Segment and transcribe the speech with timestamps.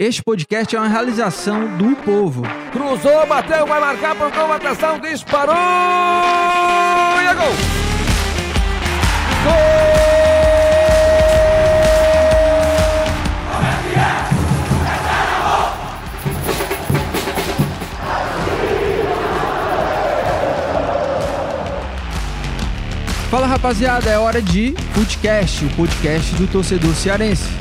[0.00, 2.40] Este podcast é uma realização do povo.
[2.72, 5.54] Cruzou, bateu, vai marcar, procurou atenção, disparou!
[5.54, 7.52] E é gol!
[23.30, 27.59] Fala rapaziada, é hora de Footcast, o podcast do torcedor cearense.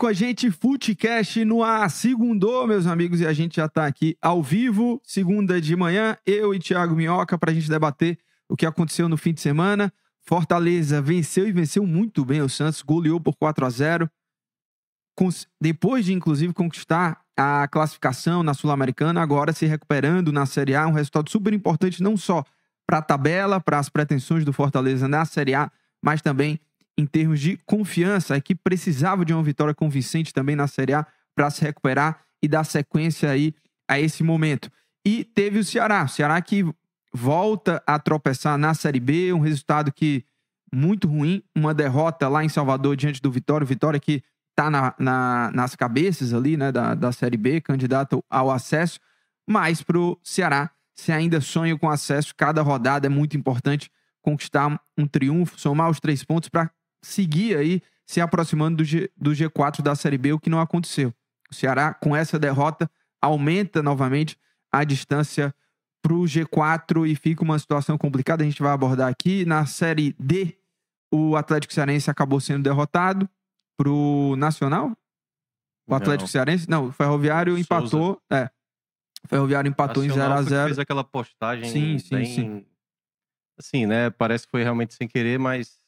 [0.00, 4.16] Com a gente, Footcast no ar, segundou, meus amigos, e a gente já tá aqui
[4.22, 8.18] ao vivo, segunda de manhã, eu e Thiago Minhoca, pra gente debater
[8.48, 9.92] o que aconteceu no fim de semana.
[10.22, 14.10] Fortaleza venceu e venceu muito bem o Santos, goleou por 4 a 0
[15.14, 20.86] cons- depois de inclusive conquistar a classificação na Sul-Americana, agora se recuperando na Série A,
[20.86, 22.42] um resultado super importante não só
[22.86, 25.70] para a tabela, para as pretensões do Fortaleza na Série A,
[26.02, 26.58] mas também
[27.00, 28.34] em termos de confiança.
[28.34, 32.48] A equipe precisava de uma vitória convincente também na Série A para se recuperar e
[32.48, 33.54] dar sequência aí
[33.88, 34.70] a esse momento.
[35.06, 36.64] E teve o Ceará, o Ceará que
[37.12, 40.24] volta a tropeçar na Série B, um resultado que
[40.72, 44.22] muito ruim, uma derrota lá em Salvador diante do Vitória, Vitória que
[44.54, 49.00] tá na, na- nas cabeças ali, né, da, da Série B, candidato ao acesso,
[49.48, 53.90] mas pro Ceará, se ainda sonha com acesso, cada rodada é muito importante
[54.22, 56.70] conquistar um triunfo, somar os três pontos para
[57.02, 61.14] seguir aí se aproximando do, G, do G4 da Série B, o que não aconteceu.
[61.50, 64.36] O Ceará, com essa derrota, aumenta novamente
[64.72, 65.54] a distância
[66.02, 68.42] para o G4 e fica uma situação complicada.
[68.42, 69.44] A gente vai abordar aqui.
[69.44, 70.56] Na Série D,
[71.12, 73.28] o Atlético Cearense acabou sendo derrotado
[73.76, 74.96] pro Nacional?
[75.86, 76.28] O Atlético Não.
[76.28, 76.68] Cearense?
[76.70, 77.60] Não, o Ferroviário Souza.
[77.62, 78.22] empatou.
[78.30, 78.50] É.
[79.24, 80.64] O Ferroviário empatou em Nacional que 0x0.
[80.66, 82.24] fez aquela postagem Sim, sim, bem...
[82.26, 82.66] sim.
[83.58, 84.08] Assim, né?
[84.10, 85.79] Parece que foi realmente sem querer, mas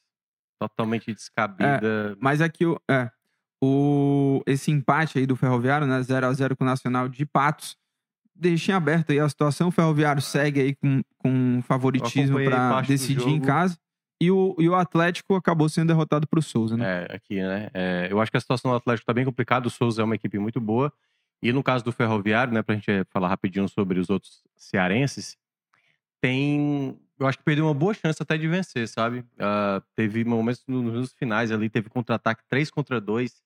[0.69, 2.17] totalmente descabida.
[2.21, 3.11] Mas aqui, o- é,
[3.63, 7.77] o, esse empate aí do Ferroviário, né, 0x0 com o Nacional de Patos,
[8.35, 9.69] deixa em aberto aí a situação.
[9.69, 13.79] O Ferroviário segue aí com, com favoritismo para decidir em casa.
[14.21, 17.07] E o, e o Atlético acabou sendo derrotado pro Souza, né?
[17.11, 17.71] É, aqui, né?
[17.75, 19.67] É, eu acho que a situação do Atlético tá bem complicada.
[19.67, 20.93] O Souza é uma equipe muito boa.
[21.43, 25.37] E no caso do Ferroviário, né, pra gente falar rapidinho sobre os outros cearenses,
[26.23, 26.97] tem.
[27.19, 29.25] Eu acho que perdeu uma boa chance até de vencer, sabe?
[29.39, 33.43] Ah, teve momentos no- nos finais ali, teve contra-ataque 3 contra 2.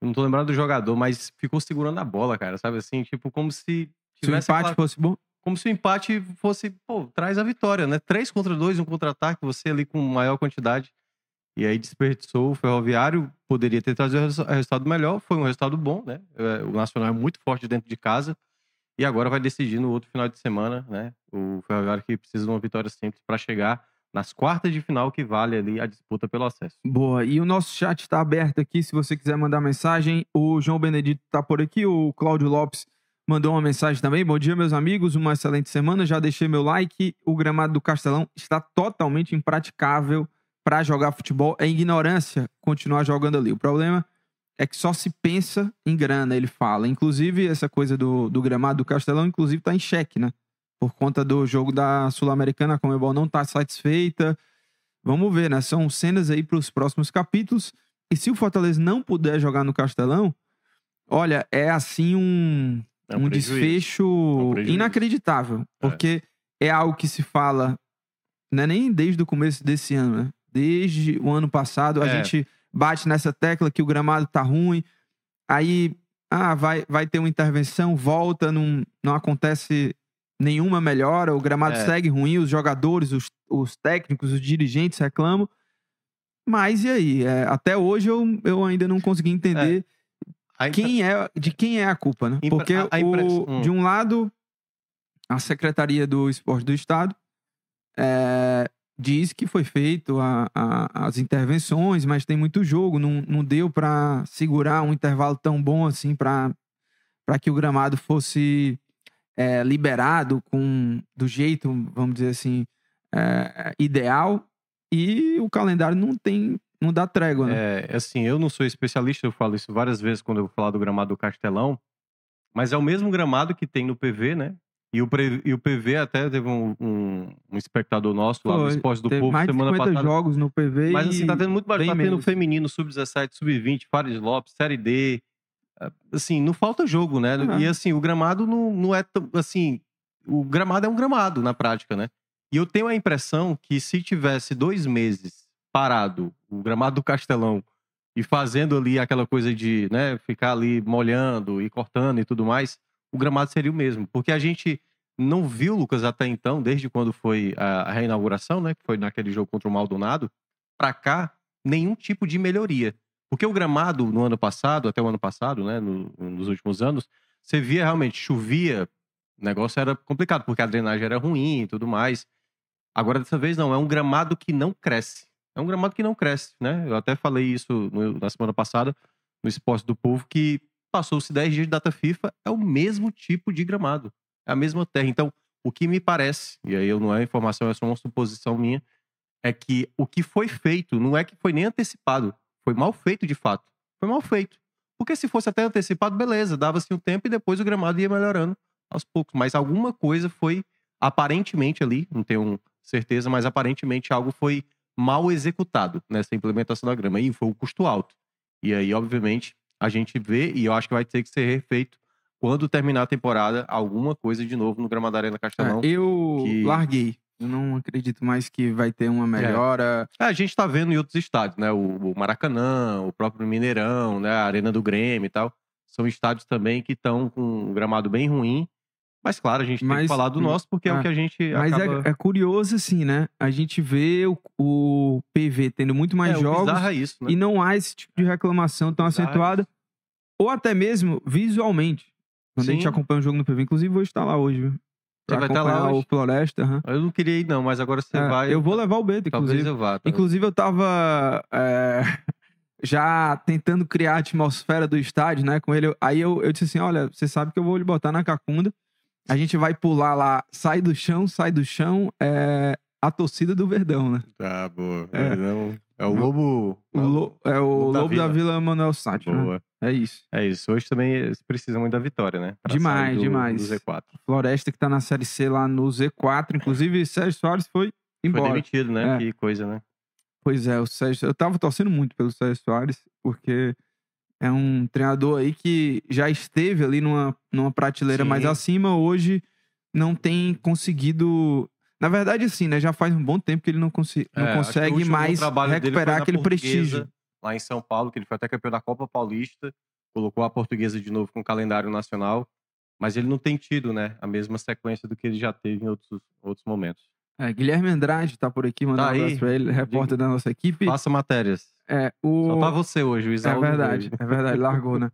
[0.00, 3.02] Eu não tô lembrando do jogador, mas ficou segurando a bola, cara, sabe assim?
[3.02, 3.62] Tipo, como se.
[3.64, 3.82] Se
[4.22, 5.16] o tivesse empate aquela- fosse bom.
[5.42, 7.98] como se o empate fosse, pô, traz a vitória, né?
[7.98, 10.90] Três contra dois, um contra-ataque, você ali com maior quantidade.
[11.56, 15.76] E aí desperdiçou o Ferroviário, poderia ter trazido o resu- resultado melhor, foi um resultado
[15.76, 16.20] bom, né?
[16.36, 18.34] É, O Nacional é muito forte dentro de casa.
[18.98, 21.12] E agora vai decidir no outro final de semana, né?
[21.32, 23.82] O Ferroviário que precisa de uma vitória simples para chegar
[24.14, 26.76] nas quartas de final que vale ali a disputa pelo acesso.
[26.86, 27.24] Boa.
[27.24, 28.80] E o nosso chat está aberto aqui.
[28.80, 31.84] Se você quiser mandar mensagem, o João Benedito está por aqui.
[31.84, 32.86] O Cláudio Lopes
[33.28, 34.24] mandou uma mensagem também.
[34.24, 35.16] Bom dia, meus amigos.
[35.16, 36.06] Uma excelente semana.
[36.06, 37.16] Já deixei meu like.
[37.26, 40.28] O gramado do Castelão está totalmente impraticável
[40.62, 41.56] para jogar futebol.
[41.58, 43.50] É ignorância continuar jogando ali.
[43.50, 44.06] O problema
[44.58, 46.86] é que só se pensa em grana, ele fala.
[46.86, 50.32] Inclusive, essa coisa do, do gramado do Castelão, inclusive, está em xeque, né?
[50.80, 54.38] Por conta do jogo da Sul-Americana, a Comebol não está satisfeita.
[55.02, 55.60] Vamos ver, né?
[55.60, 57.72] São cenas aí para os próximos capítulos.
[58.12, 60.34] E se o Fortaleza não puder jogar no Castelão,
[61.08, 63.54] olha, é assim um, É um, prejuízo.
[63.54, 64.74] desfecho um prejuízo.
[64.74, 65.64] inacreditável.
[65.80, 66.22] Porque
[66.60, 66.70] é.
[66.70, 67.76] algo que se fala,
[68.52, 70.30] não é nem desde o começo desse ano, né?
[70.52, 72.16] Desde o ano passado, a É.
[72.16, 74.82] gente bate nessa tecla que o gramado tá ruim,
[75.48, 75.96] aí
[76.30, 79.94] ah, vai, vai ter uma intervenção, volta, não, não acontece
[80.40, 81.84] nenhuma melhora, o gramado É.
[81.86, 85.48] segue ruim, os jogadores, os, os técnicos, os dirigentes reclamam.
[86.46, 87.24] Mas e aí?
[87.24, 89.84] É, até hoje eu, eu ainda não consegui entender
[90.58, 92.36] Aí, quem é, de quem é a culpa, né?
[92.36, 93.60] Impre- Porque a- a impress- o- hum.
[93.62, 94.30] de um lado,
[95.28, 97.14] a Secretaria do Esporte do Estado
[97.96, 98.68] é,
[98.98, 103.68] diz que foi feito a- a- as intervenções, mas tem muito jogo, não, não deu
[103.70, 106.54] para segurar um intervalo tão bom assim para
[107.40, 108.78] que o gramado fosse
[109.36, 112.64] é, liberado com do jeito, vamos dizer assim,
[113.14, 114.46] é, ideal.
[114.92, 117.54] E o calendário não tem, não dá trégua, né?
[117.90, 120.78] É, assim, eu não sou especialista, eu falo isso várias vezes quando eu falar do
[120.78, 121.76] gramado do Castelão,
[122.54, 124.54] mas é o mesmo gramado que tem no PV, né?
[124.94, 128.68] E o, pre- e o PV até teve um, um- um espectador nosso lá no
[128.68, 130.08] Esporte do Povo mais de semana 50 passada.
[130.08, 132.24] jogos no PV Mas assim, tá tendo muito bem Tá tendo menos.
[132.24, 135.20] feminino, sub-17, sub-20, Fares Lopes, Série D.
[135.80, 137.34] Ah, Assim, não falta jogo, né?
[137.34, 137.58] Aham.
[137.58, 139.28] E assim, o gramado não, não é tão.
[139.32, 139.80] Assim,
[140.26, 142.08] o gramado é um gramado na prática, né?
[142.52, 147.64] E eu tenho a impressão que se tivesse dois meses parado o gramado do Castelão
[148.14, 152.78] e fazendo ali aquela coisa de né, ficar ali molhando e cortando e tudo mais,
[153.14, 154.08] o gramado seria o mesmo.
[154.08, 154.82] Porque a gente
[155.16, 159.48] não viu, Lucas, até então, desde quando foi a reinauguração, né, que foi naquele jogo
[159.48, 160.28] contra o Maldonado,
[160.76, 161.32] para cá,
[161.64, 162.92] nenhum tipo de melhoria.
[163.30, 167.08] Porque o gramado no ano passado, até o ano passado, né, no, nos últimos anos,
[167.40, 168.88] você via realmente, chovia,
[169.40, 172.26] o negócio era complicado, porque a drenagem era ruim e tudo mais.
[172.92, 175.26] Agora, dessa vez, não, é um gramado que não cresce.
[175.54, 176.84] É um gramado que não cresce, né?
[176.88, 178.94] Eu até falei isso no, na semana passada,
[179.42, 180.60] no Esporte do Povo, que
[180.94, 184.12] passou-se 10 dias de data FIFA, é o mesmo tipo de gramado.
[184.46, 185.08] É a mesma terra.
[185.08, 185.32] Então,
[185.66, 188.80] o que me parece, e aí eu não é informação, é só uma suposição minha,
[189.42, 192.32] é que o que foi feito não é que foi nem antecipado,
[192.62, 193.64] foi mal feito de fato.
[193.98, 194.56] Foi mal feito.
[194.96, 198.56] Porque se fosse até antecipado, beleza, dava-se um tempo e depois o gramado ia melhorando
[198.88, 199.36] aos poucos.
[199.36, 200.62] Mas alguma coisa foi,
[201.00, 204.62] aparentemente ali, não tenho certeza, mas aparentemente algo foi
[204.96, 207.20] mal executado nessa implementação da grama.
[207.20, 208.14] E foi um custo alto.
[208.62, 211.98] E aí, obviamente, a gente vê, e eu acho que vai ter que ser refeito
[212.40, 215.80] quando terminar a temporada, alguma coisa de novo no gramado Arena Castelão.
[215.82, 216.62] É, eu que...
[216.62, 217.16] larguei.
[217.40, 220.08] Eu não acredito mais que vai ter uma melhora.
[220.20, 220.24] É.
[220.24, 221.72] É, a gente tá vendo em outros estádios, né?
[221.72, 224.30] O, o, Maracanã, o próprio Mineirão, né?
[224.30, 225.52] A Arena do Grêmio e tal.
[225.86, 228.68] São estádios também que estão com um gramado bem ruim.
[229.24, 231.14] Mas, claro, a gente tem que falar do nosso porque é, é o que a
[231.14, 231.36] gente.
[231.54, 232.02] Mas é, acaba...
[232.06, 233.26] é, é, curioso, assim, né?
[233.40, 236.82] A gente vê o, o PV tendo muito mais é, jogos.
[236.84, 237.32] É isso, né?
[237.32, 239.66] E não há esse tipo de reclamação tão acentuada.
[240.38, 242.12] Ou até mesmo visualmente.
[242.54, 242.72] Quando Sim.
[242.72, 243.62] a gente acompanha o jogo no PV.
[243.62, 244.74] Inclusive, vou estar lá hoje, viu?
[245.28, 246.00] Você vai estar lá hoje?
[246.00, 246.64] o Floresta.
[246.64, 246.80] Uhum.
[246.86, 248.52] Eu não queria ir, não, mas agora você é, vai.
[248.52, 249.64] Eu vou levar o Bento, inclusive.
[249.64, 249.98] Talvez eu vá.
[249.98, 250.10] Tá?
[250.10, 252.02] Inclusive, eu tava é,
[252.82, 255.96] já tentando criar a atmosfera do estádio, né, com ele.
[255.98, 258.72] Aí eu, eu disse assim: olha, você sabe que eu vou lhe botar na cacunda.
[259.28, 263.66] A gente vai pular lá, sai do chão, sai do chão, é a torcida do
[263.66, 264.22] Verdão, né?
[264.38, 265.08] Tá, boa.
[265.12, 265.78] É, Verdão.
[265.98, 266.78] é o Lobo.
[266.94, 268.60] O lo, é o Lobo, Lobo da, Vila.
[268.60, 269.32] Manuel Sátio.
[269.32, 269.42] Né?
[269.42, 269.54] Boa.
[269.54, 269.90] Né?
[269.90, 270.22] É isso.
[270.32, 270.72] É isso.
[270.72, 272.56] Hoje também eles precisam muito da vitória, né?
[272.62, 273.68] Pra demais, do, demais.
[273.68, 274.02] Do Z4.
[274.24, 276.56] Floresta que tá na Série C lá no Z4.
[276.56, 277.90] Inclusive, Sérgio Soares foi
[278.24, 278.44] embora.
[278.44, 279.16] Foi demitido, né?
[279.16, 279.18] É.
[279.18, 279.82] Que coisa, né?
[280.42, 281.26] Pois é, o Sérgio.
[281.26, 283.74] Eu tava torcendo muito pelo Sérgio Soares, porque
[284.44, 288.28] é um treinador aí que já esteve ali numa, numa prateleira Sim.
[288.28, 289.42] mais acima, hoje
[289.92, 291.70] não tem conseguido.
[291.98, 292.78] Na verdade, assim, né?
[292.78, 296.38] Já faz um bom tempo que ele não, consi não é, consegue mais recuperar aquele
[296.38, 297.08] prestígio.
[297.42, 299.72] Lá em São Paulo, que ele foi até campeão da Copa Paulista,
[300.14, 302.46] colocou a portuguesa de novo com o calendário nacional,
[303.00, 305.88] mas ele não tem tido, né, a mesma sequência do que ele já teve em
[305.88, 307.02] outros, outros momentos.
[307.38, 310.50] É, Guilherme Andrade tá por aqui, mandando tá um abraço pra ele, repórter da nossa
[310.50, 310.84] equipe.
[310.84, 311.73] Faça matérias.
[311.88, 312.48] É, o...
[312.48, 313.64] Só pra você hoje, o é Isaú.
[313.64, 315.10] É verdade, é verdade, largou, né?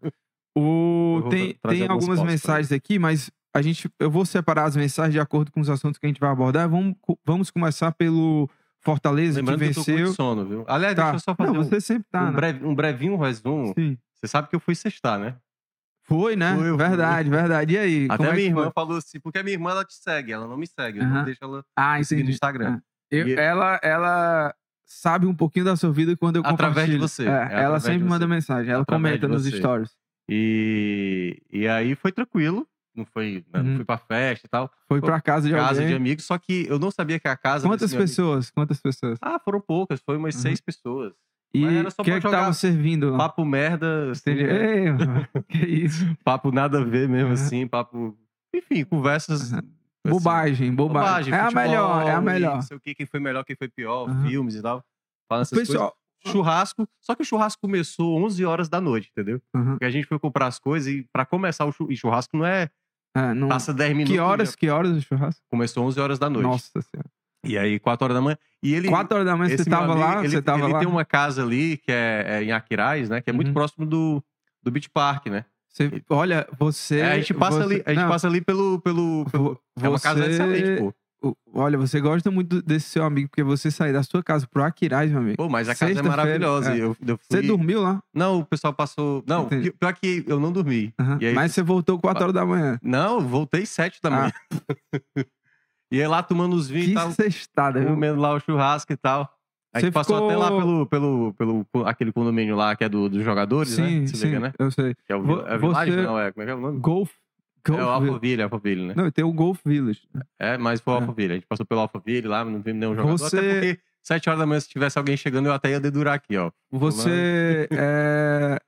[0.56, 1.22] O...
[1.31, 5.50] Tem, tem algumas mensagens aqui, mas a gente, eu vou separar as mensagens de acordo
[5.50, 6.69] com os assuntos que a gente vai abordar.
[6.69, 6.94] Vamos,
[7.25, 8.49] vamos começar pelo
[8.81, 9.84] Fortaleza Lembrando que venceu.
[9.84, 10.64] Que eu tô com sono, viu?
[10.67, 11.02] Aliás, tá.
[11.02, 12.32] deixa eu só fazer Não, você sempre tá, um, né?
[12.32, 13.75] breve, um brevinho resumo.
[13.76, 13.99] Sim.
[14.14, 15.37] Você sabe que eu fui sextar, né?
[16.05, 16.56] Foi, né?
[16.56, 17.38] Foi, verdade, fui.
[17.38, 17.75] verdade.
[17.75, 18.06] E aí?
[18.11, 18.72] Até a minha é irmã foi?
[18.72, 21.25] falou assim, porque a minha irmã ela te segue, ela não me segue, eu não
[21.25, 22.78] deixo ela ah, seguir no Instagram.
[22.78, 22.82] Ah.
[23.11, 23.34] Eu, e...
[23.34, 24.55] ela, ela
[24.91, 27.27] sabe um pouquinho da sua vida quando eu Através de você.
[27.27, 29.97] É, é ela sempre manda mensagem, ela através comenta nos stories.
[30.29, 32.67] E, e aí foi tranquilo.
[32.95, 33.77] Não foi, né, não uhum.
[33.77, 34.71] fui pra festa e tal.
[34.89, 35.89] Foi pra casa de casa alguém.
[35.89, 37.69] de amigos, só que eu não sabia que a casa.
[37.69, 38.47] Quantas pessoas?
[38.47, 38.53] Amigo...
[38.55, 39.19] Quantas pessoas?
[39.23, 40.41] Ah, foram poucas, foi umas uhum.
[40.43, 41.13] seis pessoas.
[41.55, 43.17] E o que é que tava servindo?
[43.17, 44.11] Papo merda.
[44.11, 44.87] Assim, Ei,
[45.49, 46.05] que isso?
[46.25, 47.32] papo nada a ver mesmo, uhum.
[47.32, 48.17] assim, papo.
[48.55, 49.53] Enfim, conversas.
[50.05, 51.33] Assim, bobagem, bobagem.
[51.33, 52.55] bobagem é futebol, a melhor, é a melhor.
[52.55, 54.85] Não sei o que, quem foi melhor, quem foi pior, filmes e tal.
[55.29, 56.33] Falando essas pessoal, coisas.
[56.33, 59.41] Churrasco, só que o churrasco começou 11 horas da noite, entendeu?
[59.55, 59.71] Uhum.
[59.73, 62.71] Porque a gente foi comprar as coisas e para começar o churrasco, churrasco não é
[63.15, 63.49] ah, não...
[63.49, 64.13] Passa 10 minutos.
[64.13, 65.43] Que horas, que horas o churrasco?
[65.51, 66.47] Começou 11 horas da noite.
[66.47, 67.11] Nossa Senhora.
[67.45, 68.39] E aí, 4 horas da manhã.
[68.63, 70.19] E ele, 4 horas da manhã você tava amigo, lá?
[70.21, 70.79] Ele, você tava ele lá?
[70.79, 73.21] tem uma casa ali, que é, é em Aquiraz, né?
[73.21, 73.37] Que é uhum.
[73.37, 74.23] muito próximo do,
[74.63, 75.45] do Beach Park, né?
[75.69, 76.99] Você, olha, você.
[76.99, 78.81] É, a gente passa você, ali, a gente passa ali pelo.
[78.81, 80.94] pelo, pelo você, é uma casa excelente, pô.
[81.53, 85.10] Olha, você gosta muito desse seu amigo, porque você sair da sua casa pro Aquiraz,
[85.10, 85.37] meu amigo.
[85.37, 86.75] Pô, mas a casa é maravilhosa.
[86.75, 86.79] É.
[86.79, 87.27] Eu, eu fui...
[87.31, 88.03] Você dormiu lá?
[88.15, 89.22] Não, o pessoal passou.
[89.27, 89.70] Não, Entendi.
[89.70, 90.94] pior que eu não dormi.
[90.99, 91.19] Uhum.
[91.20, 91.34] Aí...
[91.34, 92.79] Mas você voltou 4 horas da manhã?
[92.82, 94.13] Não, voltei 7 da ah.
[94.13, 94.32] manhã.
[95.19, 95.25] Ah.
[95.93, 97.10] e aí lá tomando os vinhos que e tal.
[97.13, 99.31] Sextada, comendo lá o churrasco e tal.
[99.75, 100.31] A gente passou ficou...
[100.31, 104.06] até lá pelo, pelo, pelo aquele condomínio lá que é do, dos jogadores, sim, né?
[104.06, 104.53] Você sim, liga, né?
[104.58, 104.94] eu sei.
[105.06, 106.81] Que é o é Village, não, é, como é que é o nome?
[106.81, 107.13] Golf
[107.67, 108.94] Golf é o Alphaville, Alphaville, né?
[108.96, 110.02] Não, tem o Golf Village.
[110.38, 111.00] É, mas foi o é.
[111.00, 111.32] Alphaville.
[111.32, 113.19] A gente passou pelo Alphaville lá, não vimos nenhum jogador.
[113.19, 113.36] Você...
[113.36, 116.36] Até porque 7 horas da manhã, se tivesse alguém chegando, eu até ia dedurar aqui,
[116.36, 116.50] ó.
[116.70, 118.58] Você é...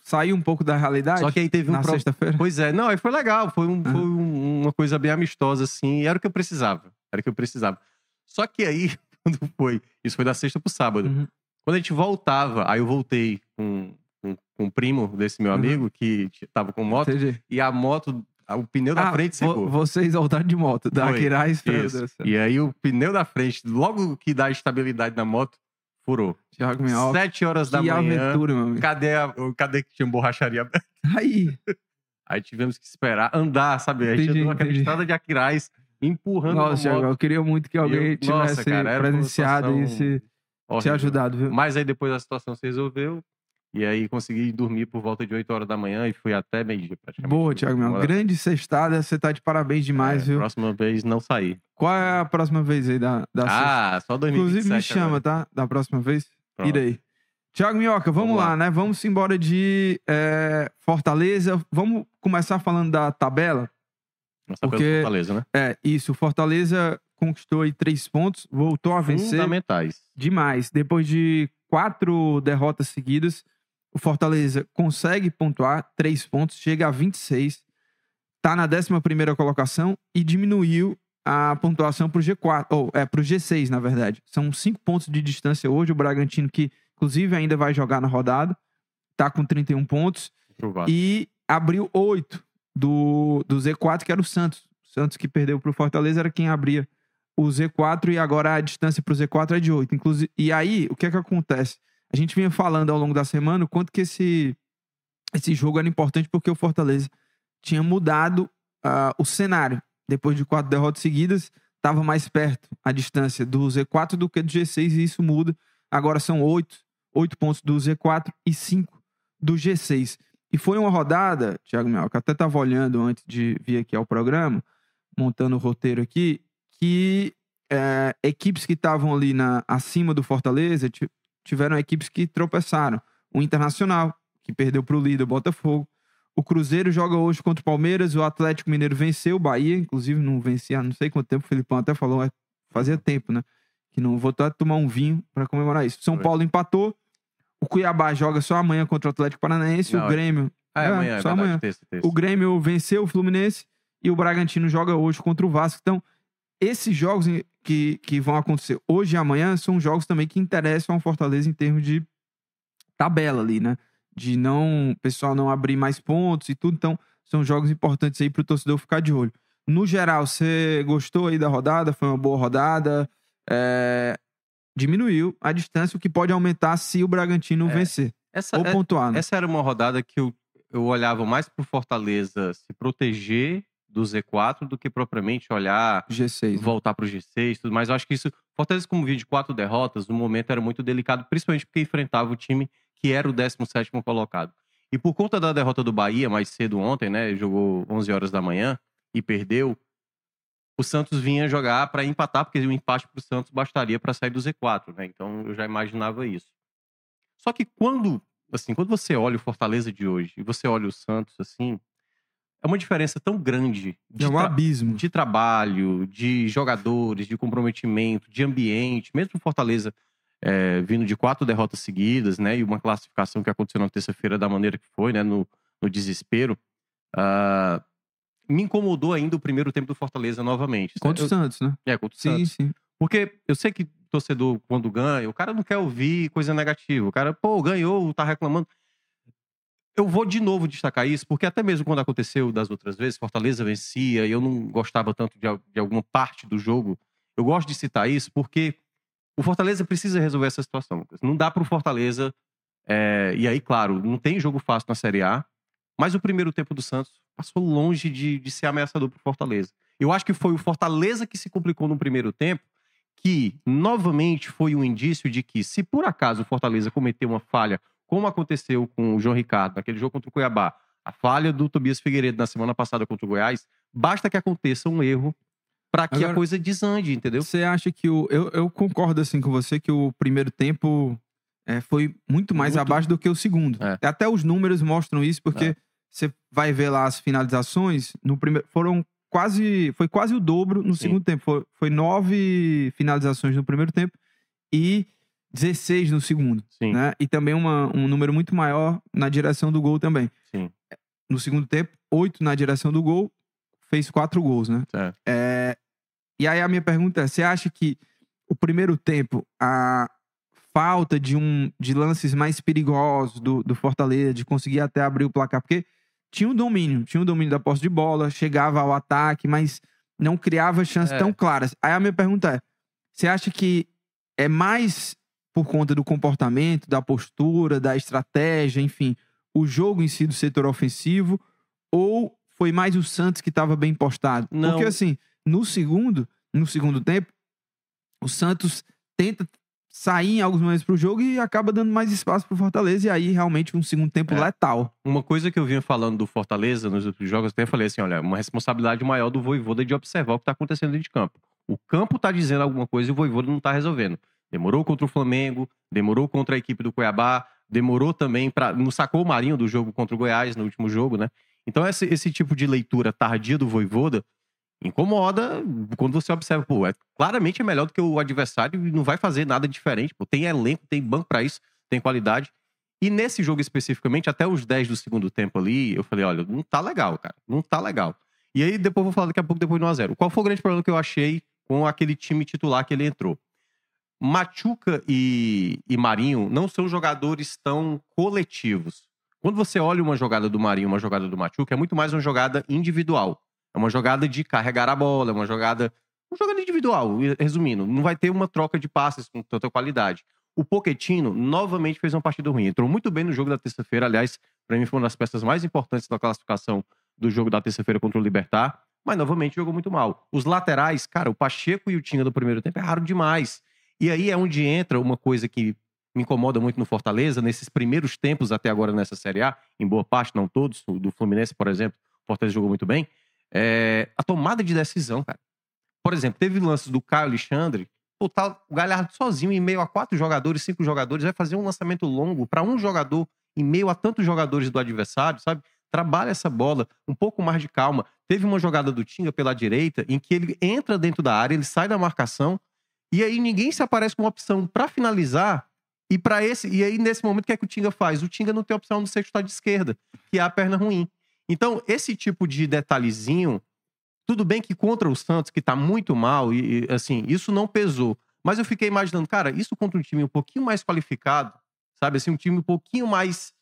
[0.00, 1.92] saiu um pouco da realidade Só que aí teve um na pro...
[1.92, 2.36] sexta-feira?
[2.36, 2.72] Pois é.
[2.72, 3.50] Não, aí foi legal.
[3.50, 6.02] Foi, um, foi uma coisa bem amistosa, assim.
[6.02, 6.92] E era o que eu precisava.
[7.12, 7.78] Era o que eu precisava.
[8.26, 8.90] Só que aí,
[9.22, 9.80] quando foi.
[10.02, 11.08] Isso foi da sexta pro sábado.
[11.08, 11.26] Uhum.
[11.64, 13.92] Quando a gente voltava, aí eu voltei com,
[14.22, 15.58] com, com um primo desse meu Uhum.
[15.58, 17.40] amigo que t- tava com moto, Entendi.
[17.50, 19.68] e a moto, a- o pneu da Ah, frente secou.
[19.68, 21.08] vocês voltaram de moto, da.
[21.10, 22.06] Aquiraz Isso.
[22.24, 25.58] E aí o pneu da frente, logo que dá estabilidade na moto,
[26.04, 26.36] furou.
[26.56, 27.18] Thiago Minhoca.
[27.18, 28.28] Sete horas da Que manhã.
[28.30, 28.80] aventura, meu amigo.
[28.80, 30.86] Cadê, a, cadê que tinha borracharia aberta?
[31.20, 31.56] Aí,
[32.28, 34.08] Aí tivemos que esperar, andar, sabe?
[34.08, 34.80] A gente Entendi, andou aquela entendi.
[34.80, 35.70] estrada de Aquiraz,
[36.02, 37.04] empurrando nossa, a moto.
[37.04, 40.22] eu queria muito que E eu- alguém nossa, tivesse cara, presenciado e se,
[40.68, 40.94] horrível.
[40.94, 41.50] ajudado, viu?
[41.52, 43.22] Mas aí depois a situação se resolveu.
[43.76, 46.96] E aí consegui dormir por volta de 8 horas da manhã e fui até meio-dia
[46.96, 47.30] praticamente.
[47.30, 47.82] Boa, Thiago.
[47.82, 50.38] Agora, Grande sextada, você tá de parabéns demais, é, viu?
[50.38, 51.60] Próxima vez não sair.
[51.74, 53.96] Qual é a próxima vez aí da, da sexta?
[53.96, 54.28] Ah, só 2027
[54.66, 55.20] Inclusive me chama, agora.
[55.20, 55.46] tá?
[55.52, 56.26] Da próxima vez.
[56.56, 56.68] Pronto.
[56.68, 56.98] Irei.
[57.52, 58.56] Tiago Minhoca, vamos, Vamos lá, lá.
[58.56, 58.70] né?
[58.70, 61.60] Vamos embora de é, Fortaleza.
[61.70, 63.68] Vamos começar falando da tabela.
[64.48, 65.42] Nossa, pelo Porque- Fortaleza, né?
[65.54, 66.14] É, isso.
[66.14, 70.02] Fortaleza conquistou aí três pontos, voltou a vencer Fundamentais.
[70.14, 70.70] demais.
[70.70, 73.42] Depois de quatro derrotas seguidas,
[73.96, 77.64] o Fortaleza consegue pontuar três pontos, chega a 26,
[78.42, 83.70] tá na 11 primeira colocação e diminuiu a pontuação pro G4, ou é pro G6,
[83.70, 84.22] na verdade.
[84.26, 85.92] São cinco pontos de distância hoje.
[85.92, 88.54] O Bragantino, que inclusive ainda vai jogar na rodada,
[89.16, 90.30] tá com 31 pontos
[90.86, 92.44] e abriu oito
[92.76, 94.66] do, do Z4, que era o Santos.
[94.84, 96.86] O Santos que perdeu pro Fortaleza era quem abria
[97.34, 99.94] o Z4 e agora a distância pro Z4 é de 8.
[99.94, 101.78] Inclusive, e aí, o que é que acontece?
[102.12, 104.56] A gente vinha falando ao longo da semana o quanto que esse,
[105.34, 107.08] esse jogo era importante porque o Fortaleza
[107.62, 108.48] tinha mudado
[108.84, 109.82] ah, o cenário.
[110.08, 114.52] Depois de quatro derrotas seguidas, estava mais perto a distância do Z4 do que do
[114.52, 115.56] G6 e isso muda.
[115.90, 116.76] Agora são oito,
[117.14, 119.02] oito pontos do Z4 e cinco
[119.40, 120.18] do G6.
[120.52, 124.62] E foi uma rodada, Thiago Minhoca, até estava olhando antes de vir aqui ao programa,
[125.18, 126.40] montando o roteiro aqui,
[126.78, 127.34] que
[127.70, 130.88] é, equipes que estavam ali na, acima do Fortaleza
[131.46, 133.00] tiveram equipes que tropeçaram.
[133.32, 135.88] O Internacional, que perdeu para o líder o Botafogo.
[136.34, 138.14] O Cruzeiro joga hoje contra o Palmeiras.
[138.14, 141.44] O Atlético Mineiro venceu o Bahia, inclusive não vencia há não sei quanto tempo.
[141.44, 142.30] O Filipão até falou, é,
[142.70, 143.42] fazia tempo, né?
[143.92, 145.98] Que não vou até tomar um vinho para comemorar isso.
[146.02, 146.18] São.
[146.18, 146.94] Paulo empatou.
[147.58, 149.94] O Cuiabá joga só amanhã contra o Atlético Paranaense.
[149.96, 150.52] Não, o é- Grêmio.
[150.74, 151.40] Ah, é É, amanhã, é só verdade.
[151.40, 151.58] amanhã.
[151.58, 152.06] Terça, terça.
[152.06, 153.64] O Grêmio venceu o Fluminense
[154.04, 155.78] e o Bragantino joga hoje contra o Vasco.
[155.80, 156.02] Então,
[156.60, 157.26] esses jogos
[157.66, 161.52] que, que vão acontecer hoje e amanhã são jogos também que interessam ao Fortaleza em
[161.52, 162.00] termos de
[162.96, 163.76] tabela ali, né?
[164.16, 166.74] De não, o pessoal não abrir mais pontos e tudo.
[166.76, 169.32] Então, são jogos importantes aí para o torcedor ficar de olho.
[169.66, 171.92] No geral, você gostou aí da rodada?
[171.92, 173.10] Foi uma boa rodada?
[173.50, 174.16] É,
[174.78, 178.72] Diminuiu a distância, o que pode aumentar se o Bragantino É, vencer Essa, ou é-
[178.72, 179.10] pontuar.
[179.10, 179.18] Né?
[179.18, 180.32] essa era uma rodada que eu,
[180.70, 186.52] eu olhava mais pro Fortaleza se proteger do Z4 do que propriamente olhar G6.
[186.52, 186.58] né?
[186.58, 187.88] voltar pro G6 e tudo mais.
[187.88, 191.24] Eu acho que isso, Fortaleza como vinha de quatro derrotas, no momento era muito delicado,
[191.28, 194.52] principalmente porque enfrentava o time que era o 17º colocado.
[194.92, 198.40] E por conta da derrota do Bahia mais cedo ontem, né, jogou 11 horas da
[198.40, 198.78] manhã
[199.14, 199.76] e perdeu,
[200.78, 204.38] o Santos vinha jogar para empatar, porque o empate pro Santos bastaria para sair do
[204.38, 205.06] Z4, né?
[205.06, 206.52] Então eu já imaginava isso.
[207.38, 210.92] Só que quando, assim, quando você olha o Fortaleza de hoje e você olha o
[210.92, 211.80] Santos assim,
[212.62, 214.94] é uma diferença tão grande de É um abismo.
[214.94, 219.92] de trabalho, de jogadores, de comprometimento, de ambiente, mesmo o Fortaleza
[220.42, 224.48] é, vindo de quatro derrotas seguidas, né, e uma classificação que aconteceu na terça-feira da
[224.48, 225.46] maneira que foi, né, no,
[225.80, 226.58] no desespero,
[227.16, 227.82] ah,
[228.48, 230.94] me incomodou ainda o primeiro tempo do Fortaleza novamente.
[231.00, 231.74] Contra o Santos, né?
[231.86, 232.52] é, contra o Sim, Santos.
[232.52, 232.72] sim.
[232.98, 237.06] Porque eu sei que torcedor, quando ganha, o cara não quer ouvir coisa negativa.
[237.06, 238.66] O cara, pô, ganhou, tá reclamando.
[239.96, 243.64] Eu vou de novo destacar isso, porque até mesmo quando aconteceu das outras vezes, Fortaleza
[243.64, 246.98] vencia e eu não gostava tanto de, de alguma parte do jogo.
[247.36, 248.74] Eu gosto de citar isso porque
[249.38, 250.98] o Fortaleza precisa resolver essa situação.
[250.98, 251.20] Lucas.
[251.22, 252.34] Não dá pro Fortaleza.
[252.86, 255.44] é, e aí, claro, não tem jogo fácil na Série A,
[255.98, 259.72] mas o primeiro tempo do Santos passou longe de, de ser ameaçador pro Fortaleza.
[259.98, 262.62] Eu acho que foi o Fortaleza que se complicou no primeiro tempo,
[263.16, 267.80] que novamente foi um indício de que, se por acaso o Fortaleza cometeu uma falha,
[268.06, 272.00] como aconteceu com o João Ricardo naquele jogo contra o Cuiabá, a falha do Tobias
[272.00, 275.34] Figueiredo na semana passada contra o Goiás, basta que aconteça um erro
[275.92, 277.42] para que Agora- a coisa desande, entendeu?
[277.42, 278.26] Você acha que o.
[278.30, 281.18] Eu, eu concordo assim com você que o primeiro tempo
[281.66, 282.82] é, foi muito mais Muito.
[282.86, 283.78] abaixo do que o segundo.
[283.82, 283.98] É.
[284.06, 285.76] Até os números mostram isso, porque É.
[286.10, 288.66] você vai ver lá as finalizações, no primeiro.
[288.68, 289.92] Foram quase.
[289.96, 291.02] Foi quase o dobro no Sim.
[291.02, 291.42] segundo tempo.
[291.44, 294.18] Foi, foi nove finalizações no primeiro tempo
[294.72, 295.06] e
[295.56, 296.62] 16 no segundo.
[296.70, 297.12] Sim, Né?
[297.18, 300.30] E também uma, um número muito maior na direção do gol também.
[300.50, 300.70] sim.
[301.28, 303.32] No segundo tempo, oito na direção do gol,
[303.90, 304.84] fez quatro gols, né?
[304.88, 305.18] certo.
[305.26, 305.76] É,
[306.38, 307.96] E aí a minha pergunta é: você acha que
[308.48, 310.08] o primeiro tempo, a
[310.72, 315.30] falta de um de lances mais perigosos do, do Fortaleza, de conseguir até abrir o
[315.30, 315.84] placar, porque
[316.30, 319.80] tinha o domínio, tinha o domínio da posse de bola, chegava ao ataque, mas
[320.18, 321.18] não criava chances É.
[321.18, 321.74] tão claras.
[321.82, 322.60] Aí a minha pergunta é:
[323.12, 323.88] você acha que
[324.38, 325.16] é mais
[325.56, 329.16] por conta do comportamento, da postura, da estratégia, enfim,
[329.54, 331.40] o jogo em si do setor ofensivo,
[331.90, 334.46] ou foi mais o Santos que estava bem postado?
[334.50, 334.72] Não.
[334.72, 337.32] Porque assim, no segundo, no segundo tempo,
[338.22, 338.84] o Santos
[339.16, 339.48] tenta
[339.88, 343.30] sair em alguns momentos pro jogo e acaba dando mais espaço pro Fortaleza e aí
[343.30, 344.38] realmente um segundo tempo É.
[344.38, 344.94] letal.
[345.06, 348.02] Uma coisa que eu vinha falando do Fortaleza nos outros jogos, eu até falei assim:
[348.02, 351.40] olha, uma responsabilidade maior do Voivoda de observar o que está acontecendo dentro de campo.
[351.66, 354.18] O campo tá dizendo alguma coisa e o Voivoda não tá resolvendo.
[354.50, 359.22] Demorou contra o Flamengo, demorou contra a equipe do Cuiabá, demorou também para Não sacou
[359.22, 361.28] o Marinho do jogo contra o Goiás no último jogo, né?
[361.66, 364.24] Então, esse, esse tipo de leitura tardia do Voivoda
[364.82, 365.62] incomoda
[365.96, 369.16] quando você observa, pô, é, claramente é melhor do que o adversário e não vai
[369.16, 370.14] fazer nada diferente.
[370.14, 372.52] Pô, tem elenco, tem banco para isso, tem qualidade.
[373.02, 376.62] E nesse jogo especificamente, até os 10 do segundo tempo ali, eu falei, olha, não
[376.62, 377.34] tá legal, cara.
[377.46, 378.14] Não tá legal.
[378.54, 380.16] E aí depois vou falar daqui a pouco, depois do 1x0.
[380.16, 383.38] Qual foi o grande problema que eu achei com aquele time titular que ele entrou?
[384.20, 389.06] Machuca e, e Marinho não são jogadores tão coletivos.
[389.40, 392.20] Quando você olha uma jogada do Marinho, uma jogada do Machuca, é muito mais uma
[392.20, 393.40] jogada individual.
[393.74, 395.92] É uma jogada de carregar a bola, é uma jogada.
[396.30, 397.86] Uma jogada individual, resumindo.
[397.86, 400.24] Não vai ter uma troca de passes com tanta qualidade.
[400.56, 402.66] O Poquetino novamente fez uma partida ruim.
[402.66, 404.06] Entrou muito bem no jogo da terça-feira.
[404.06, 406.82] Aliás, para mim foi uma das peças mais importantes da classificação
[407.16, 408.82] do jogo da terça-feira contra o Libertar.
[409.04, 410.26] Mas novamente jogou muito mal.
[410.32, 413.62] Os laterais, cara, o Pacheco e o Tinga do primeiro tempo erraram demais.
[414.00, 415.74] E aí é onde entra uma coisa que
[416.14, 420.02] me incomoda muito no Fortaleza, nesses primeiros tempos até agora nessa Série A, em boa
[420.02, 423.06] parte, não todos, do Fluminense, por exemplo, o Fortaleza jogou muito bem,
[423.52, 425.38] é a tomada de decisão, cara.
[426.02, 427.88] Por exemplo, teve lances do Caio Alexandre,
[428.18, 431.62] pô, tá o Galhardo sozinho em meio a quatro jogadores, cinco jogadores, vai fazer um
[431.62, 435.62] lançamento longo para um jogador em meio a tantos jogadores do adversário, sabe?
[435.90, 438.04] Trabalha essa bola, um pouco mais de calma.
[438.28, 441.64] Teve uma jogada do Tinga pela direita em que ele entra dentro da área, ele
[441.64, 442.60] sai da marcação
[443.12, 445.66] e aí ninguém se aparece com uma opção para finalizar
[446.10, 448.22] e para esse e aí nesse momento o que é que o Tinga faz?
[448.22, 449.96] O Tinga não tem opção de ser chutar de esquerda,
[450.30, 451.08] que é a perna ruim.
[451.48, 453.62] Então, esse tipo de detalhezinho,
[454.26, 457.68] tudo bem que contra o Santos, que tá muito mal, e, e, assim, isso não
[457.68, 458.18] pesou.
[458.44, 461.52] Mas eu fiquei imaginando, cara, isso contra um time um pouquinho mais qualificado,
[461.98, 462.16] sabe?
[462.16, 463.52] Assim, um time um pouquinho mais.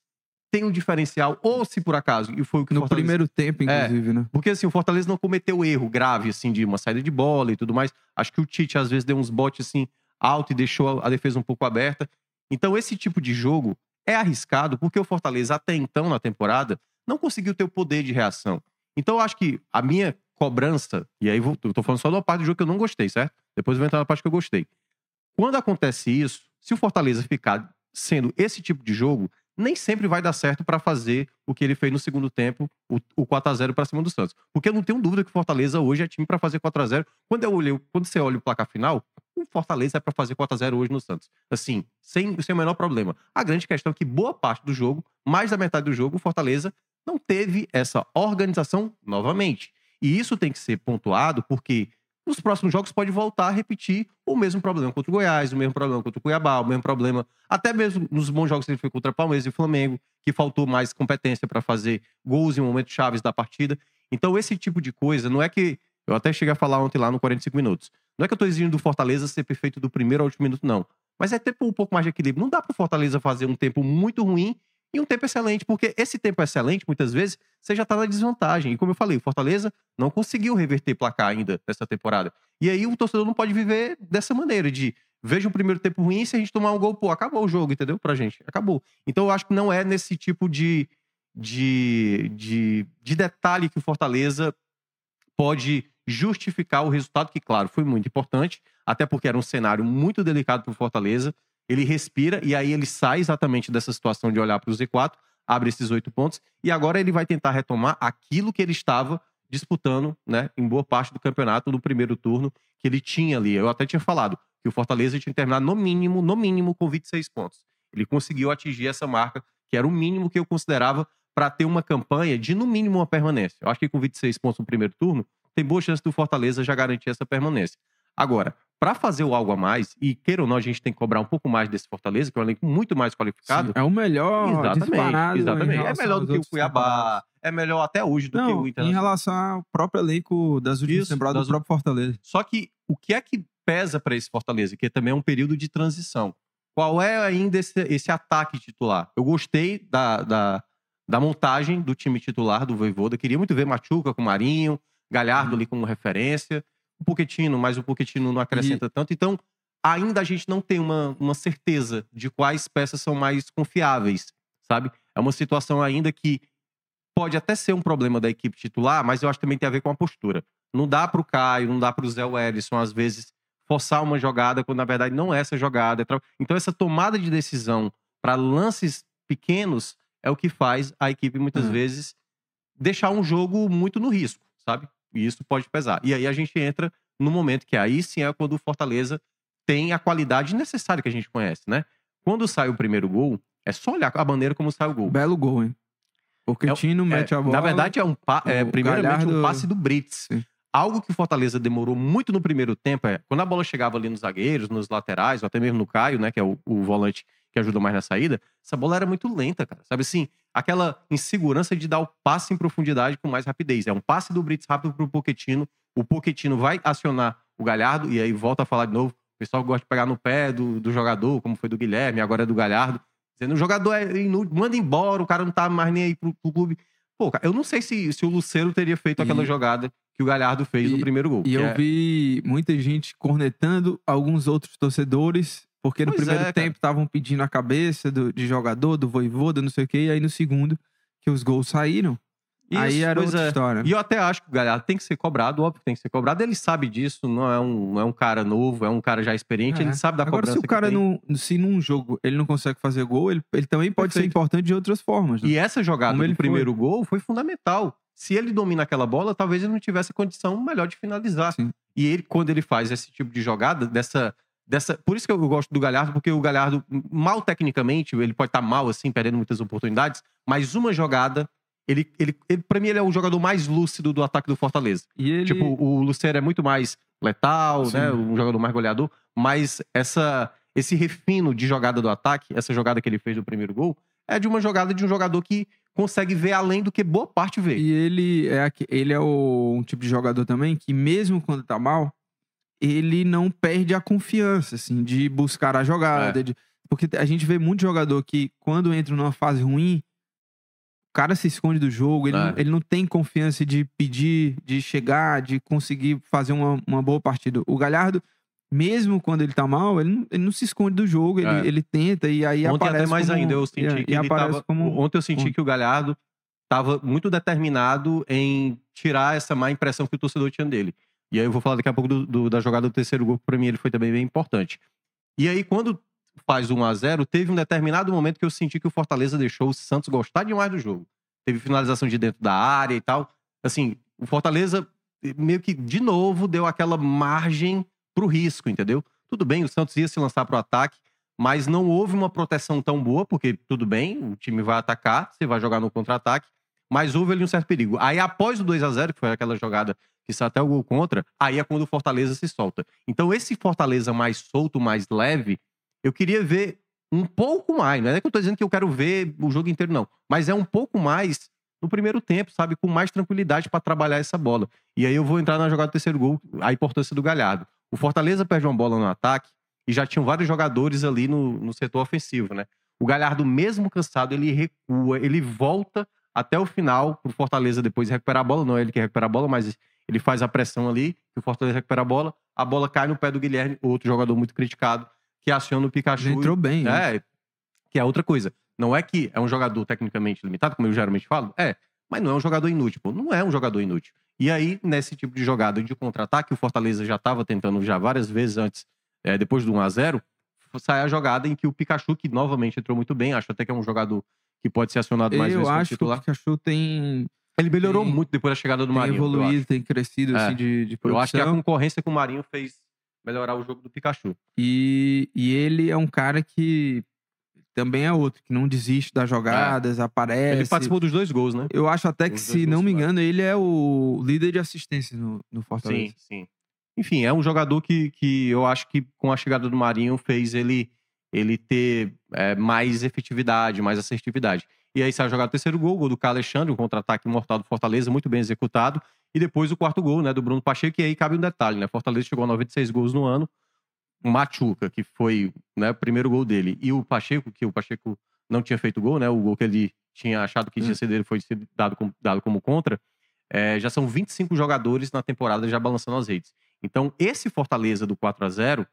[0.54, 3.64] Tem um diferencial, ou se por acaso, e foi o que No Fortaleza- primeiro tempo,
[3.68, 3.86] É.
[3.86, 4.26] inclusive, né?
[4.30, 7.56] porque assim, o Fortaleza não cometeu erro grave, assim, de uma saída de bola e
[7.56, 7.92] tudo mais.
[8.14, 9.88] Acho que o Tite, às vezes, deu uns botes, assim,
[10.20, 12.08] alto e deixou a defesa um pouco aberta.
[12.48, 17.18] Então, esse tipo de jogo é arriscado, porque o Fortaleza, até então, na temporada, não
[17.18, 18.62] conseguiu ter o poder de reação.
[18.96, 22.22] Então, eu acho que a minha cobrança, e aí vou- eu tô falando só da
[22.22, 23.32] parte do jogo que eu não gostei, certo?
[23.56, 24.66] Depois eu vou entrar na parte que eu gostei.
[25.36, 30.20] Quando acontece isso, se o Fortaleza ficar sendo esse tipo de jogo, nem sempre vai
[30.20, 33.54] dar certo para fazer o que ele fez no segundo tempo, o, o 4 a
[33.54, 34.34] 0 para cima do Santos.
[34.52, 36.86] Porque eu não tenho dúvida que o Fortaleza hoje é time para fazer 4 a
[36.86, 39.04] 0 Quando eu olhei, quando você olha o placar final,
[39.36, 41.30] o Fortaleza é para fazer 4 a 0 hoje no Santos.
[41.50, 43.16] Assim, sem, sem o menor problema.
[43.34, 46.18] A grande questão é que boa parte do jogo, mais da metade do jogo, o
[46.20, 46.72] Fortaleza
[47.06, 49.72] não teve essa organização novamente.
[50.00, 51.88] E isso tem que ser pontuado porque
[52.26, 55.74] nos próximos jogos pode voltar a repetir o mesmo problema contra o Goiás, o mesmo
[55.74, 58.90] problema contra o Cuiabá, o mesmo problema, até mesmo nos bons jogos que ele foi
[58.90, 62.92] contra o Palmeiras e o Flamengo, que faltou mais competência para fazer gols em momentos
[62.92, 63.78] chaves da partida.
[64.10, 65.78] Então, esse tipo de coisa, não é que.
[66.06, 67.90] Eu até cheguei a falar ontem lá no 45 minutos.
[68.18, 70.60] Não é que eu tô exigindo do Fortaleza ser perfeito do primeiro ao último minuto,
[70.62, 70.84] não.
[71.18, 72.42] Mas é ter um pouco mais de equilíbrio.
[72.42, 74.54] Não dá pro Fortaleza fazer um tempo muito ruim
[74.92, 78.74] e um tempo excelente, porque esse tempo excelente, muitas vezes, você já tá na desvantagem.
[78.74, 82.32] E como eu falei, o Fortaleza não conseguiu reverter placar ainda nessa temporada.
[82.60, 86.26] E aí o torcedor não pode viver dessa maneira, de veja o primeiro tempo ruim,
[86.26, 87.98] se a gente tomar um gol, pô, acabou o jogo, entendeu?
[87.98, 88.82] Pra gente, acabou.
[89.06, 90.86] Então eu acho que não é nesse tipo de,
[91.34, 94.54] de, de, de detalhe que o Fortaleza
[95.34, 100.22] pode justificar o resultado, que, claro, foi muito importante, até porque era um cenário muito
[100.22, 101.34] delicado para o Fortaleza.
[101.66, 105.12] Ele respira e aí ele sai exatamente dessa situação de olhar para o Z4,
[105.46, 110.16] abre esses oito pontos e agora ele vai tentar retomar aquilo que ele estava disputando,
[110.26, 113.52] né, em boa parte do campeonato no primeiro turno que ele tinha ali.
[113.52, 116.88] Eu até tinha falado que o Fortaleza tinha que terminar no mínimo, no mínimo com
[116.88, 117.60] 26 pontos.
[117.92, 121.82] Ele conseguiu atingir essa marca, que era o mínimo que eu considerava para ter uma
[121.82, 123.58] campanha de no mínimo uma permanência.
[123.60, 126.74] Eu acho que com 26 pontos no primeiro turno, tem boa chance do Fortaleza já
[126.74, 127.78] garantir essa permanência.
[128.16, 130.98] Agora, para fazer o algo a mais, e queira ou não, a gente tem que
[130.98, 133.72] cobrar um pouco mais desse Fortaleza, que é um elenco muito mais qualificado.
[133.74, 135.86] É o melhor Exatamente, em exatamente.
[135.86, 138.68] É melhor do que o Cuiabá, é melhor até hoje do que Não, o em
[138.68, 139.02] Internacional.
[139.02, 142.18] relação ao próprio elenco das últimas Isso, temporadas das do próprio Fortaleza.
[142.20, 144.76] Só que o que é que pesa para esse Fortaleza?
[144.76, 146.34] Que também é um período de transição.
[146.76, 149.10] Qual é ainda esse, esse ataque titular?
[149.16, 150.62] Eu gostei da, da,
[151.08, 153.16] da montagem do time titular do Voivoda.
[153.16, 154.78] Queria muito ver Machuca com Marinho,
[155.10, 155.56] Galhardo Uhum.
[155.56, 156.62] ali como referência.
[157.00, 159.12] O Poquetino, mas o Poquetino não acrescenta tanto.
[159.12, 159.38] Então,
[159.82, 164.90] ainda a gente não tem uma, uma certeza de quais peças são mais confiáveis, sabe?
[165.14, 166.40] É uma situação ainda que
[167.16, 169.70] pode até ser um problema da equipe titular, mas eu acho que também tem a
[169.70, 170.44] ver com a postura.
[170.74, 173.32] Não dá pro Caio, não dá pro Zé Wellison, às vezes,
[173.66, 176.02] forçar uma jogada quando na verdade não é essa jogada.
[176.02, 176.06] é
[176.40, 181.66] Então, essa tomada de decisão para lances pequenos é o que faz a equipe, muitas
[181.66, 181.70] É.
[181.70, 182.14] vezes,
[182.74, 184.88] deixar um jogo muito no risco, sabe?
[185.14, 186.00] E isso pode pesar.
[186.04, 189.20] E aí a gente entra no momento que aí sim é quando o Fortaleza
[189.66, 191.84] tem a qualidade necessária que a gente conhece, né?
[192.24, 195.10] Quando sai o primeiro gol, é só olhar a bandeira como sai o gol.
[195.10, 195.74] Belo gol, hein?
[196.46, 197.54] Porque o Tino mete É, a bola.
[197.54, 200.26] Na verdade, é um pa- é, primeiramente um Galhardo- passe do Brits.
[200.30, 200.44] Sim.
[200.72, 204.08] Algo que o Fortaleza demorou muito no primeiro tempo é quando a bola chegava ali
[204.08, 206.30] nos zagueiros, nos laterais, ou até mesmo no Caio, né?
[206.32, 209.64] Que é o, o volante que ajuda mais na saída, essa bola era muito lenta,
[209.64, 209.80] cara.
[209.88, 210.28] Sabe assim?
[210.52, 213.86] Aquela insegurança de dar o passe em profundidade com mais rapidez.
[213.86, 215.66] É um passe do Brits rápido pro Poquetino.
[215.96, 219.10] O Poquetino vai acionar o Galhardo, e aí volta a falar de novo.
[219.10, 222.42] O pessoal gosta de pegar no pé do, do jogador, como foi do Guilherme, agora
[222.42, 223.00] é do Galhardo.
[223.38, 226.34] Dizendo, o jogador é inútil, manda embora, o cara não tá mais nem aí pro,
[226.42, 226.78] pro clube.
[227.18, 230.22] Pô, cara, eu não sei se, se o Luceiro teria feito aquela E- jogada que
[230.22, 231.42] o Galhardo fez no e- primeiro gol.
[231.46, 236.50] E eu é- vi muita gente cornetando alguns outros torcedores, porque no Pois primeiro é,
[236.50, 240.10] tempo estavam pedindo a cabeça do, de jogador, do voivoda, não sei o quê, e
[240.10, 240.78] aí no segundo,
[241.20, 242.18] que os gols saíram,
[242.74, 243.48] aí Isso, era pois outra é.
[243.48, 243.82] história.
[243.84, 246.00] E eu até acho que o Galhardo tem que ser cobrado, óbvio que tem que
[246.00, 246.42] ser cobrado.
[246.42, 249.82] Ele sabe disso, não é um, é um cara novo, é um cara já experiente,
[249.82, 249.84] É.
[249.84, 251.20] ele sabe da Agora, cobrança se o cara não.
[251.34, 254.32] Se num jogo ele não consegue fazer gol, ele, ele também pode ser Perfeito.
[254.32, 255.42] importante de outras formas.
[255.42, 255.50] né?
[255.50, 257.94] E essa jogada Como do primeiro gol foi fundamental.
[258.14, 261.52] Se ele domina aquela bola, talvez ele não tivesse a condição melhor de finalizar.
[261.52, 261.70] Sim.
[261.94, 264.34] E ele, quando ele faz esse tipo de jogada, dessa.
[264.66, 268.48] Dessa por isso que eu gosto do Galhardo, porque o Galhardo, mal tecnicamente, ele pode
[268.48, 271.48] estar mal, assim, perdendo muitas oportunidades, mas uma jogada.
[271.86, 275.04] Ele, ele, ele, pra mim, ele é o jogador mais lúcido do ataque do Fortaleza.
[275.18, 275.44] E ele.
[275.44, 277.98] Tipo, o Luceiro é muito mais letal, Sim.
[277.98, 278.10] né?
[278.10, 279.10] Um jogador mais goleador.
[279.36, 283.74] Mas essa, esse refino de jogada do ataque, essa jogada que ele fez no primeiro
[283.74, 283.94] gol,
[284.26, 287.60] é de uma jogada de um jogador que consegue ver além do que boa parte
[287.60, 287.76] vê.
[287.76, 291.78] E ele é, ele é o- um tipo de jogador também que, mesmo quando tá
[291.78, 292.10] mal,
[292.84, 296.40] ele não perde a confiança, assim, de buscar a jogada.
[296.40, 296.42] É.
[296.42, 296.54] de-
[296.88, 300.02] Porque a gente vê muito jogador que, quando entra numa fase ruim,
[301.10, 302.40] o cara se esconde do jogo, ele, É.
[302.50, 307.20] não, ele não tem confiança de pedir, de chegar, de conseguir fazer uma, uma boa
[307.20, 307.62] partida.
[307.66, 308.22] O Galhardo,
[308.72, 311.66] mesmo quando ele tá mal, ele não, ele não se esconde do jogo, ele, É.
[311.66, 314.16] ele tenta e aí Ontem aparece até mais como- ainda, eu senti é, que ele
[314.26, 314.98] aparece tava, como...
[315.00, 315.52] Ontem eu senti Ontem.
[315.52, 316.16] que o Galhardo
[316.64, 320.92] estava muito determinado em tirar essa má impressão que o torcedor tinha dele.
[321.34, 323.38] E aí eu vou falar daqui a pouco do- do- da jogada do terceiro gol,
[323.38, 324.78] que pra mim ele foi também bem importante.
[325.36, 326.00] E aí, quando
[326.46, 329.68] faz 1 a 0 teve um determinado momento que eu senti que o Fortaleza deixou
[329.68, 331.04] o Santos gostar demais do jogo.
[331.44, 333.28] Teve finalização de dentro da área e tal.
[333.64, 334.86] Assim, o Fortaleza
[335.36, 339.02] meio que, de novo, deu aquela margem pro risco, entendeu?
[339.28, 340.98] Tudo bem, o Santos ia se lançar pro ataque,
[341.36, 345.46] mas não houve uma proteção tão boa, porque tudo bem, o time vai atacar, você
[345.46, 346.46] vai jogar no contra-ataque,
[346.94, 347.98] mas houve ali um certo perigo.
[347.98, 350.84] Aí, após o 2 a 0 que foi aquela jogada que saiu até o gol
[350.84, 352.86] contra, aí é quando o Fortaleza se solta.
[353.08, 355.58] Então, esse Fortaleza mais solto, mais leve,
[356.04, 356.78] eu queria ver
[357.12, 358.00] um pouco mais.
[358.00, 360.06] Não é que eu tô dizendo que eu quero ver o jogo inteiro, não.
[360.30, 361.50] Mas é um pouco mais
[361.82, 362.76] no primeiro tempo, sabe?
[362.76, 364.68] Com mais tranquilidade para trabalhar essa bola.
[364.96, 367.66] E aí eu vou entrar na jogada do terceiro gol, a importância do Galhardo.
[367.90, 369.50] O Fortaleza perde uma bola no ataque
[369.88, 372.66] e já tinham vários jogadores ali no, no setor ofensivo, né?
[373.00, 378.40] O Galhardo, mesmo cansado, ele recua, ele volta até o final pro Fortaleza depois recuperar
[378.40, 378.64] a bola.
[378.64, 379.76] Não é ele que recupera a bola, mas
[380.08, 383.16] ele faz a pressão ali, que o Fortaleza recupera a bola, a bola cai no
[383.16, 385.06] pé do Guilherme, outro jogador muito criticado,
[385.42, 386.28] que aciona o Pikachu.
[386.28, 386.84] Ele entrou bem.
[386.84, 387.16] né?
[387.16, 387.22] É,
[387.90, 388.52] que é outra coisa.
[388.78, 391.76] Não é que é um jogador tecnicamente limitado, como eu geralmente falo, é,
[392.10, 393.12] mas não é um jogador inútil, pô.
[393.12, 394.12] Não é um jogador inútil.
[394.38, 398.28] E aí, nesse tipo de jogada de contra-ataque, o Fortaleza já estava tentando já várias
[398.28, 398.84] vezes antes,
[399.22, 400.20] é, depois do 1x0,
[400.78, 403.70] sai a jogada em que o Pikachu, que novamente entrou muito bem, acho até que
[403.70, 404.24] é um jogador
[404.64, 406.16] que pode ser acionado mais Eu acho que o.
[406.18, 407.26] Pikachu tem,
[407.58, 409.16] Ele melhorou tem- muito depois da chegada do tem Marinho.
[409.16, 410.46] evoluído, tem crescido É.
[410.46, 411.56] assim, de, de Eu acho que a produção.
[411.62, 412.76] concorrência com o Marinho fez
[413.26, 414.34] melhorar o jogo do Pikachu.
[414.58, 417.04] E, e ele é um cara que
[417.74, 420.60] também é outro, que não desiste das jogadas, aparece.
[420.60, 421.66] Ele participou dos dois gols, né?
[421.70, 425.40] Eu acho até que, se não me engano, ele é o líder de assistência no,
[425.52, 426.14] no Fortaleza.
[426.16, 426.46] Sim, sim.
[426.96, 430.54] Enfim, é um jogador que, que eu acho que com a chegada do Marinho fez
[430.54, 430.88] ele
[431.34, 434.64] ele ter é, mais efetividade, mais assertividade.
[434.94, 437.26] E aí sai a jogada do terceiro gol, o gol do Carlos Alexandre, um contra-ataque
[437.26, 439.02] mortal do Fortaleza, muito bem executado.
[439.34, 441.88] E depois o quarto gol, né, do Bruno Pacheco, e aí cabe um detalhe, né?
[441.88, 443.48] Fortaleza chegou a 96 gols no ano.
[444.24, 448.16] O Machuca, que foi né, o primeiro gol dele, e o Pacheco, que o Pacheco
[448.48, 449.28] não tinha feito gol, né?
[449.28, 450.94] O gol que ele tinha achado que tinha Hum.
[450.94, 451.40] sido dele foi
[451.74, 453.00] dado como, dado como contra.
[453.50, 456.52] É, já são 25 jogadores na temporada já balançando as redes.
[456.82, 458.86] Então, esse Fortaleza do 4 a 0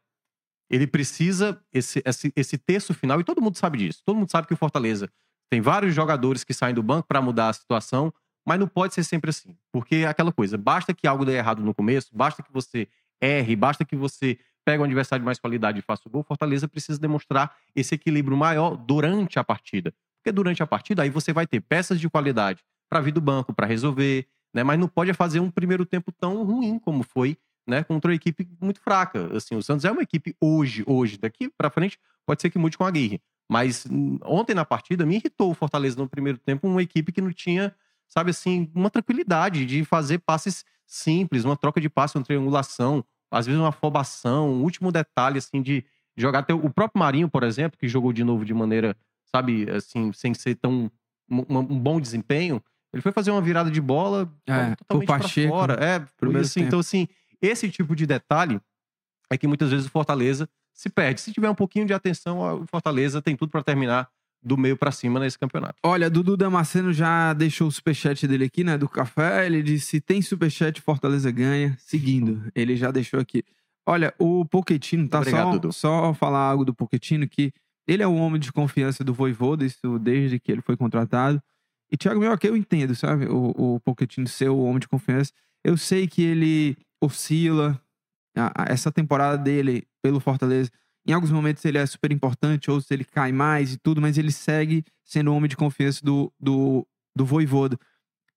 [0.72, 4.02] ele precisa, esse, esse, esse terço final, e todo mundo sabe disso.
[4.06, 5.06] Todo mundo sabe que o Fortaleza
[5.50, 8.10] tem vários jogadores que saem do banco para mudar a situação,
[8.46, 9.54] mas não pode ser sempre assim.
[9.70, 12.88] Porque é aquela coisa, basta que algo dê errado no começo, basta que você
[13.20, 16.66] erre, basta que você pegue um adversário de mais qualidade e faça o gol, Fortaleza
[16.66, 19.92] precisa demonstrar esse equilíbrio maior durante a partida.
[20.22, 23.52] Porque durante a partida aí você vai ter peças de qualidade para vir do banco,
[23.52, 24.62] para resolver, né?
[24.62, 27.82] Mas não pode fazer um primeiro tempo tão ruim como foi, né?
[27.84, 29.36] Contra uma equipe muito fraca.
[29.36, 32.76] Assim, o Santos é uma equipe hoje, hoje, daqui para frente, pode ser que mude
[32.76, 33.20] com a Aguirre.
[33.50, 37.20] Mas hum, ontem na partida me irritou o Fortaleza no primeiro tempo, uma equipe que
[37.20, 37.74] não tinha,
[38.08, 43.46] sabe assim, uma tranquilidade de fazer passes simples, uma troca de passe, uma triangulação, às
[43.46, 45.84] vezes uma afobação, um último detalhe assim de
[46.16, 50.12] jogar até o próprio Marinho, por exemplo, que jogou de novo de maneira, sabe, assim,
[50.12, 50.90] sem ser tão
[51.30, 55.48] um, bom desempenho, ele foi fazer uma virada de bola É, totalmente o pra Pacheco,
[55.48, 55.74] fora.
[55.82, 56.68] É, primeiro assim, tempo.
[56.68, 57.08] então assim,
[57.42, 58.60] esse tipo de detalhe
[59.30, 61.20] é que muitas vezes o Fortaleza se perde.
[61.20, 64.08] Se tiver um pouquinho de atenção, o Fortaleza tem tudo para terminar
[64.42, 65.76] do meio para cima nesse campeonato.
[65.82, 68.76] Olha, Dudu Damasceno já deixou o superchat dele aqui, né?
[68.76, 69.46] Do café.
[69.46, 71.76] Ele disse: tem superchat, Fortaleza ganha.
[71.78, 73.44] Seguindo, ele já deixou aqui.
[73.86, 75.18] Olha, o Pochettino, tá?
[75.18, 75.72] Obrigado, só, Dudu.
[75.72, 77.52] só falar algo do Pochettino, que
[77.86, 81.42] ele é um homem de confiança do Voivoda, isso desde que ele foi contratado.
[81.90, 83.26] E, Thiago Mioca, eu entendo, sabe?
[83.26, 85.32] O, o Pochettino ser o homem de confiança.
[85.64, 86.76] Eu sei que ele
[87.06, 87.80] oscila.
[88.36, 90.70] A- a- essa temporada dele pelo Fortaleza,
[91.06, 94.32] em alguns momentos ele é super importante, outros ele cai mais e tudo, mas ele
[94.32, 97.76] segue sendo o homem de confiança do, do, do Voivoda.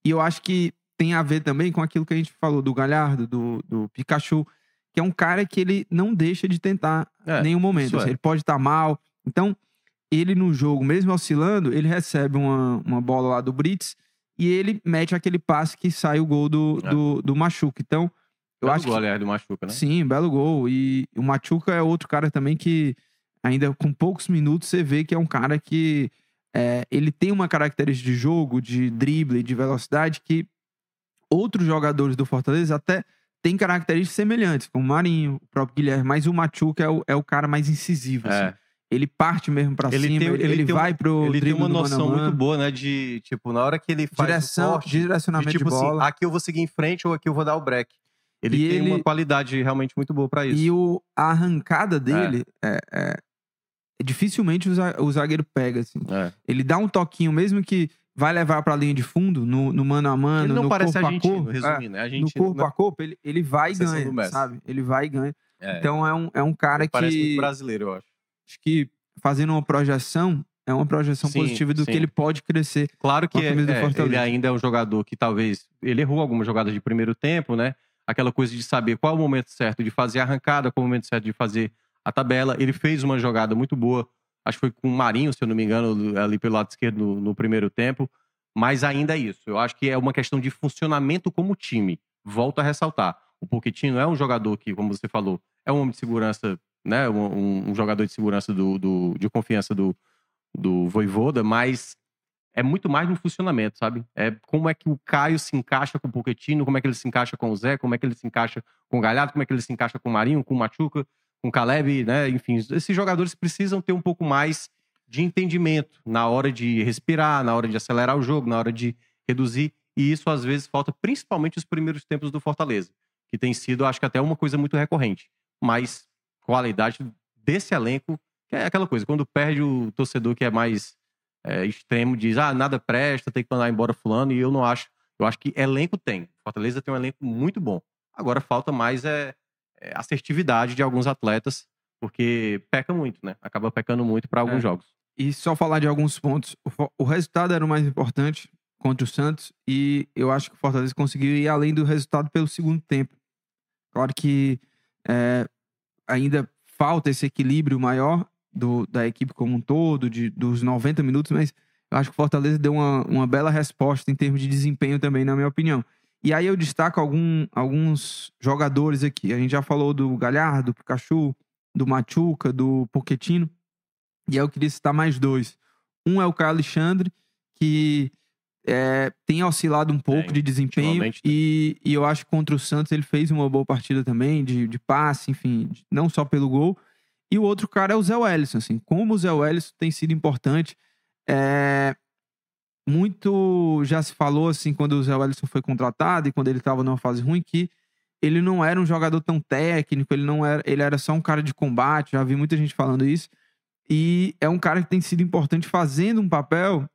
[0.06, 2.73] E eu acho que tem a ver também com aquilo que a gente falou do
[2.73, 4.45] Galhardo, do, do Pikachu,
[4.93, 7.88] que é um cara que ele não deixa de tentar É, em nenhum momento.
[7.88, 7.99] isso é.
[7.99, 8.99] assim, ele pode estar mal.
[9.25, 9.56] Então,
[10.12, 13.95] ele no jogo, mesmo oscilando, ele recebe uma, uma bola lá do Brits
[14.38, 16.89] e ele mete aquele passe que sai o gol do, É.
[16.89, 17.82] do, do Machuca.
[17.82, 18.10] Então,
[18.65, 19.71] eu Belo acho gol, que aliás, do Machuca, né?
[19.73, 20.67] Sim, belo gol.
[20.69, 22.95] E o Machuca é outro cara também que,
[23.43, 26.10] ainda com poucos minutos, você vê que é um cara que
[26.56, 30.45] é, ele tem uma característica de jogo, de drible, de velocidade, que
[31.30, 33.04] outros jogadores do Fortaleza até
[33.41, 37.15] têm características semelhantes, como o Marinho, o próprio Guilherme, mas o Machuca é o, é
[37.15, 38.28] o cara mais incisivo.
[38.28, 38.38] assim.
[38.45, 38.54] É.
[38.91, 41.67] Ele parte mesmo pra Ele cima, tem- ele, ele vai uma- pro Ele tem uma
[41.67, 42.69] noção muito boa, né?
[42.71, 45.84] De, tipo, na hora que ele faz Direção, o corte, de, direcionamento de, tipo assim,
[45.86, 46.08] bola.
[46.08, 47.93] aqui eu vou seguir em frente ou aqui eu vou dar o break.
[48.45, 50.62] Ele E tem ele- uma qualidade realmente muito boa para isso.
[50.62, 53.17] E o, a arrancada dele é, é-
[54.03, 55.99] dificilmente o za- o zagueiro pega, assim.
[56.10, 56.31] É.
[56.47, 60.10] Ele dá um toquinho, mesmo que vai levar pra linha de fundo, no, no mano
[60.10, 61.49] a mano, Ele não no parece corpo a argentino, corpo.
[61.49, 61.86] é, resumindo.
[61.95, 62.67] É, no argentino, corpo né?
[62.67, 64.60] a corpo, ele, ele vai e ganha, sabe?
[64.65, 65.36] Ele vai e ganha.
[65.60, 68.08] É, Então é um, é um cara parece muito que brasileiro, eu acho.
[68.47, 68.89] acho que
[69.21, 71.91] fazendo uma projeção, é uma projeção Sim, positiva do sim.
[71.91, 72.89] que ele pode crescer.
[72.99, 74.03] Claro que a é, Fortaleza.
[74.03, 77.75] ele ainda é um jogador que talvez ele errou algumas jogadas de primeiro tempo, né?
[78.07, 80.85] Aquela coisa de saber qual é o momento certo de fazer a arrancada, qual é
[80.85, 81.71] o momento certo de fazer
[82.03, 82.55] a tabela.
[82.59, 84.07] Ele fez uma jogada muito boa,
[84.45, 86.97] acho que foi com o Marinho, se eu não me engano, ali pelo lado esquerdo
[86.97, 88.09] no, no primeiro tempo.
[88.57, 89.41] Mas ainda é isso.
[89.47, 91.99] Eu acho que é uma questão de funcionamento como time.
[92.23, 93.17] Volto a ressaltar.
[93.41, 97.09] O Pochettino é um jogador que, como você falou, é um homem de segurança, né?
[97.09, 99.95] Um, um- jogador de segurança do, do- de confiança do,
[100.57, 101.97] do Voivoda, mas
[102.55, 104.03] é muito mais no funcionamento, sabe?
[104.15, 106.93] É como é que o Caio se encaixa com o Pochettino, como é que ele
[106.93, 109.43] se encaixa com o Zé, como é que ele se encaixa com o Galhardo, como
[109.43, 111.05] é que ele se encaixa com o Marinho, com o Machuca,
[111.41, 112.29] com o Caleb, né?
[112.29, 114.69] Enfim, esses jogadores precisam ter um pouco mais
[115.05, 118.95] de entendimento na hora de respirar, na hora de acelerar o jogo, na hora de
[119.27, 119.73] reduzir.
[119.97, 122.89] E isso às vezes falta, principalmente os primeiros tempos do Fortaleza,
[123.27, 125.29] que tem sido, acho que até uma coisa muito recorrente.
[125.61, 126.07] Mas
[126.39, 126.99] qualidade
[127.35, 130.95] desse elenco, que é aquela coisa, quando perde o torcedor que é mais
[131.45, 134.89] é, extremo, diz, ah, nada presta, tem que mandar embora fulano, e eu não acho.
[135.19, 136.27] Eu acho que elenco tem.
[136.43, 137.79] Fortaleza tem um elenco muito bom.
[138.13, 139.34] Agora falta mais é,
[139.79, 141.67] é, assertividade de alguns atletas,
[142.01, 143.36] porque peca muito, né?
[143.41, 144.62] Acaba pecando muito para alguns É.
[144.62, 144.86] jogos.
[145.17, 146.55] E só falar de alguns pontos.
[146.65, 149.53] O, o resultado era o mais importante contra o Santos.
[149.67, 153.15] E eu acho que o Fortaleza conseguiu ir além do resultado pelo segundo tempo.
[153.93, 154.60] Claro que
[155.08, 155.47] é,
[156.05, 161.31] ainda falta esse equilíbrio maior do, da equipe como um todo, de, dos 90 minutos,
[161.31, 161.53] mas
[161.91, 165.25] eu acho que o Fortaleza deu uma, uma bela resposta em termos de desempenho também,
[165.25, 165.83] na minha opinião.
[166.23, 169.31] E aí eu destaco algum, alguns jogadores aqui.
[169.31, 171.35] A gente já falou do Galhardo, do Pikachu,
[171.75, 173.47] do Machuca, do Pochettino.
[174.29, 175.55] E aí eu queria citar mais dois.
[176.07, 177.11] Um é o Caio Alexandre,
[177.59, 178.11] que
[178.65, 181.03] é, tem oscilado um pouco Tem, de desempenho.
[181.23, 184.67] E, e eu acho que contra o Santos ele fez uma boa partida também, de,
[184.67, 186.75] de passe, enfim, de- não só pelo gol.
[187.31, 188.79] E o outro cara é o Zé Wellison, assim.
[188.79, 190.77] Como o Zé Wellison tem sido importante.
[191.27, 191.95] É,
[192.88, 196.83] muito já se falou, assim, quando o Zé Wellison foi contratado e quando ele estava
[196.83, 197.69] numa fase ruim, que
[198.21, 201.41] ele não era um jogador tão técnico, ele não era, ele era só um cara
[201.41, 203.29] de combate, já vi muita gente falando isso.
[203.89, 206.88] E é um cara que tem sido importante fazendo um papel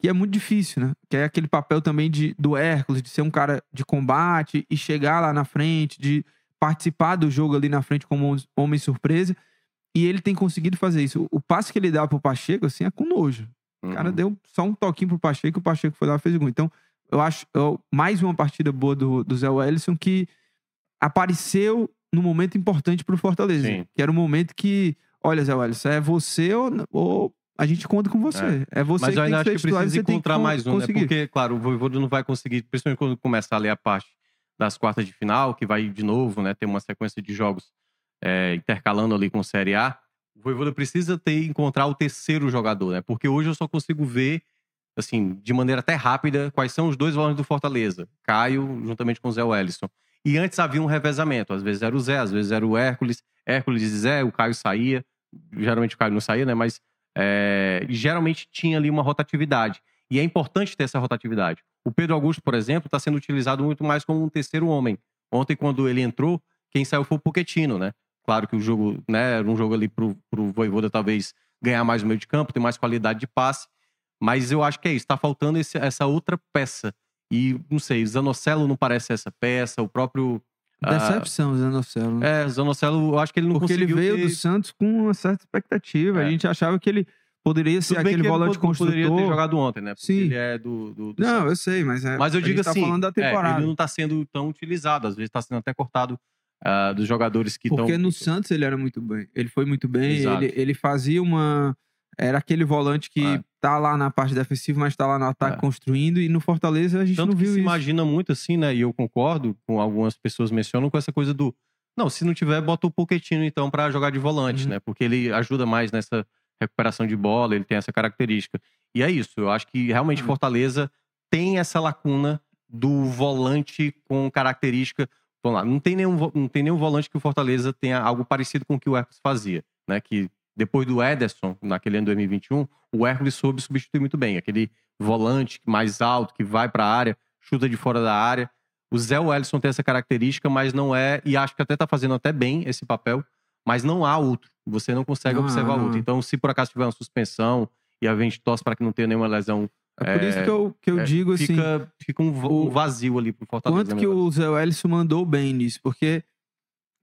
[0.00, 0.94] que é muito difícil, né?
[1.10, 4.76] Que é aquele papel também de, do Hércules, de ser um cara de combate e
[4.76, 6.24] chegar lá na frente, de
[6.58, 9.36] participar do jogo ali na frente como homem surpresa.
[9.96, 11.26] E ele tem conseguido fazer isso.
[11.30, 13.48] O passe que ele dá pro Pacheco, assim, é com nojo.
[13.82, 14.14] O cara Uhum.
[14.14, 16.48] deu só um toquinho pro Pacheco e o Pacheco foi lá e fez o gol.
[16.48, 16.70] Então,
[17.10, 20.28] eu acho eu- mais uma partida boa do, do Zé Wellison que
[21.00, 23.66] apareceu no momento importante pro Fortaleza.
[23.66, 23.86] Sim.
[23.94, 28.10] Que era o momento que, olha, Zé Wellison, é você ou, ou a gente conta
[28.10, 28.66] com você.
[28.70, 30.66] É, você Mas que eu tem ainda que acho que precisa que encontrar con- mais
[30.66, 30.80] um, né?
[30.80, 31.00] conseguir.
[31.00, 34.08] Porque, claro, o Voivoda não vai conseguir, principalmente quando começar ali a parte
[34.58, 36.52] das quartas de final, que vai de novo, né?
[36.54, 37.70] Ter uma sequência de jogos
[38.22, 39.98] é, intercalando ali com o Série A.
[40.36, 43.00] O Voivoda precisa ter encontrar o terceiro jogador, né?
[43.00, 44.42] Porque hoje eu só consigo ver,
[44.96, 48.08] assim, de maneira até rápida, quais são os dois volantes do Fortaleza.
[48.22, 49.88] Caio, juntamente com o Zé Wellison.
[50.24, 51.52] E antes havia um revezamento.
[51.52, 53.22] Às vezes era o Zé, às vezes era o Hércules.
[53.46, 55.04] Hércules e Zé, o Caio saía.
[55.56, 56.54] Geralmente o Caio não saía, né?
[56.54, 56.80] Mas
[57.16, 59.80] é, geralmente tinha ali uma rotatividade.
[60.10, 61.62] E é importante ter essa rotatividade.
[61.84, 64.98] O Pedro Augusto, por exemplo, está sendo utilizado muito mais como um terceiro homem.
[65.32, 67.92] Ontem, quando ele entrou, quem saiu foi o Poquetino, né?
[68.24, 72.02] Claro que o jogo, né, era um jogo ali pro, pro Voivoda talvez ganhar mais
[72.02, 73.66] no meio de campo, ter mais qualidade de passe.
[74.22, 76.94] Mas eu acho que é isso, tá faltando esse- essa outra peça.
[77.32, 80.42] E, não sei, Zanocelo não parece essa peça, o próprio...
[80.82, 82.18] ah, Decepção, Zé Nocelo.
[82.18, 82.42] né?
[82.44, 84.22] é, Zanocelo, eu acho que ele não Porque ele conseguiu veio ter...
[84.24, 86.22] do Santos com uma certa expectativa.
[86.22, 86.26] É.
[86.26, 87.06] A gente achava que ele
[87.42, 89.30] poderia ser aquele que ele volante pod- poderia ter construtor.
[89.32, 89.94] jogado ontem, né?
[89.94, 90.18] Porque Sim.
[90.18, 91.50] ele é do, do, do Não, Santos.
[91.50, 92.18] eu sei, mas é.
[92.18, 93.58] Mas eu digo tá assim, falando da é, temporada.
[93.58, 95.06] ele não tá sendo tão utilizado.
[95.06, 96.18] Às vezes tá sendo até cortado
[96.64, 97.84] ah, dos jogadores que estão...
[97.84, 99.26] Porque no Santos ele era muito bem.
[99.34, 100.18] Ele foi muito bem.
[100.18, 101.76] Ele, ele fazia uma.
[102.18, 103.40] Era aquele volante que É.
[103.60, 105.60] tá lá na parte defensiva, mas tá lá no ataque É.
[105.60, 106.20] construindo.
[106.20, 107.60] E no Fortaleza a gente Tanto não que viu se isso.
[107.60, 108.74] imagina muito assim, né?
[108.74, 111.54] E eu concordo com algumas pessoas mencionam com essa coisa do
[111.96, 114.70] não, se não tiver, bota o Pochettino então pra jogar de volante, Uhum.
[114.70, 114.80] né?
[114.80, 116.26] Porque ele ajuda mais nessa
[116.60, 118.60] recuperação de bola, ele tem essa característica.
[118.94, 120.26] E é isso, eu acho que realmente Uhum.
[120.26, 120.90] Fortaleza
[121.30, 125.08] tem essa lacuna do volante com característica.
[125.42, 128.64] Vamos lá, não tem nenhum, não tem nenhum volante que o Fortaleza tenha algo parecido
[128.64, 130.00] com o que o Hércules fazia, né?
[130.00, 134.36] Que depois do Ederson, naquele ano 2021, o Hércules soube substituir muito bem.
[134.36, 138.50] Aquele volante mais alto, que vai para a área, chuta de fora da área.
[138.92, 142.12] O Zé Wellison tem essa característica, mas não é, e acho que até tá fazendo
[142.12, 143.24] até bem esse papel,
[143.66, 144.50] mas não há outro.
[144.66, 145.98] Você não consegue Não observar não outro.
[145.98, 147.68] Então, se por acaso tiver uma suspensão
[148.02, 150.50] e a gente torce para que não tenha nenhuma lesão, É por isso é, que
[150.50, 151.46] eu, que eu é, digo assim.
[151.46, 152.28] fica, fica um,
[152.66, 153.80] um vazio ali pro Fortaleza.
[153.84, 155.78] Quanto né, que o Zé Wellison mandou bem nisso?
[155.82, 156.22] Porque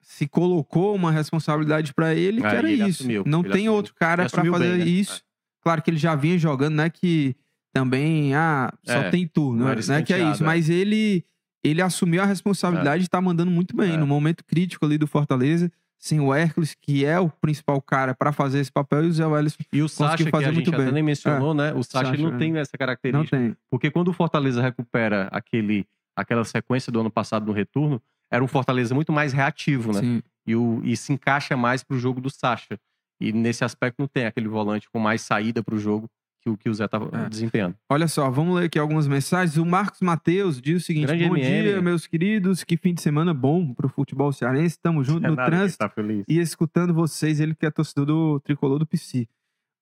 [0.01, 3.01] se colocou uma responsabilidade pra ele, que É, era ele isso.
[3.03, 3.73] assumiu, não tem assumiu.
[3.73, 4.85] outro cara assumiu fazer bem, né?
[4.85, 5.21] isso.
[5.61, 7.35] Claro que ele já vinha jogando, não é que
[7.73, 10.41] também, ah, só É, tem tu, não não, era é, não é que é isso.
[10.43, 10.45] é.
[10.45, 11.23] Mas ele,
[11.63, 13.93] ele assumiu a responsabilidade e tá mandando muito bem.
[13.93, 13.97] É.
[13.97, 18.31] No momento crítico ali do Fortaleza, sem o Hércules, que é o principal cara pra
[18.31, 21.03] fazer esse papel, e o Zé Wellison E o Sacha, que a gente até nem
[21.03, 21.73] mencionou, né?
[21.73, 22.37] O Sacha, Sacha, não é.
[22.37, 23.37] tem essa não característica.
[23.37, 23.55] tem.
[23.69, 28.47] Porque quando o Fortaleza recupera aquele, aquela sequência do ano passado no retorno, era um
[28.47, 30.01] Fortaleza muito mais reativo, né?
[30.01, 30.23] Sim.
[30.45, 32.79] E, o, e se encaixa mais pro jogo do Sacha.
[33.19, 36.09] E nesse aspecto não tem aquele volante com mais saída pro jogo
[36.47, 37.29] que o que o Zé tá É.
[37.29, 37.75] desempenhando.
[37.89, 39.57] Olha só, vamos ler aqui algumas mensagens.
[39.57, 41.63] O Marcos Matheus diz o seguinte: Grande Bom MM.
[41.63, 42.63] dia, meus queridos.
[42.63, 44.79] Que fim de semana bom pro futebol cearense.
[44.81, 45.91] Tamo junto no trânsito tá
[46.27, 47.39] e escutando vocês.
[47.39, 49.27] Ele que é torcedor do tricolor do PC.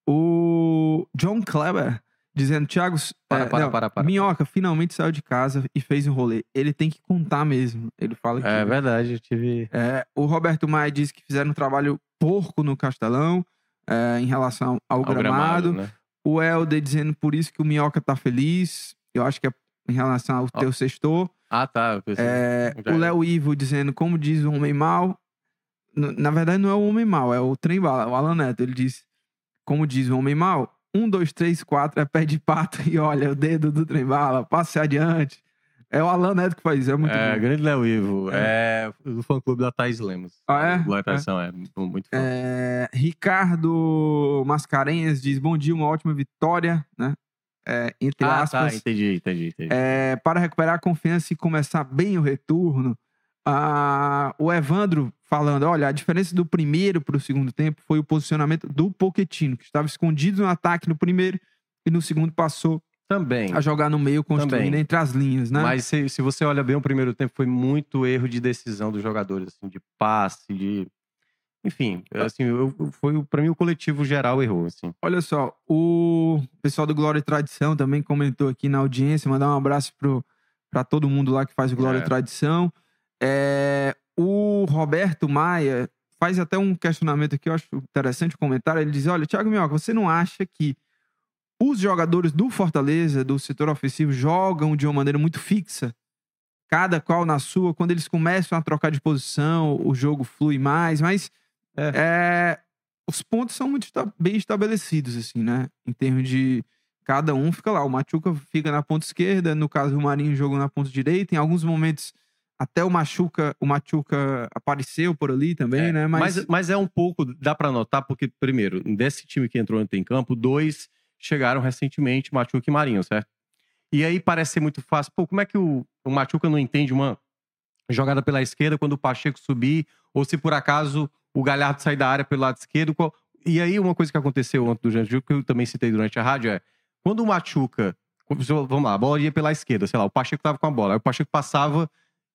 [0.07, 1.99] O John Kleber
[2.35, 2.95] dizendo: Thiago,
[3.27, 4.03] Para, é, para, não, para, para.
[4.03, 6.43] Minhoca finalmente saiu de casa e fez um rolê.
[6.53, 7.87] Ele tem que contar mesmo.
[7.99, 8.47] Ele fala que.
[8.47, 9.67] É verdade, eu tive.
[9.71, 13.45] É, o Roberto Maia diz que fizeram um trabalho porco no Castelão
[13.89, 15.73] é, em relação ao, ao gramado.
[15.73, 15.89] né?
[16.25, 18.95] O Helder dizendo por isso que o Minhoca tá feliz.
[19.13, 19.51] Eu acho que é
[19.87, 20.59] em relação ao Ó.
[20.59, 21.29] teu sextor.
[21.49, 22.01] Ah, tá.
[22.17, 22.97] É, o.
[22.97, 25.19] Léo Ivo dizendo, como diz o homem mal.
[25.95, 28.61] Na verdade, não é o homem mal, é o trem bala, o Alan Neto.
[28.61, 29.05] Ele diz,
[29.63, 33.31] como diz o homem mal, um, dois, três, quatro é pé de pato e olha
[33.31, 35.44] o dedo do trem bala, passe adiante.
[35.91, 37.41] É o Alan Neto que faz isso, é muito É, bom.
[37.41, 38.29] grande Léo Ivo.
[38.31, 38.91] É.
[39.03, 40.33] do fã clube da Thaís Lemos.
[40.47, 40.77] Ah, é?
[40.79, 41.03] Boa É.
[41.03, 41.51] tradição, é.
[41.51, 42.17] Muito fã.
[42.17, 47.13] É, Ricardo Mascarenhas diz, bom dia, uma ótima vitória, né?
[47.67, 48.71] É, entre ah, aspas.
[48.71, 48.77] tá.
[48.77, 49.69] Entendi, entendi, entendi.
[49.71, 52.95] É, para recuperar a confiança e começar bem o retorno,
[53.45, 58.03] a- o Evandro falando: olha, a diferença do primeiro para o segundo tempo foi o
[58.03, 61.39] posicionamento do Poquetino, que estava escondido no ataque no primeiro
[61.85, 63.53] e no segundo passou Também.
[63.53, 64.79] a jogar no meio, construindo Também.
[64.81, 65.61] entre as linhas, né?
[65.61, 69.03] Mas se, se você olha bem o primeiro tempo, foi muito erro de decisão dos
[69.03, 70.87] jogadores, assim, de passe, de.
[71.63, 74.93] Enfim, assim, eu, eu- foi para mim o coletivo geral errou, assim.
[75.01, 79.57] Olha só, o pessoal do Glória e Tradição também comentou aqui na audiência, mandar um
[79.57, 79.91] abraço
[80.71, 82.01] para todo mundo lá que faz o Glória É.
[82.01, 82.71] e Tradição.
[83.21, 85.89] É, o Roberto Maia
[86.19, 88.81] faz até um questionamento aqui, eu acho interessante o comentário.
[88.81, 90.75] Ele diz: Olha, Thiago Minhoca, você não acha que
[91.61, 95.95] os jogadores do Fortaleza, do setor ofensivo, jogam de uma maneira muito fixa?
[96.67, 100.99] Cada qual na sua, quando eles começam a trocar de posição, o jogo flui mais,
[100.99, 101.31] mas
[101.77, 102.59] é,
[103.07, 103.87] os pontos são muito
[104.19, 105.69] bem estabelecidos, assim, né?
[105.85, 106.63] Em termos de
[107.03, 107.83] cada um fica lá.
[107.85, 111.35] O Machuca fica na ponta esquerda, no caso o Marinho joga na ponta direita.
[111.35, 112.13] Em alguns momentos,
[112.59, 116.07] até o Machuca, o Machuca apareceu por ali também, É, né?
[116.07, 119.79] Mas, Mas, mas é um pouco, dá pra notar, porque, primeiro, desse time que entrou
[119.79, 120.89] ontem em campo, dois
[121.25, 123.27] chegaram recentemente, Machuca e Marinho, certo?
[123.91, 125.11] E aí parece ser muito fácil.
[125.15, 127.17] Pô, como é que o, o Machuca não entende uma
[127.89, 132.07] jogada pela esquerda quando o Pacheco subir, ou se por acaso o Galhardo sair da
[132.07, 132.93] área pelo lado esquerdo?
[132.95, 133.13] qual-
[133.45, 136.23] E aí, uma coisa que aconteceu ontem durante o que eu também citei durante a
[136.23, 136.61] rádio, é
[137.03, 137.95] quando o Machuca.
[138.27, 140.93] Vamos lá, a bola ia pela esquerda, sei lá, o Pacheco tava com a bola,
[140.95, 141.87] aí o Pacheco passava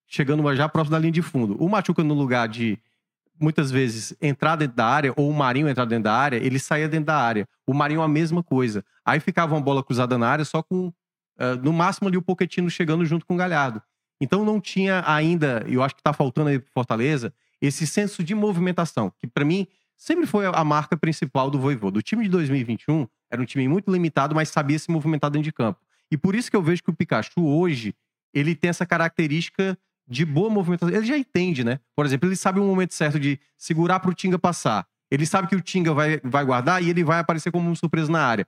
[0.07, 1.57] chegando já próximo da linha de fundo.
[1.61, 2.79] O Machuca, no lugar de
[3.41, 6.89] muitas vezes entrar dentro da área, ou o Marinho entrar dentro da área, ele saía
[6.89, 7.49] dentro da área.
[7.67, 8.85] O Marinho a mesma coisa.
[9.05, 10.93] Aí ficava uma bola cruzada na área, só com,
[11.39, 13.83] eh, no máximo ali, o Poquetino chegando junto com o Galhardo.
[14.21, 18.35] Então não tinha ainda, eu acho que tá faltando aí pro Fortaleza, esse senso de
[18.35, 19.67] movimentação, que pra mim
[19.97, 21.91] sempre foi a marca principal do Voivô.
[21.91, 25.53] Do time de 2021, era um time muito limitado, mas sabia se movimentar dentro de
[25.53, 25.81] campo.
[26.11, 27.95] E por isso que eu vejo que o Pikachu hoje,
[28.35, 29.79] ele tem essa característica
[30.11, 30.95] de boa movimentação.
[30.95, 31.79] Ele já entende, né?
[31.95, 34.87] Por exemplo, ele sabe o momento certo de segurar pro Tinga passar.
[35.11, 38.11] Ele sabe que o Tinga vai, vai guardar e ele vai aparecer como uma surpresa
[38.11, 38.47] na área.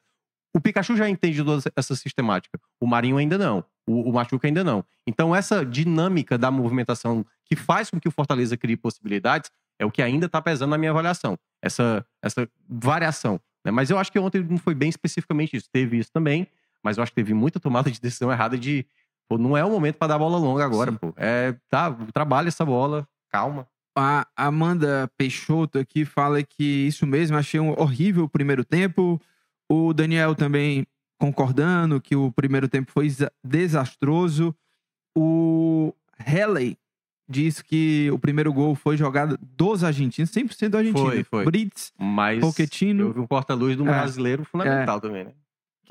[0.55, 2.59] O Pikachu já entende toda essa sistemática.
[2.81, 3.65] O Marinho ainda não.
[3.87, 4.85] O, o Machuca ainda não.
[5.07, 9.91] Então, essa dinâmica da movimentação que faz com que o Fortaleza crie possibilidades é o
[9.91, 11.39] que ainda tá pesando na minha avaliação.
[11.63, 13.41] Essa, essa variação.
[13.65, 13.71] né?
[13.71, 15.69] Mas eu acho que ontem não foi bem especificamente isso.
[15.73, 16.47] Teve isso também,
[16.83, 18.85] mas eu acho que teve muita tomada de decisão errada de.
[19.33, 20.99] Pô, não é o momento para dar bola longa agora, Sim.
[20.99, 21.15] pô.
[21.17, 23.67] É, tá, trabalha essa bola, calma.
[23.97, 29.21] a Amanda Peixoto aqui fala que isso mesmo, achei um horrível o primeiro tempo.
[29.71, 30.87] O Daniel também
[31.19, 34.55] concordando que o primeiro tempo foi desa- desastroso.
[35.17, 35.95] O
[36.27, 36.77] Helley
[37.29, 41.07] diz que o primeiro gol foi jogado dos argentinos, 100% do argentino.
[41.07, 41.45] Foi, foi.
[41.45, 43.13] Brits, Mas Pochettino.
[43.13, 43.87] vi um porta-luz do É.
[43.87, 45.33] brasileiro fundamental também, né?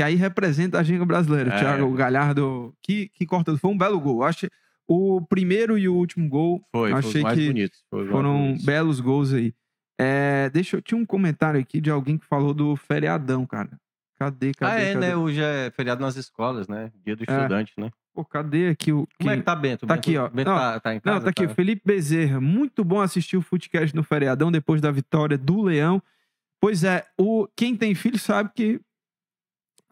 [0.02, 1.54] Que aí representa a ginga brasileira.
[1.54, 1.60] É.
[1.60, 3.56] Thiago Galhardo, que, que corta.
[3.58, 4.24] Foi um belo gol.
[4.24, 4.48] Acho
[4.88, 7.84] o primeiro e o último gol Foi, foi Achei mais que bonitos.
[7.90, 8.66] Foi foram bonitos.
[8.66, 9.54] belos gols aí.
[10.00, 10.82] É, deixa eu.
[10.82, 13.70] Tinha um comentário aqui de alguém que falou do feriadão, cara.
[14.18, 14.72] Cadê, cadê?
[14.74, 15.08] Ah, é, cadê?
[15.08, 15.16] né?
[15.16, 16.92] Hoje é feriado nas escolas, né?
[17.06, 17.32] Dia do É.
[17.36, 17.92] estudante, né?
[18.14, 19.08] Pô, cadê aqui o.
[19.20, 19.86] Como é que tá Bento?
[19.86, 20.28] Tá Bento- aqui, ó.
[20.30, 21.16] Bento Não, tá, tá em casa?
[21.18, 21.48] Não, tá aqui.
[21.54, 22.42] Felipe Bezerra.
[22.42, 26.02] Muito bom assistir o Footcast no feriadão depois da vitória do Leão.
[26.60, 28.82] Pois é, o, quem tem filho sabe que.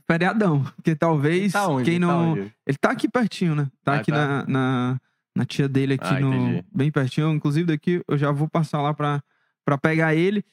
[0.10, 0.64] Feriadão.
[0.76, 1.52] Porque talvez.
[1.52, 1.90] Tá onde?
[1.90, 2.32] quem Tá não.
[2.32, 2.52] onde?
[2.66, 3.68] Ele tá aqui pertinho, né?
[3.84, 4.18] Tá Ah, aqui tá.
[4.28, 5.02] Na, na,
[5.36, 6.34] na tia dele aqui Ah, no.
[6.34, 6.66] entendi.
[6.74, 7.32] Bem pertinho.
[7.32, 9.22] Inclusive, daqui eu já vou passar lá pra,
[9.64, 10.44] pra pegar ele.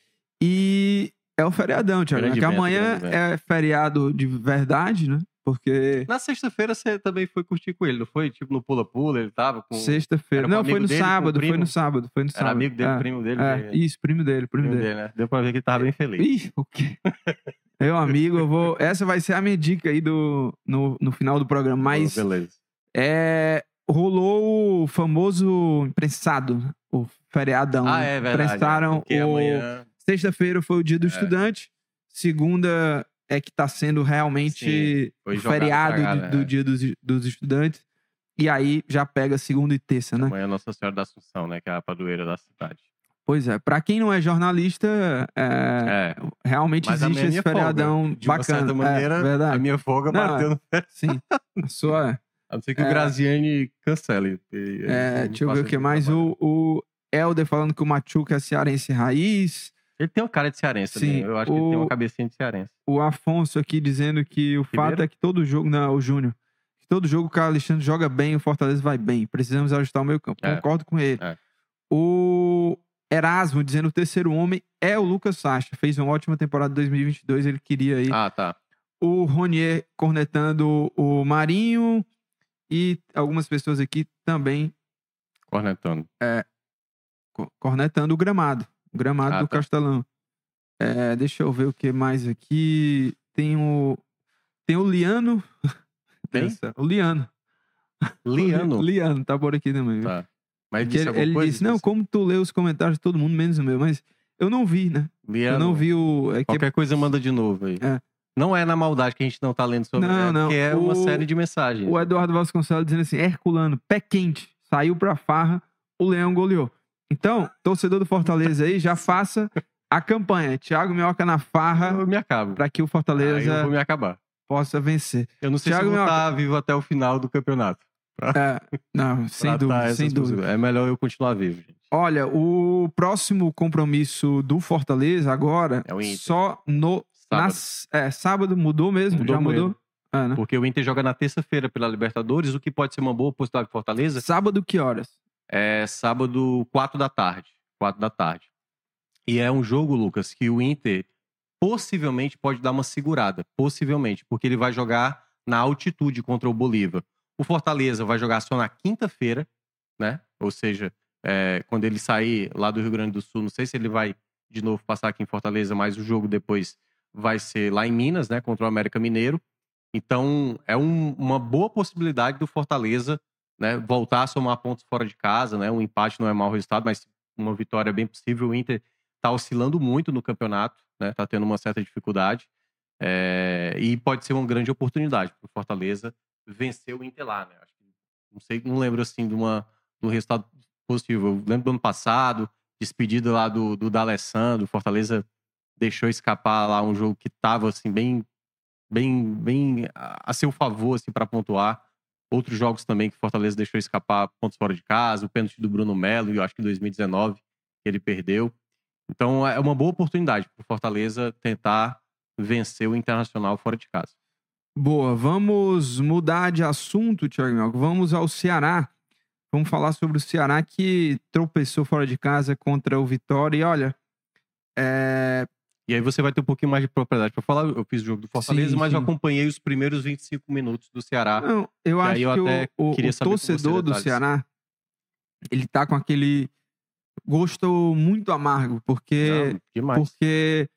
[0.42, 2.22] E é o feriadão, Thiago.
[2.24, 5.18] Grande Que evento, amanhã é feriado de verdade, né?
[5.46, 6.04] Porque.
[6.08, 8.30] Na sexta-feira você também foi curtir com ele, não foi?
[8.30, 9.76] Tipo no pula-pula, ele tava com.
[9.76, 10.46] Sexta-feira.
[10.46, 12.52] era Não, foi no dele, sábado, foi no sábado, foi no Era sábado.
[12.56, 13.40] amigo dele, é, primo dele.
[13.40, 13.70] é, né?
[13.72, 14.94] isso, primo dele, primo, Primo dele.
[14.94, 15.12] dele, né?
[15.14, 16.44] Deu pra ver que ele tava bem feliz.
[16.46, 16.98] Ih, o quê?
[17.80, 18.76] Meu amigo, eu vou.
[18.80, 21.80] Essa vai ser a minha dica aí do, no, no final do programa.
[21.80, 22.48] Mas Pô, Beleza.
[22.96, 27.86] é, rolou o famoso imprensado, o feriadão.
[27.86, 28.48] Ah, é verdade.
[28.50, 29.30] Prestaram Porque o.
[29.30, 29.86] amanhã.
[29.98, 31.08] Sexta-feira foi o dia do É.
[31.08, 31.70] estudante.
[32.08, 36.44] Segunda é que tá sendo realmente jogado, feriado de- do é.
[36.44, 37.84] dia dos, dos estudantes.
[38.38, 40.26] E aí já pega segunda e terça, né?
[40.26, 41.60] Amanhã é Nossa Senhora da Assunção, né?
[41.60, 42.78] Que é a padroeira da cidade.
[43.24, 43.58] Pois é.
[43.58, 44.86] Pra quem não é jornalista,
[45.34, 46.16] é, É.
[46.48, 48.58] realmente existe esse minha folga, feriadão De bacana.
[48.58, 50.84] certa maneira, é, a minha folga Não, bateu no pé.
[50.90, 51.18] Sim.
[51.32, 52.20] A sua.
[52.48, 52.84] A não ser que É.
[52.86, 54.38] o Graziani cancele.
[54.52, 56.08] E- É, deixa eu ver o que mais.
[56.08, 56.80] O, o
[57.12, 59.72] Helder falando que o Machuca é cearense raiz.
[59.98, 61.20] Ele tem uma cara de cearense Sim.
[61.20, 62.70] Eu acho que ele tem o- uma cabecinha de cearense.
[62.86, 65.02] O Afonso aqui dizendo que o fato Ribeiro?
[65.02, 65.68] é que todo jogo.
[65.70, 66.34] Não, o Júnior.
[66.80, 69.26] Que todo jogo o Alexandre joga bem, o Fortaleza vai bem.
[69.26, 70.38] Precisamos ajustar o meio campo.
[70.44, 70.54] É.
[70.56, 71.18] Concordo com ele.
[71.22, 71.36] É.
[71.90, 72.76] O
[73.10, 75.74] Erasmo dizendo que o terceiro homem é o Lucas Sacha.
[75.76, 77.46] Fez uma ótima temporada de 2022.
[77.46, 78.08] Ele queria aí.
[78.12, 78.54] Ah, tá.
[79.00, 82.04] o Ronier cornetando o Marinho
[82.70, 84.72] e algumas pessoas aqui também
[85.48, 86.06] Cornetando.
[87.32, 88.66] co- cornetando o gramado.
[88.96, 89.56] Gramado Ah, do tá.
[89.58, 90.04] Castelão.
[90.80, 93.14] É, deixa eu ver o que mais aqui.
[93.34, 93.96] Tem o.
[94.66, 95.42] Tem o Liano.
[96.32, 97.28] Essa- O Liano.
[98.26, 98.82] Liano.
[98.82, 100.00] Liano, tá por aqui também.
[100.00, 100.08] viu?
[100.08, 100.26] Tá.
[100.70, 101.50] Mas disse ele coisa?
[101.52, 103.78] disse: Não, como tu lê os comentários de todo mundo, menos o meu.
[103.78, 104.02] Mas
[104.38, 105.08] eu não vi, né?
[105.28, 105.56] Liano.
[105.56, 106.32] Eu não vi o.
[106.34, 107.78] É que Qualquer coisa manda de novo aí.
[107.80, 108.00] É.
[108.38, 110.50] Não é na maldade que a gente não tá lendo sobre Não, é não.
[110.52, 111.88] é uma O- série de mensagens.
[111.88, 115.62] o Eduardo Vasconcelos dizendo assim: Herculano, pé quente, saiu pra farra,
[115.98, 116.70] o Leão goleou.
[117.10, 119.50] Então, torcedor do Fortaleza aí, já faça
[119.90, 120.58] a campanha.
[120.58, 122.54] Thiago Minhoca na farra Eu me acabo.
[122.54, 124.18] pra que o Aí eu Fortaleza vou me acabar.
[124.48, 125.28] possa vencer.
[125.40, 126.12] Eu não sei Thiago se eu vou Minhoca.
[126.26, 127.84] estar vivo até o final do campeonato.
[128.34, 128.60] É,
[128.94, 130.36] não, sem Pra dúvida, tá sem dúvida.
[130.38, 130.54] coisas.
[130.54, 131.76] É melhor eu continuar vivo, gente.
[131.92, 136.18] Olha, o próximo compromisso do Fortaleza agora, É o Inter.
[136.18, 137.44] só no Sábado.
[137.46, 139.20] nas- é, sábado mudou mesmo?
[139.20, 139.62] Mudou Já mudou?
[139.68, 139.76] mesmo.
[140.12, 140.34] É, né?
[140.34, 143.68] Porque o Inter joga na terça-feira pela Libertadores, o que pode ser uma boa possibilidade
[143.68, 144.20] de Fortaleza.
[144.20, 145.08] Sábado que horas?
[145.50, 147.50] É sábado, 4 da tarde.
[147.78, 148.46] 4 da tarde.
[149.28, 151.04] E é um jogo, Lucas, que o Inter
[151.60, 153.44] possivelmente pode dar uma segurada.
[153.56, 154.24] Possivelmente.
[154.24, 157.02] Porque ele vai jogar na altitude contra o Bolívar.
[157.38, 159.46] O Fortaleza vai jogar só na quinta-feira,
[159.98, 160.20] né?
[160.40, 160.92] Ou seja,
[161.24, 164.14] é, quando ele sair lá do Rio Grande do Sul, não sei se ele vai
[164.50, 166.76] de novo passar aqui em Fortaleza, mas o jogo depois
[167.12, 168.40] vai ser lá em Minas, né?
[168.40, 169.40] Contra o América Mineiro.
[169.94, 173.20] Então, é um- uma boa possibilidade do Fortaleza
[173.58, 175.70] né, voltar a somar pontos fora de casa, né?
[175.70, 178.48] Um empate não é mau resultado, mas uma vitória é bem possível.
[178.48, 178.82] O Inter
[179.16, 181.12] está oscilando muito no campeonato, né?
[181.12, 182.48] Tá tendo uma certa dificuldade.
[183.00, 186.14] É, e pode ser uma grande oportunidade para o Fortaleza
[186.46, 187.54] vencer o Inter lá, né?
[188.32, 189.66] Não sei, não lembro assim de, uma,
[190.00, 190.44] de um resultado
[190.86, 191.26] positivo.
[191.28, 192.48] Eu lembro do ano passado,
[192.80, 195.24] despedida lá do, do D'Alessandro, o Fortaleza
[195.76, 198.24] deixou escapar lá um jogo que estava assim bem
[198.90, 201.82] bem bem a seu favor assim para pontuar.
[202.30, 205.94] Outros jogos também que Fortaleza deixou escapar pontos fora de casa, o pênalti do Bruno
[205.94, 208.52] Melo, eu acho que em 2019 que ele perdeu.
[209.08, 212.00] Então é uma boa oportunidade para o Fortaleza tentar
[212.38, 214.12] vencer o Internacional fora de casa.
[214.76, 217.78] Boa, vamos mudar de assunto, Thiago.
[217.78, 218.90] Vamos ao Ceará.
[219.52, 223.56] Vamos falar sobre o Ceará que tropeçou fora de casa contra o Vitória.
[223.56, 223.96] E olha,
[224.78, 225.46] é,
[225.88, 227.62] E aí você vai ter um pouquinho mais de propriedade para falar.
[227.68, 229.02] Eu fiz o jogo do Fortaleza, Sim, mas eu sim.
[229.04, 231.40] acompanhei os primeiros 25 minutos do Ceará.
[231.40, 233.94] não, eu acho eu que o, o- torcedor do.
[233.94, 234.44] Ceará,
[235.50, 236.50] ele tá com aquele
[237.24, 239.60] gosto muito amargo, porque Não,
[240.02, 240.68] porque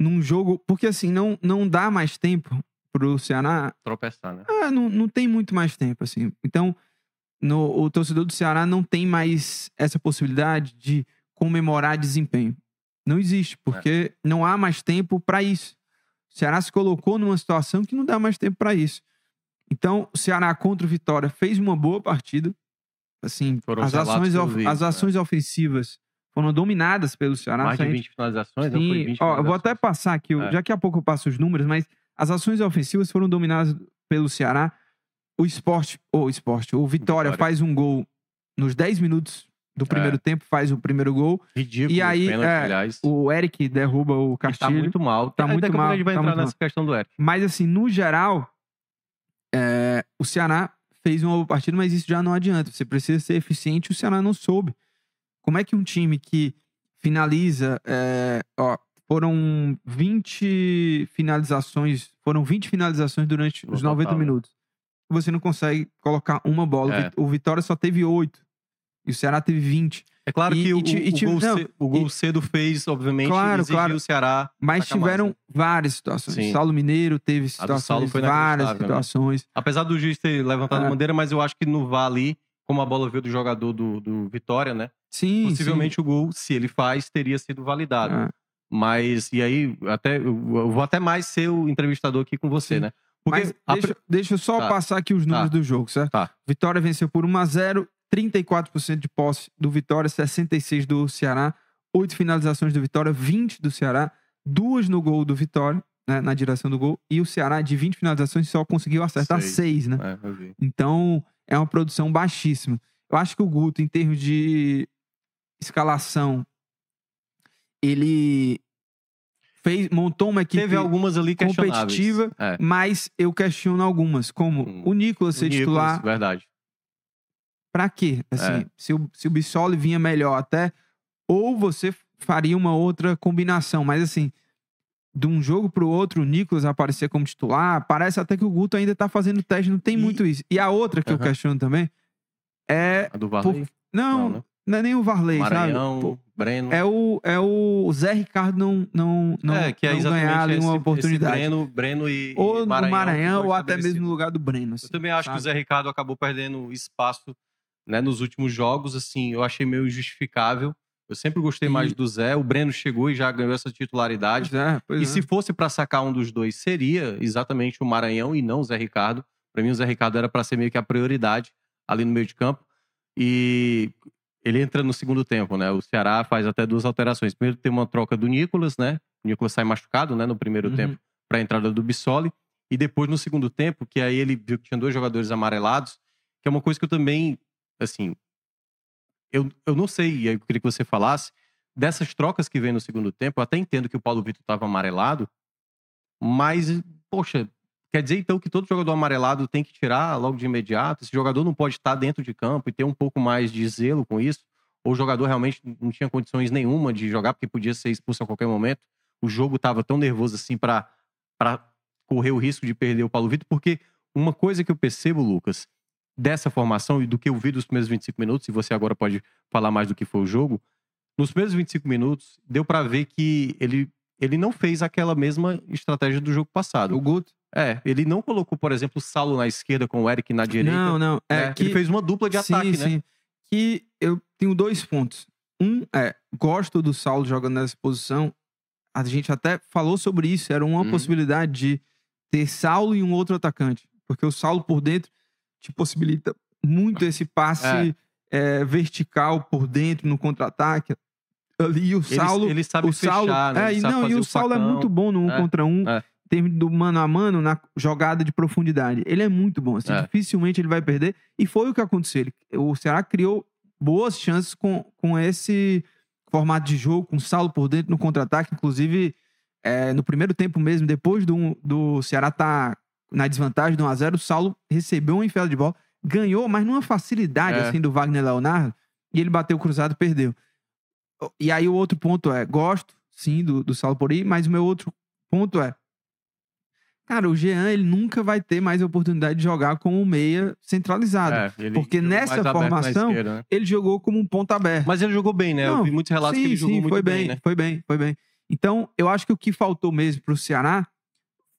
[0.00, 2.58] num jogo, porque assim, não não dá mais tempo
[2.92, 4.44] pro Ceará Tropeçar, né?
[4.48, 6.32] Ah, não, não tem muito mais tempo, assim.
[6.44, 6.74] Então,
[7.40, 12.56] no- o torcedor do Ceará não tem mais essa possibilidade de comemorar desempenho.
[13.06, 15.74] Não existe, porque não há mais tempo para isso.
[16.32, 19.02] O Ceará se colocou numa situação que não dá mais tempo para isso.
[19.70, 22.54] Então, o Ceará contra o Vitória fez uma boa partida.
[23.22, 24.86] Assim, Foram as ações, que vi, as né?
[24.86, 25.98] ações ofensivas
[26.32, 27.64] foram dominadas pelo Ceará.
[27.64, 30.34] Mais de Saindo- 20 finalizações, não foi Sim, 20 ó, eu vou até passar aqui,
[30.34, 30.50] É.
[30.50, 31.86] daqui a pouco eu passo os números, mas
[32.16, 33.76] as ações ofensivas foram dominadas
[34.08, 34.72] pelo Ceará.
[35.38, 37.38] O esporte, o esporte, o Vitória, Vitória.
[37.38, 38.06] faz um gol
[38.56, 39.48] nos 10 minutos
[39.80, 40.18] do primeiro É.
[40.18, 41.42] tempo, faz o primeiro gol.
[41.56, 41.92] Ridículo.
[41.92, 43.00] E aí, pênalti, é, aliás.
[43.02, 44.78] O Eric derruba o E Tá Castilho.
[44.78, 45.30] muito mal.
[45.30, 47.10] Tá Aí muito mal, A gente vai tá entrar nessa questão do Eric.
[47.18, 48.48] Mas assim, no geral,
[49.54, 50.72] é, o Ceará
[51.02, 52.70] fez uma boa partida, mas isso já não adianta.
[52.70, 54.74] Você precisa ser eficiente, o Ceará não soube.
[55.42, 56.54] Como é que um time que
[56.98, 58.76] finaliza, é, ó,
[59.08, 64.24] foram 20 finalizações, foram 20 finalizações durante os 90 total, né?
[64.24, 64.50] minutos.
[65.10, 66.90] Você não consegue colocar uma bola.
[66.90, 67.10] O É.
[67.16, 68.40] O Vitória só teve 8.
[69.06, 70.04] E o Ceará teve 20.
[70.26, 72.86] É claro E- que e o, e o gol, não, ce- o gol cedo fez,
[72.86, 73.94] obviamente, Claro, claro.
[73.94, 74.50] o Ceará.
[74.60, 75.34] Mas sacar mais, tiveram né?
[75.52, 76.34] várias situações.
[76.34, 76.52] Sim.
[76.52, 78.74] Saulo Mineiro teve situações, várias né?
[78.78, 79.46] situações.
[79.54, 80.86] Apesar do juiz ter levantado É.
[80.86, 82.36] a bandeira, mas eu acho que no VAR ali,
[82.68, 84.90] como a bola veio do jogador do, do Vitória, né?
[85.10, 88.14] Sim, Possivelmente o gol, se ele faz, teria sido validado.
[88.14, 88.20] sim.
[88.24, 88.28] É.
[88.72, 92.74] Mas, e aí, até, eu eu vou até mais ser o entrevistador aqui com você,
[92.76, 92.80] Sim.
[92.82, 92.92] né?
[93.24, 94.68] Porque Mas a deixa, deixa eu só Tá.
[94.68, 95.56] passar aqui os números Tá.
[95.58, 96.12] do jogo, certo?
[96.12, 96.30] Tá.
[96.46, 101.54] Vitória venceu por 1x0, 34% de posse do Vitória, 66% do Ceará,
[101.94, 104.10] 8 finalizações do Vitória, 20 do Ceará,
[104.44, 107.96] duas no gol do Vitória, né, na direção do gol, e o Ceará, de 20
[107.96, 109.54] finalizações, só conseguiu acertar Seis.
[109.54, 109.98] 6, né?
[110.02, 110.54] É.
[110.60, 112.80] Então, é uma produção baixíssima.
[113.10, 114.88] Eu acho que o Guto, em termos de
[115.60, 116.44] escalação,
[117.82, 118.60] ele
[119.62, 122.56] fez, montou uma equipe Teve algumas ali competitiva, É.
[122.60, 124.82] mas eu questiono algumas, como Hum.
[124.86, 126.46] o Nicolas ser O Nicolas, titular, Verdade.
[127.72, 128.24] Pra quê?
[128.30, 128.66] Assim, É.
[128.76, 130.72] se, o, se o Bissoli vinha melhor até,
[131.28, 134.32] ou você faria uma outra combinação, mas assim,
[135.14, 138.76] de um jogo pro outro, o Nicolas aparecer como titular, parece até que o Guto
[138.76, 140.42] ainda tá fazendo teste, não tem E- muito isso.
[140.50, 141.24] E a outra que eu Aham.
[141.24, 141.90] questiono também
[142.70, 143.66] é A do Varley.
[143.92, 144.44] Não, né?
[144.66, 146.18] não é nem o Varley, Maranhão, sabe?
[146.36, 146.72] Breno.
[146.72, 150.58] É o, é o Zé Ricardo não, não, não, é, que é não ganhar ali
[150.58, 151.32] uma oportunidade.
[151.36, 154.74] Breno, Breno e, ou e no Maranhão, Maranhão, ou até mesmo no lugar do Breno.
[154.76, 155.42] assim, Eu também acho que o sabe?
[155.42, 157.36] Zé Ricardo acabou perdendo espaço
[157.90, 158.94] né, nos últimos jogos.
[158.96, 160.74] Assim, eu achei meio injustificável.
[161.08, 162.36] Eu sempre gostei E- mais do Zé.
[162.36, 164.50] O Breno chegou e já ganhou essa titularidade.
[164.50, 165.06] Pois é, pois E é.
[165.06, 168.76] se fosse para sacar um dos dois, seria exatamente o Maranhão e não o Zé
[168.76, 169.24] Ricardo.
[169.52, 171.52] Para mim, o Zé Ricardo era para ser meio que a prioridade
[171.88, 172.64] ali no meio de campo.
[173.16, 173.90] E
[174.44, 175.70] ele entra no segundo tempo, né?
[175.70, 177.34] O Ceará faz até duas alterações.
[177.34, 178.98] Primeiro tem uma troca do Nicolas, né?
[179.24, 180.24] O Nicolas sai machucado, né?
[180.26, 180.76] No primeiro Uhum.
[180.76, 182.32] tempo para a entrada do Bissoli.
[182.70, 185.98] E depois no segundo tempo, que aí ele viu que tinha dois jogadores amarelados,
[186.40, 187.36] que é uma coisa que eu também,
[187.84, 188.14] assim,
[189.32, 191.32] eu, eu não sei, e eu queria que você falasse,
[191.76, 194.64] dessas trocas que vem no segundo tempo, eu até entendo que o Paulo Vitor estava
[194.64, 195.28] amarelado,
[196.22, 197.48] mas, poxa,
[197.92, 201.04] quer dizer então que todo jogador amarelado tem que tirar logo de imediato?
[201.04, 204.04] Esse jogador não pode estar dentro de campo e ter um pouco mais de zelo
[204.04, 204.44] com isso?
[204.84, 208.26] Ou o jogador realmente não tinha condições nenhuma de jogar porque podia ser expulso a
[208.26, 208.80] qualquer momento?
[209.22, 210.88] O jogo estava tão nervoso assim para
[212.06, 213.46] correr o risco de perder o Paulo Vitor?
[213.48, 213.78] Porque
[214.14, 215.66] uma coisa que eu percebo, Lucas,
[216.16, 219.22] dessa formação e do que eu vi dos primeiros 25 minutos, e você agora pode
[219.50, 220.60] falar mais do que foi o jogo,
[221.18, 223.88] nos primeiros 25 minutos, deu para ver que ele,
[224.20, 226.96] ele não fez aquela mesma estratégia do jogo passado.
[226.96, 227.32] O Guto?
[227.54, 230.70] É, ele não colocou, por exemplo, o Saulo na esquerda com o Eric na direita.
[230.76, 231.20] Não, não.
[231.28, 231.52] É né?
[231.52, 231.64] que...
[231.64, 232.88] Ele fez uma dupla de sim, ataque, né?
[232.88, 233.02] sim.
[233.50, 235.26] Que eu tenho dois pontos.
[235.60, 238.32] Um é, gosto do Saulo jogando nessa posição.
[238.94, 240.52] A gente até falou sobre isso.
[240.52, 240.90] Era uma Uhum.
[240.90, 241.80] possibilidade de
[242.30, 243.88] ter Saulo e um outro atacante.
[244.06, 245.10] Porque o Saulo por dentro
[245.60, 246.34] te possibilita
[246.64, 247.94] muito esse passe
[248.30, 250.94] é, vertical por dentro no contra-ataque.
[251.58, 252.48] Ali o Ele, Saulo.
[252.48, 253.64] ele sabe o Saulo, fechar, né?
[253.66, 254.72] é, Ele e não, e fazer o Saulo é facão.
[254.72, 255.98] muito bom no um É, contra um, é.
[255.98, 259.02] em termos do mano a mano, na jogada de profundidade.
[259.04, 260.02] Ele é muito bom, assim, É.
[260.02, 261.14] dificilmente ele vai perder.
[261.38, 262.22] E foi o que aconteceu.
[262.22, 263.44] Ele, o Ceará criou
[263.78, 265.84] boas chances com, com esse
[266.30, 268.54] formato de jogo, com o Saulo por dentro no contra-ataque.
[268.54, 269.14] Inclusive,
[269.62, 272.78] é, no primeiro tempo mesmo, depois do, do Ceará estar
[273.12, 277.58] na desvantagem do 1x0, o Saulo recebeu uma enfiada de bola, ganhou, mas numa facilidade
[277.58, 277.62] É.
[277.68, 278.74] assim do Wagner Leonardo,
[279.12, 280.34] e ele bateu o cruzado e perdeu.
[281.38, 284.50] E aí o outro ponto é, gosto sim do, do Saulo por aí, mas o
[284.50, 284.92] meu outro
[285.30, 285.74] ponto é,
[287.04, 290.56] cara, o Jean ele nunca vai ter mais a oportunidade de jogar como um meia
[290.60, 291.34] centralizado.
[291.34, 293.44] É, ele Porque nessa formação, esquerda, né?
[293.50, 294.86] Ele jogou como um ponta aberto.
[294.86, 295.66] Mas ele jogou bem, né?
[295.66, 297.38] eu Não, vi muitos relatos que ele jogou muito foi bem, bem, né?
[297.42, 298.16] foi bem, foi bem.
[298.48, 300.86] Então, eu acho que o que faltou mesmo pro Ceará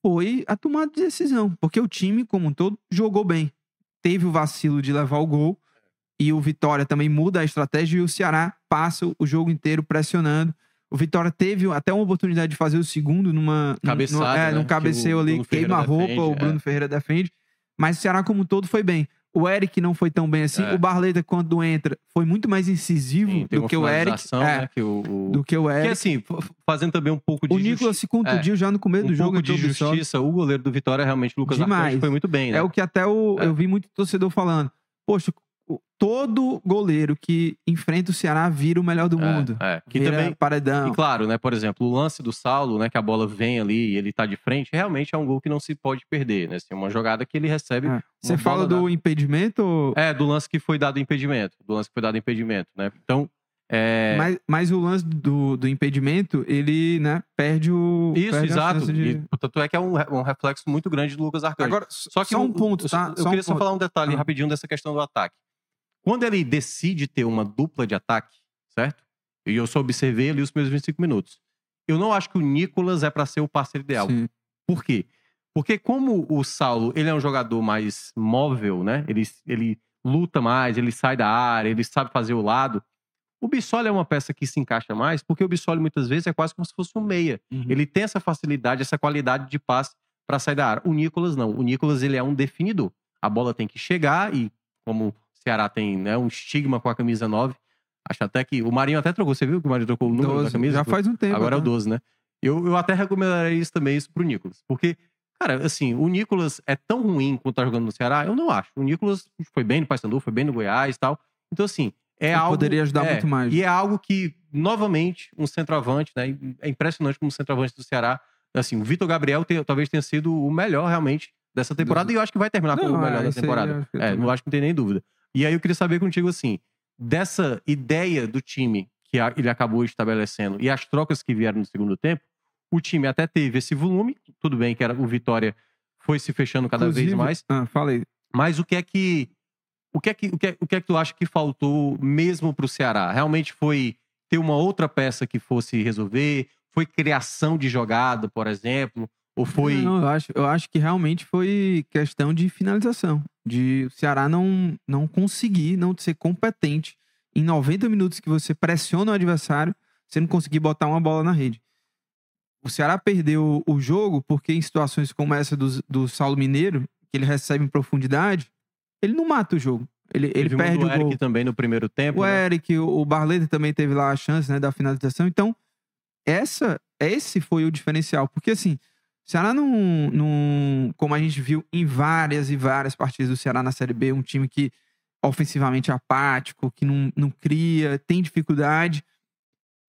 [0.02, 3.52] foi a tomada de decisão, porque o time como um todo jogou bem.
[4.02, 5.58] Teve o vacilo de levar o gol
[6.20, 10.52] e o Vitória também muda a estratégia e o Ceará passa o jogo inteiro pressionando.
[10.90, 14.56] O Vitória teve até uma oportunidade de fazer o segundo numa Cabeçada, numa, é, né?
[14.56, 16.34] num Que cabeceio o ali, queima a roupa, defende, o é.
[16.34, 17.32] Bruno Ferreira defende.
[17.78, 19.08] Mas o Ceará como um todo foi bem.
[19.34, 20.62] O Eric não foi tão bem assim.
[20.62, 20.74] É.
[20.74, 24.22] O Barleta, quando entra, foi muito mais incisivo Sim, do que o Eric.
[24.32, 24.68] É, né?
[24.74, 25.88] Que o, o- do que o Que Eric.
[25.88, 29.08] assim, f- fazendo também um pouco de o Nicolas se contundiu já no começo um
[29.08, 29.30] do jogo.
[29.32, 30.20] pouco de justiça.
[30.20, 31.84] O goleiro do Vitória, realmente, Lucas Demais.
[31.84, 32.58] Arcanjo, foi muito bem, né?
[32.58, 33.46] É o que até o, É.
[33.46, 34.70] eu vi muito torcedor falando.
[35.06, 35.32] Poxa,
[35.98, 39.56] todo goleiro que enfrenta o Ceará vira o melhor do É, mundo.
[39.60, 39.80] é.
[39.88, 40.88] Que vira também, paredão.
[40.88, 43.92] E claro, né, por exemplo, o lance do Saulo, né, que a bola vem ali
[43.92, 46.56] e ele tá de frente, realmente é um gol que não se pode perder, né?
[46.56, 47.86] Assim, é uma jogada que ele recebe.
[47.86, 48.00] É.
[48.20, 51.56] Você fala do impedimento, ou- É, do lance que foi dado impedimento.
[51.64, 52.90] Do lance que foi dado impedimento, né?
[53.04, 53.30] Então,
[53.70, 54.16] é...
[54.18, 58.12] mas, mas o lance do, do impedimento, ele, né, perde o.
[58.16, 58.92] Isso, perde exato.
[58.92, 61.68] de- E, tanto é que é um, um reflexo muito grande do Lucas Arcanjo.
[61.68, 63.14] Agora, Só que só um ponto, eu, tá?
[63.16, 64.18] Eu um queria só falar um detalhe Ah.
[64.18, 65.34] rapidinho dessa questão do ataque.
[66.02, 68.36] Quando ele decide ter uma dupla de ataque,
[68.68, 69.04] certo?
[69.46, 71.40] E eu só observei ali os primeiros 25 minutos.
[71.86, 74.08] Eu não acho que o Nicolas é para ser o parceiro ideal.
[74.08, 74.28] Sim.
[74.66, 75.06] Por quê?
[75.54, 79.04] Porque como o Saulo, ele é um jogador mais móvel, né?
[79.06, 82.82] Ele, ele luta mais, ele sai da área, ele sabe fazer o lado.
[83.40, 86.32] O Bissoli é uma peça que se encaixa mais, porque o Bissoli muitas vezes é
[86.32, 87.40] quase como se fosse um meia.
[87.50, 87.66] Uhum.
[87.68, 89.94] Ele tem essa facilidade, essa qualidade de passe
[90.26, 90.82] para sair da área.
[90.84, 91.50] O Nicolas não.
[91.50, 92.92] O Nicolas ele é um definidor.
[93.20, 94.50] A bola tem que chegar e
[94.86, 97.54] como Ceará tem né, um estigma com a camisa 9,
[98.08, 100.28] acho até que o Marinho até trocou, você viu que o Marinho trocou o número
[100.28, 100.78] da 12, camisa?
[100.78, 101.36] já faz um tempo.
[101.36, 101.64] Agora é o né?
[101.64, 102.00] 12, né?
[102.42, 104.62] Eu, eu até recomendaria isso também isso pro Nicolas.
[104.66, 104.96] Porque,
[105.38, 108.70] cara, assim, o Nicolas é tão ruim quando tá jogando no Ceará, eu não acho.
[108.74, 111.18] O Nicolas foi bem no Paysandu, foi bem no Goiás e tal.
[111.52, 112.52] Então, assim, é Ele algo...
[112.52, 113.52] poderia ajudar é, muito mais.
[113.52, 116.36] E é algo que, novamente, um centroavante, né?
[116.60, 118.20] É impressionante como o centroavante do Ceará,
[118.54, 122.10] assim, o Vitor Gabriel talvez tenha sido o melhor, realmente, dessa temporada.
[122.12, 123.88] E eu acho que vai terminar como Não, o melhor é, da temporada.
[123.94, 125.02] É, não acho que não tem nem dúvida.
[125.34, 126.58] E aí eu queria saber contigo, assim,
[126.98, 131.96] dessa ideia do time que ele acabou estabelecendo e as trocas que vieram no segundo
[131.96, 132.22] tempo,
[132.70, 135.54] o time até teve esse volume, tudo bem que era o Vitória
[135.98, 138.02] foi se fechando cada vez Inclusive- mais, Ah, falei.
[138.34, 139.28] mas o que é que
[139.94, 141.98] o que, é que, o, que é, o que é que tu acha que faltou
[142.00, 143.12] mesmo pro Ceará?
[143.12, 143.94] Realmente foi
[144.30, 146.48] ter uma outra peça que fosse resolver?
[146.70, 149.06] Foi criação de jogada, por exemplo?
[149.34, 149.76] Ou foi.
[149.76, 153.22] Não, eu acho, eu acho que realmente foi questão de finalização.
[153.46, 156.96] De o Ceará não, não conseguir, não ser competente
[157.34, 159.74] em 90 minutos que você pressiona o adversário,
[160.06, 161.62] você não conseguir botar uma bola na rede.
[162.62, 167.16] O Ceará perdeu o jogo porque em situações como essa do, do Saulo Mineiro, que
[167.16, 168.52] ele recebe em profundidade,
[169.02, 169.88] ele não mata o jogo.
[170.14, 170.90] Ele, ele Teve perde do o.
[170.90, 172.20] Eric também no primeiro tempo.
[172.20, 172.44] O né?
[172.44, 175.26] Eric, o o Barleta também teve lá a chance né, da finalização.
[175.26, 175.56] Então,
[176.24, 178.28] essa, esse foi o diferencial.
[178.28, 178.78] Porque, assim, o
[179.24, 180.92] Ceará não, não.
[180.96, 184.22] Como a gente viu em várias e várias partidas do Ceará na Série B, um
[184.22, 184.70] time que
[185.24, 189.04] ofensivamente é apático, que não, não cria, tem dificuldade.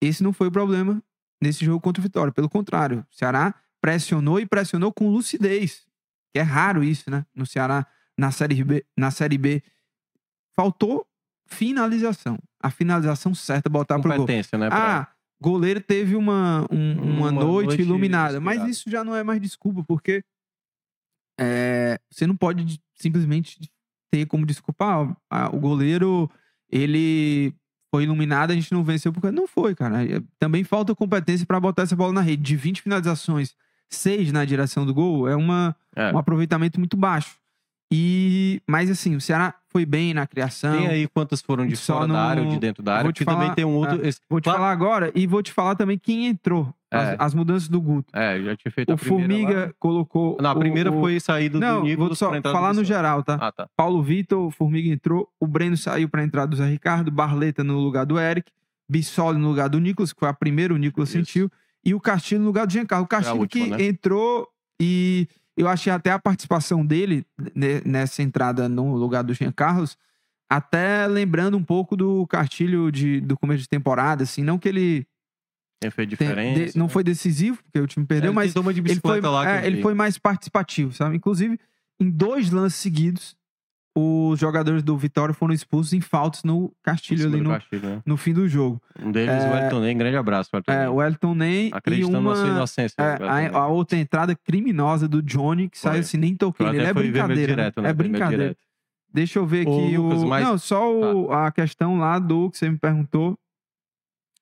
[0.02, 1.02] Esse não foi o problema
[1.42, 2.32] nesse jogo contra o Vitória.
[2.32, 5.84] Pelo contrário, o Ceará pressionou e pressionou com lucidez.
[6.32, 7.26] Que é raro isso, né?
[7.34, 7.86] No Ceará,
[8.18, 8.86] na Série B.
[8.98, 9.64] Na série B.
[10.56, 11.08] Faltou
[11.48, 12.38] finalização.
[12.62, 14.20] A finalização certa, botar pro gol.
[14.20, 14.70] Competência, né?
[14.70, 15.08] pra- Ah,
[15.44, 18.40] goleiro teve uma, um- uma, Uma noite, noite iluminada.
[18.40, 18.72] Mas inspirada.
[18.72, 20.24] isso já não é mais desculpa, porque
[21.40, 23.60] é, você não pode de- simplesmente
[24.12, 25.16] ter como desculpar.
[25.30, 26.30] ah, o goleiro,
[26.72, 27.54] ele
[27.94, 30.04] foi iluminado, a gente não venceu porque não foi, cara.
[30.06, 32.42] É, Também falta competência para botar essa bola na rede.
[32.44, 33.56] De 20 finalizações,
[33.90, 36.12] 6 na direção do gol é uma, É.
[36.12, 37.38] um aproveitamento muito baixo.
[37.96, 40.76] E, mas assim, o Ceará foi bem na criação.
[40.76, 43.04] Tem aí quantas foram de fora da área ou de dentro da área?
[43.04, 44.04] vou te Porque também falar- tem um outro.
[44.06, 46.74] esse- Vou te Claro- falar agora e vou te falar também quem entrou.
[46.92, 47.16] As, É.
[47.20, 48.16] as mudanças do Guto.
[48.16, 49.28] É, já tinha feito O a primeira.
[49.28, 49.74] Formiga lá.
[49.80, 50.38] colocou.
[50.42, 52.84] Não, a o- primeira o- foi saída Não, do nível vou só entrada falar no
[52.84, 53.36] geral, tá?
[53.42, 53.68] Ah, tá.
[53.76, 57.80] Paulo Vitor, o Formiga entrou, o Breno saiu pra entrar do Zé Ricardo, Barleta no
[57.80, 58.52] lugar do Eric,
[58.88, 61.18] Bissoli no lugar do Nicolas, que foi a primeira, o Nicolas Isso.
[61.18, 61.50] sentiu,
[61.84, 63.06] e o Castilho no lugar do Giancarlo.
[63.06, 63.88] O Castilho última, que né?
[63.90, 64.48] entrou
[64.80, 65.28] e
[65.58, 67.26] eu achei até a participação dele
[67.56, 69.98] ne- nessa entrada no lugar do Jean Carlos,
[70.50, 75.06] até lembrando um pouco do Castilho de, do começo de temporada, assim, não que ele
[76.18, 76.72] tem- diferença.
[76.74, 78.54] de- não foi decisivo, porque o time perdeu, Ele mas
[78.92, 81.16] ele foi, é, ele foi mais participativo, sabe?
[81.18, 81.60] Inclusive,
[82.00, 83.36] em dois lances seguidos,
[83.96, 88.02] os jogadores do Vitória foram expulsos em faltas no Castilho ali no, Castilho, né?
[88.06, 88.82] no fim do jogo.
[89.00, 89.94] Um deles, o Elton Ney.
[89.94, 90.88] Grande abraço, Elton É, Ney.
[90.88, 92.56] o Elton Nem e Acreditando na sua uma...
[92.56, 92.96] inocência.
[93.00, 93.28] é, Ney.
[93.54, 95.92] a, a outra entrada criminosa do Johnny, que Foi.
[95.92, 96.78] saiu assim, nem toquei nele.
[96.86, 97.52] É foi vermelho brincadeira.
[97.54, 97.84] direto, né?
[97.84, 97.90] né?
[97.90, 98.58] É brincadeira.
[99.14, 100.28] Deixa eu ver Ô, aqui Lucas, o...
[100.28, 100.50] mas- Tá.
[100.50, 103.38] Não, só o- a questão lá do que você me perguntou,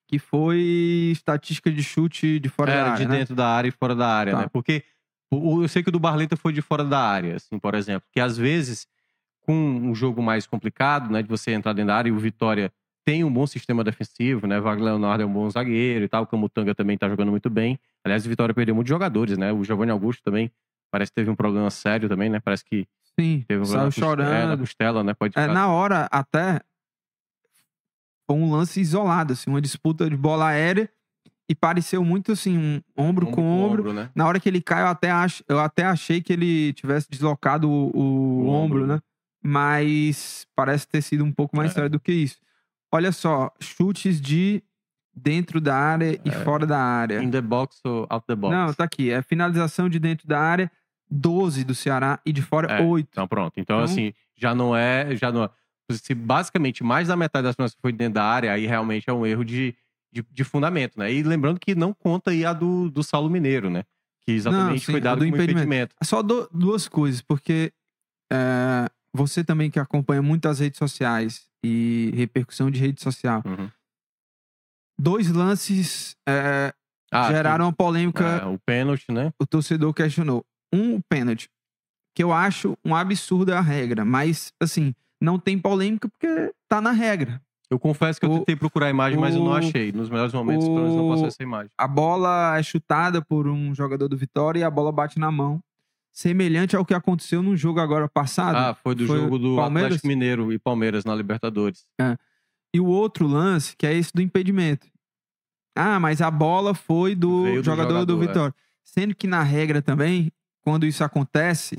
[0.08, 3.18] que foi estatística de chute de fora da Era área, de né?
[3.18, 4.38] dentro da área e fora da área, Tá.
[4.40, 4.46] né?
[4.50, 4.82] Porque
[5.30, 8.06] eu sei que o do Barleta foi de fora da área, assim, por exemplo.
[8.12, 8.86] Que às vezes,
[9.42, 11.22] com um jogo mais complicado, né?
[11.22, 12.72] De você entrar dentro da área e o Vitória
[13.04, 14.60] tem um bom sistema defensivo, né?
[14.60, 16.22] Wagner Leonardo é um bom zagueiro e tal.
[16.22, 17.78] O Camutanga também tá jogando muito bem.
[18.04, 19.52] Aliás, o Vitória perdeu muitos jogadores, né?
[19.52, 20.50] O Giovanni Augusto também
[20.90, 22.38] parece que teve um problema sério também, né?
[22.40, 22.86] Parece que
[23.18, 24.58] Sim, teve um problema costela- É, na chorando.
[24.60, 25.14] costela, né?
[25.14, 26.60] Pode É, na hora, até,
[28.26, 30.88] foi um lance isolado, assim, uma disputa de bola aérea
[31.48, 33.92] e pareceu muito, assim, um ombro, com ombro.
[33.92, 34.10] né?
[34.14, 35.42] Na hora que ele cai, eu até, ach...
[35.48, 38.00] eu até achei que ele tivesse deslocado o, o
[38.44, 39.00] O ombro, ombro, né?
[39.42, 41.74] Mas parece ter sido um pouco mais É.
[41.74, 42.38] sério do que isso.
[42.92, 44.62] Olha só, chutes de
[45.14, 46.32] dentro da área e É.
[46.44, 47.22] fora da área.
[47.22, 48.54] In the box ou out the box?
[48.54, 49.10] Não, tá aqui.
[49.10, 50.70] É finalização de dentro da área,
[51.10, 53.08] 12 do Ceará e de fora, É, 8.
[53.10, 53.52] Então pronto.
[53.58, 55.50] Então, Então- assim, já não é, já não é.
[55.90, 59.26] Se basicamente mais da metade das finanças foi dentro da área, aí realmente é um
[59.26, 59.74] erro de,
[60.10, 61.12] de, de fundamento, né?
[61.12, 63.84] E lembrando que não conta aí a do, do Saulo Mineiro, né?
[64.22, 65.66] Que exatamente sim, foi dado do como impedimento.
[65.66, 65.96] impedimento.
[66.02, 67.72] Só do- duas coisas, porque
[68.32, 73.70] é, você também que acompanha muito as redes sociais e repercussão de rede social, Uhum.
[74.98, 76.72] dois lances é,
[77.10, 79.32] Ah, geraram uma polêmica, É, o pênalti, né?
[79.38, 80.44] o torcedor questionou.
[80.72, 81.48] Um, o pênalti,
[82.16, 86.90] que eu acho um absurdo a regra, mas, assim, não tem polêmica porque tá na
[86.92, 87.40] regra.
[87.70, 89.92] Eu confesso que eu O- tentei procurar a imagem, mas eu não o- achei.
[89.92, 91.70] Nos melhores momentos, pelo menos não passou o- essa imagem.
[91.78, 95.60] A bola é chutada por um jogador do Vitória e a bola bate na mão.
[96.12, 98.54] Semelhante ao que aconteceu num jogo agora passado.
[98.56, 99.92] Ah, foi do foi jogo do Palmeiras?
[99.92, 101.86] Atlético Mineiro e Palmeiras na Libertadores.
[102.74, 104.86] E o outro lance, que é esse do impedimento.
[105.74, 108.26] Ah, mas a bola foi do do jogador, do jogador, é.
[108.26, 108.54] Vitória.
[108.84, 111.78] Sendo que na regra também, quando isso acontece,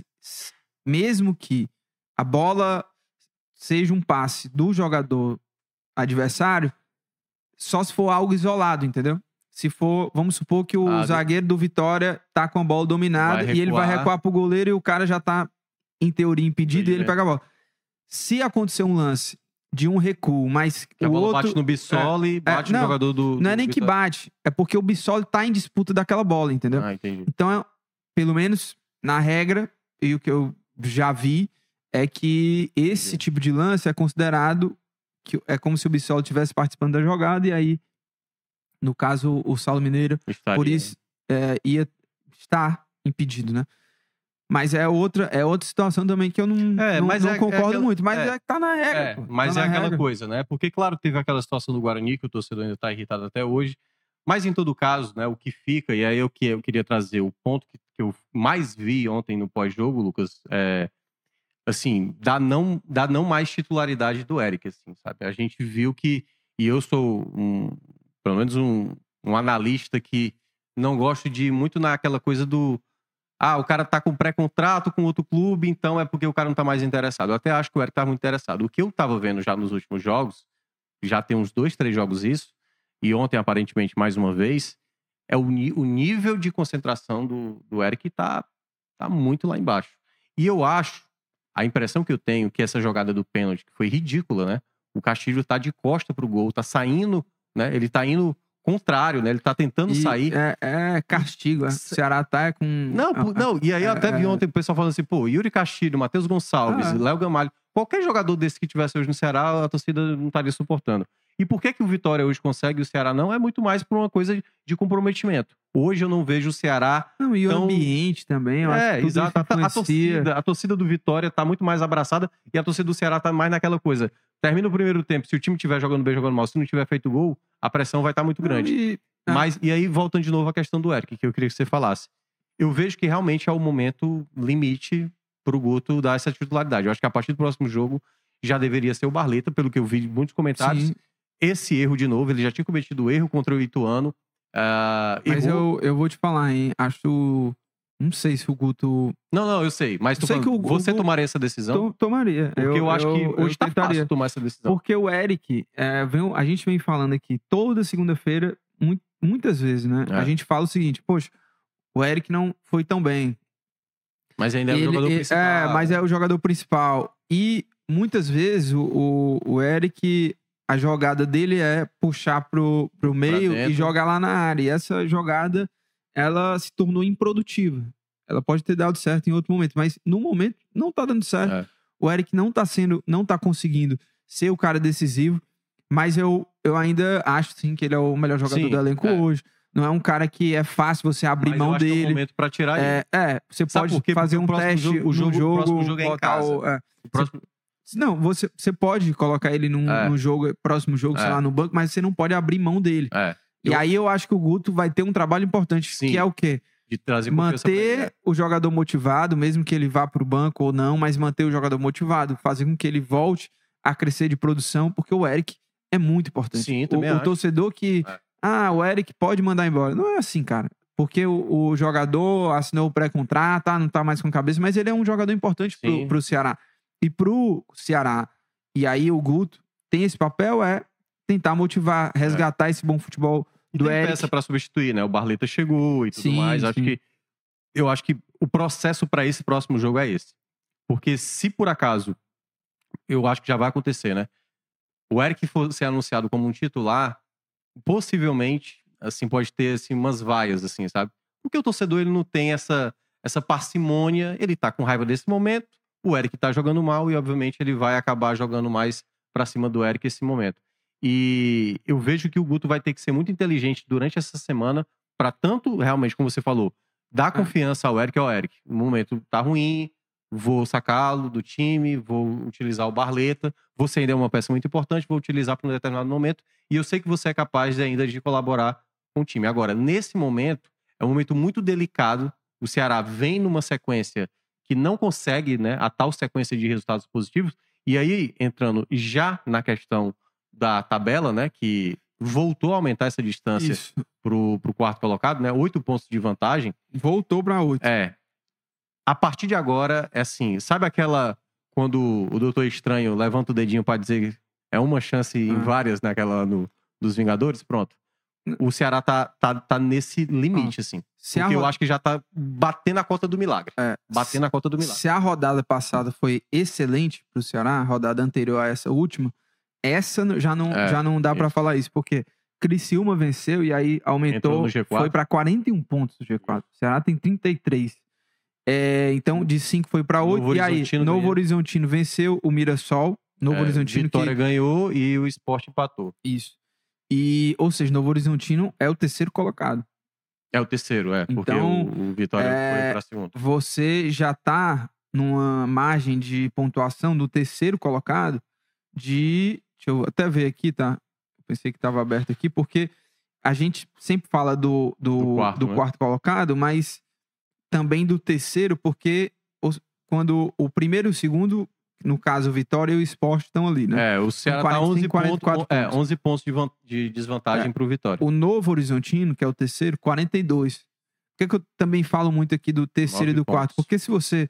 [0.84, 1.70] mesmo que
[2.18, 2.84] a bola
[3.54, 5.40] seja um passe do jogador
[5.96, 6.74] adversário,
[7.56, 9.20] só se for algo isolado, entendeu?
[9.54, 13.44] Se for, vamos supor que o Ah, zagueiro do Vitória tá com a bola dominada
[13.54, 14.18] e ele vai recuar.
[14.20, 15.48] pro goleiro e o cara já tá,
[16.02, 17.42] em teoria, impedido e ele pega a bola.
[18.08, 19.38] Se acontecer um lance
[19.72, 22.86] de um recuo, mas Que a o bola outro bate no Bissoli, bate não, no
[22.86, 23.40] jogador do.
[23.40, 26.52] não é do nem que bate, é porque o Bissoli tá em disputa daquela bola,
[26.52, 26.84] entendeu?
[26.84, 27.24] Ah, entendi.
[27.28, 27.64] Então, é-
[28.16, 29.70] pelo menos na regra,
[30.02, 31.48] e o que eu já vi,
[31.92, 34.76] é que esse tipo de lance é considerado
[35.24, 37.80] que é como se o Bissol estivesse participando da jogada e aí,
[38.84, 40.96] no caso, o Saulo Mineiro, Estaria, por isso,
[41.30, 41.88] é, ia
[42.38, 43.66] estar impedido, né?
[44.52, 47.36] Mas é outra, é outra situação também que eu não, É, não, mas não é-
[47.36, 48.04] é concordo aquela- muito.
[48.04, 48.40] Mas é, é.
[48.40, 49.00] que tá na regra.
[49.00, 49.98] É, pô, mas tá é aquela regra.
[49.98, 50.44] coisa, né?
[50.44, 53.76] Porque, claro, teve aquela situação do Guarani que o torcedor ainda tá irritado até hoje.
[54.28, 57.22] Mas, em todo caso, né, o que fica, e aí eu, que, eu queria trazer
[57.22, 60.90] o ponto que, que eu mais vi ontem no pós-jogo, Lucas, é,
[61.66, 65.26] assim, da não, da não mais titularidade do Eric, assim, sabe?
[65.26, 66.26] A gente viu que,
[66.60, 67.76] e eu sou um,
[68.24, 70.34] pelo menos um, um analista que
[70.76, 72.80] não gosto de ir muito naquela coisa do
[73.40, 76.56] ah, o cara tá com pré-contrato com outro clube, então é porque o cara não
[76.56, 77.32] tá mais interessado.
[77.32, 78.64] Eu até acho que o Eric tá muito interessado.
[78.64, 80.46] O que eu tava vendo já nos últimos jogos,
[81.04, 82.54] já tem uns dois, três jogos isso,
[83.02, 84.78] e ontem aparentemente mais uma vez,
[85.28, 88.46] é o, o nível de concentração do, do Eric tá,
[88.98, 89.92] tá muito lá embaixo.
[90.38, 91.06] E eu acho,
[91.54, 94.62] a impressão que eu tenho, que essa jogada do pênalti, que foi ridícula, né?
[94.94, 97.76] O Castilho tá de costa pro gol, tá saindo, né?
[97.76, 99.30] Ele tá indo contrário, né?
[99.30, 100.34] Ele tá tentando E sair.
[100.34, 101.66] É, é castigo.
[101.66, 101.72] é.
[101.72, 102.66] Ceará tá com.
[102.66, 105.28] Não, ah, não, e aí eu até vi é, ontem o pessoal falando assim, pô,
[105.28, 106.94] Yuri Castilho, Matheus Gonçalves, Ah.
[106.98, 111.06] Léo Gamalho, qualquer jogador desse que tivesse hoje no Ceará, a torcida não estaria suportando.
[111.40, 113.34] E por que que o Vitória hoje consegue e o Ceará não?
[113.34, 115.56] É muito mais por uma coisa de- comprometimento.
[115.76, 118.62] Hoje eu não vejo o Ceará Não, e o Então- ambiente também.
[118.62, 119.38] Eu acho é, que tudo exato.
[119.40, 122.94] A, a torcida, a torcida do Vitória tá muito mais abraçada e a torcida do
[122.94, 124.12] Ceará tá mais naquela coisa.
[124.42, 126.86] Termina o primeiro tempo, se o time estiver jogando bem, jogando mal, se não tiver
[126.86, 128.72] feito gol, a pressão vai estar muito Não, grande.
[128.74, 129.34] e- Ah.
[129.34, 131.66] Mas, e aí, voltando de novo à questão do Eric, que eu queria que você
[131.66, 132.10] falasse.
[132.60, 135.10] Eu vejo que realmente é o momento limite
[135.46, 136.86] pro Guto dar essa titularidade.
[136.88, 138.02] Eu acho que a partir do próximo jogo
[138.44, 140.88] já deveria ser o Barleta, pelo que eu vi de muitos comentários.
[140.90, 140.96] Sim,
[141.44, 144.14] Esse erro de novo, ele já tinha cometido erro contra o Ituano.
[144.56, 146.72] ah, mas errou- eu, eu vou te falar, hein?
[146.78, 147.54] Acho.
[148.00, 149.98] Não sei se o Guto Não, não, eu sei.
[150.02, 151.90] Mas Sei falando, que o- você o- tomaria essa decisão?
[151.92, 152.52] to- tomaria.
[152.54, 153.90] Porque eu, acho que eu hoje tá tentaria.
[153.90, 154.74] fácil tomar essa decisão.
[154.74, 159.86] Porque o Eric, é, vem- a gente vem falando aqui toda segunda-feira, mu- muitas vezes,
[159.86, 160.06] né?
[160.10, 160.16] É.
[160.16, 161.30] A gente fala o seguinte, poxa,
[161.96, 163.38] o Eric não foi tão bem.
[164.38, 165.40] Mas ainda é o Ele- jogador ele- principal.
[165.40, 167.16] É, mas é o jogador principal.
[167.32, 170.36] E muitas vezes o, o, o Eric,
[170.68, 174.62] a jogada dele é puxar pro, pro meio e jogar lá na área.
[174.64, 175.70] E essa jogada,
[176.16, 177.86] ela se tornou improdutiva.
[178.30, 181.54] Ela pode ter dado certo em outro momento, mas no momento não tá dando certo.
[181.54, 181.66] É.
[182.00, 185.42] O Eric não tá sendo, não tá conseguindo ser o cara decisivo,
[185.92, 189.06] mas eu, eu ainda acho sim que ele é o melhor jogador Sim, do elenco
[189.08, 189.12] é.
[189.14, 189.44] hoje.
[189.76, 192.10] Não é um cara que é fácil você abrir Mas mão que é dele.
[192.10, 192.86] momento pra tirar ele.
[192.88, 195.84] É, é, você Sabe pode fazer um teste jogo- o no jogo- o jogo, próximo
[195.84, 196.80] jogo é em botar o- é.
[197.04, 197.42] O próximo-
[197.96, 200.10] Não, você, você pode colocar ele num, É.
[200.10, 201.32] num jogo, próximo jogo, sei É.
[201.32, 203.10] lá, no banco, mas você não pode abrir mão dele.
[203.14, 206.08] É, E Eu- aí eu acho que o Guto vai ter um trabalho importante, Sim.
[206.10, 206.62] que é o quê?
[206.90, 207.38] de trazer ele, é.
[207.38, 211.50] Manter o jogador motivado, mesmo que ele vá pro banco ou não, mas manter o
[211.52, 213.50] jogador motivado, fazer com que ele volte
[213.84, 215.56] a crescer de produção, porque o Eric
[215.92, 216.64] é muito importante.
[216.66, 217.24] Sim, o, também o acho.
[217.24, 218.20] torcedor que, É.
[218.44, 219.96] ah, o Eric pode mandar embora.
[219.96, 220.70] Não é assim, cara.
[220.96, 224.90] Porque o, o jogador assinou o pré-contrato, ah, não tá mais com cabeça, mas ele
[224.90, 226.08] é um jogador importante pro, Sim.
[226.08, 226.58] pro Ceará.
[227.04, 228.30] E pro Ceará,
[228.74, 230.86] e aí o Guto tem esse papel, é
[231.28, 234.12] tentar motivar, resgatar esse bom futebol E do tem Eric.
[234.12, 235.04] peça pra substituir, né?
[235.04, 236.64] O Barleta chegou e tudo Sim, mais.
[236.64, 236.86] Acho sim.
[236.86, 237.02] que
[237.76, 240.34] eu acho que o processo pra esse próximo jogo é esse.
[240.88, 242.16] Porque se por acaso
[243.10, 244.30] eu acho que já vai acontecer, né?
[245.12, 247.20] O Eric for ser anunciado como um titular,
[247.84, 251.12] possivelmente assim pode ter assim umas vaias assim, sabe?
[251.44, 252.96] Porque o torcedor ele não tem essa
[253.26, 255.68] essa parcimônia, ele tá com raiva desse momento,
[256.04, 259.84] o Eric tá jogando mal e obviamente ele vai acabar jogando mais pra cima do
[259.84, 260.62] Eric esse momento.
[261.02, 264.86] E eu vejo que o Guto vai ter que ser muito inteligente durante essa semana
[265.18, 266.74] para tanto, realmente, como você falou,
[267.12, 268.18] dar confiança ao Eric.
[268.20, 269.90] Ó, Eric, o momento tá ruim,
[270.32, 273.54] vou sacá-lo do time, vou utilizar o Barleta.
[273.76, 276.44] Você ainda é uma peça muito importante, vou utilizar para um determinado momento.
[276.72, 278.82] E eu sei que você é capaz ainda de colaborar
[279.14, 279.46] com o time.
[279.46, 282.32] Agora, nesse momento, é um momento muito delicado.
[282.62, 284.30] O Ceará vem numa sequência
[284.64, 287.54] que não consegue, né, a tal sequência de resultados positivos.
[287.86, 290.14] E aí, entrando já na questão
[290.52, 293.76] da tabela, né, que voltou a aumentar essa distância
[294.22, 296.74] pro, pro quarto colocado, né, oito pontos de vantagem.
[296.94, 297.84] Voltou pra oito.
[297.86, 298.16] É.
[299.06, 301.38] A partir de agora, é assim, sabe aquela
[301.72, 304.40] quando o Doutor Estranho levanta o dedinho pra dizer
[304.72, 305.60] é uma chance em Ah.
[305.60, 306.70] várias naquela no,
[307.02, 307.62] dos Vingadores?
[307.64, 307.96] Pronto.
[308.60, 311.04] O Ceará tá, tá, tá nesse limite, assim.
[311.26, 313.72] Se Porque eu acho que já tá batendo a cota do milagre.
[313.80, 315.00] é, Batendo a cota do milagre.
[315.00, 319.34] Se a rodada passada foi excelente pro Ceará, a rodada anterior a essa última,
[319.82, 321.50] essa já não, É, já não dá isso.
[321.50, 322.26] falar isso, porque
[322.60, 324.86] Criciúma venceu e aí aumentou, no G4.
[324.90, 326.60] foi pra 41 pontos do G4.
[326.60, 327.96] O Ceará tem 33.
[328.68, 330.42] É, então, de 5 foi pra 8.
[330.42, 331.30] Novo E aí, Novo ganhou.
[331.32, 333.18] Horizontino venceu o Mirassol.
[333.40, 334.38] Novo É, Horizontino Vitória que...
[334.38, 336.14] ganhou e o esporte empatou.
[336.24, 336.52] Isso.
[337.12, 339.86] E, ou seja, Novo Horizontino é o terceiro colocado.
[340.54, 341.26] É o terceiro, é.
[341.26, 343.32] Porque Então, o, o Vitória é, foi pra segundo.
[343.36, 348.42] Você já tá numa margem de pontuação do terceiro colocado
[348.96, 349.62] de.
[349.78, 350.98] Deixa eu até ver aqui, tá?
[351.38, 352.90] Eu pensei que estava aberto aqui, porque
[353.44, 355.76] a gente sempre fala do, do, Do quarto, do né?
[355.76, 357.02] quarto colocado, mas
[357.70, 359.32] também do terceiro, porque
[359.62, 361.68] os- quando o primeiro e o segundo,
[362.04, 364.16] no caso, o Vitória e o Esporte estão ali, né?
[364.16, 365.98] É, o Ceará 40, tá 11 tem 44 pontos, é, pontos.
[366.00, 368.24] 11 pontos de, de desvantagem pro Vitória.
[368.26, 370.78] O Novo Horizontino, que é o terceiro, 42.
[370.78, 370.84] Por
[371.40, 373.70] que, que eu também falo muito aqui do terceiro e do quarto?
[373.70, 373.76] pontos.
[373.86, 374.48] Porque se você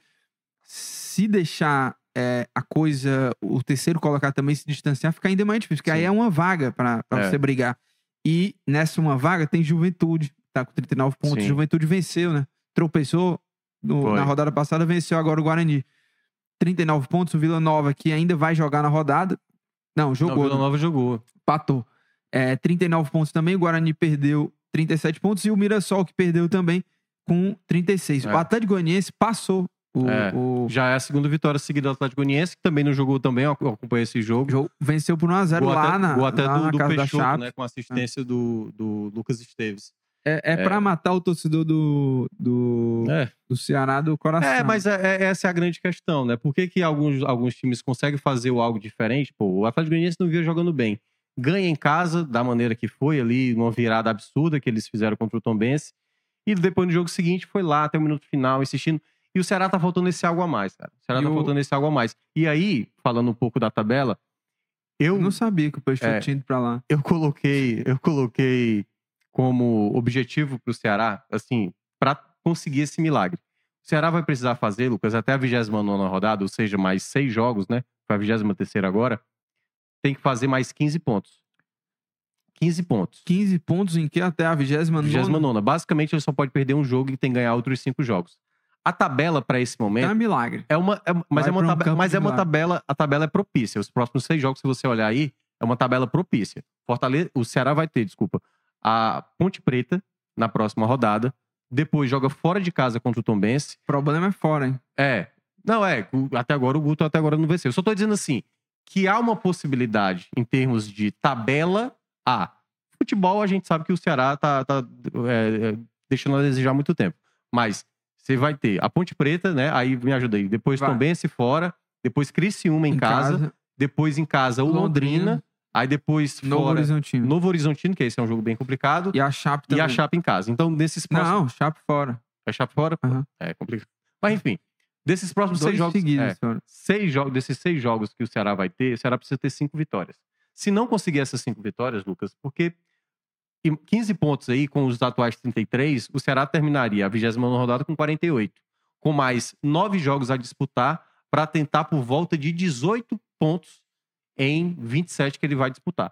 [0.63, 5.77] se deixar é, a coisa, o terceiro colocar também se distanciar, fica ainda mais difícil.
[5.81, 6.05] Porque aí Sim.
[6.07, 7.29] é uma vaga para É.
[7.29, 7.77] você brigar.
[8.25, 11.43] E nessa uma vaga tem Juventude, tá com 39 pontos.
[11.43, 11.49] Sim.
[11.49, 12.45] Juventude venceu, né?
[12.73, 13.39] Tropeçou
[13.81, 15.85] no- na rodada passada, venceu agora o Guarani.
[16.63, 19.37] 39 pontos, o Vila Nova, que ainda vai jogar na rodada.
[19.97, 20.37] Não, Não, jogou.
[20.37, 20.61] o Vila né?
[20.61, 21.21] Nova jogou.
[21.41, 21.85] empatou.
[22.31, 23.53] É, 39 pontos também.
[23.55, 25.43] O Guarani perdeu 37 pontos.
[25.43, 26.81] E o Mirassol, que perdeu também
[27.27, 28.25] com 36.
[28.25, 28.33] É.
[28.33, 30.33] O Atlético Goianiense passou o, É.
[30.33, 33.43] o Já é a segunda vitória seguida do Atlético Goianiense, que também não jogou também,
[33.43, 34.49] eu acompanhei esse jogo.
[34.49, 34.71] jogo.
[34.79, 37.51] Venceu por 1x0 Gol lá até, na, gol até lá do, na do Peixoto, né,
[37.51, 39.91] com assistência do, do Lucas Esteves.
[40.25, 44.49] É, é, pra matar o torcedor do, do, É, do Ceará do coração.
[44.49, 46.37] É, mas é- é- essa é a grande questão, né?
[46.37, 49.33] Por que, que alguns, alguns times conseguem fazer algo diferente?
[49.37, 50.97] Pô, o Atlético Goianiense não vinha jogando bem.
[51.37, 55.37] Ganha em casa, da maneira que foi ali, numa virada absurda que eles fizeram contra
[55.37, 55.91] o Tombense.
[56.47, 59.01] E depois no jogo seguinte foi lá até o minuto final, insistindo.
[59.35, 60.91] E o Ceará tá faltando esse algo a mais, cara.
[61.01, 62.15] O Ceará E tá o- faltando esse algo a mais.
[62.35, 64.17] E aí, falando um pouco da tabela,
[64.99, 66.19] eu, Eu não sabia que o Peixoto É.
[66.19, 66.83] tinha ido pra lá.
[66.87, 68.85] eu coloquei, eu coloquei
[69.33, 73.37] como objetivo pro Ceará, assim, para conseguir esse milagre.
[73.83, 77.67] O Ceará vai precisar fazer, Lucas, até a 29 rodada, ou seja, mais seis jogos,
[77.67, 77.83] né?
[78.07, 79.19] Foi a 23 agora.
[80.01, 81.41] Tem que fazer mais 15 pontos.
[82.55, 83.21] 15 pontos.
[83.25, 85.61] 15 pontos em que até a 29 29.
[85.61, 88.37] Basicamente, ele só pode perder um jogo e tem que ganhar outros cinco jogos.
[88.85, 90.65] A tabela para esse momento Tá um milagre.
[90.69, 92.93] é uma, é- mas Vai é uma, um tabe- campo mas é uma tabela, a
[92.93, 93.79] tabela é propícia.
[93.81, 96.63] Os próximos seis jogos, se você olhar aí, é uma tabela propícia.
[96.85, 98.41] Fortaleza, o Ceará vai ter, desculpa,
[98.83, 100.03] a Ponte Preta
[100.37, 101.33] na próxima rodada.
[101.71, 103.77] Depois joga fora de casa contra o Tombense.
[103.83, 104.79] O problema é fora, hein?
[104.97, 105.27] É.
[105.65, 106.07] Não, é.
[106.33, 107.69] Até agora o Guto até agora não venceu.
[107.69, 108.43] Eu só tô dizendo assim,
[108.85, 111.95] que há uma possibilidade em termos de tabela
[112.27, 112.51] A.
[112.97, 114.83] Futebol, a gente sabe que o Ceará tá, tá,
[115.27, 115.77] é, é,
[116.09, 117.17] deixando a desejar há muito tempo.
[117.53, 117.85] Mas
[118.17, 119.71] você vai ter a Ponte Preta, né?
[119.73, 120.47] Aí me ajuda aí.
[120.47, 120.89] Depois Vai.
[120.89, 121.73] Tombense fora.
[122.03, 125.17] Depois Criciúma em, casa, Depois em casa o Londrina.
[125.17, 125.43] Londrina.
[125.73, 127.25] Aí depois Novo fora Horizontino.
[127.25, 129.11] Novo Horizontino, que esse é um jogo bem complicado.
[129.13, 129.83] E a Chape E também.
[129.85, 130.51] a Chapa em casa.
[130.51, 131.41] Então, nesses próximos.
[131.41, 132.21] Não, Chape fora.
[132.45, 132.97] É Chapa fora?
[133.03, 133.25] Aham.
[133.39, 133.87] É complicado.
[134.21, 134.59] Mas enfim,
[135.05, 135.93] desses próximos Dois seis jogos.
[135.93, 139.37] seguidos, é, seis jogos, desses seis jogos que o Ceará vai ter, o Ceará precisa
[139.37, 140.17] ter cinco vitórias.
[140.53, 142.73] Se não conseguir essas cinco vitórias, Lucas, porque
[143.65, 147.95] em 15 pontos aí, com os atuais 33, o Ceará terminaria a 29 rodada com
[147.95, 148.53] 48,
[148.99, 153.81] com mais nove jogos a disputar para tentar por volta de 18 pontos
[154.37, 156.11] em 27 que ele vai disputar.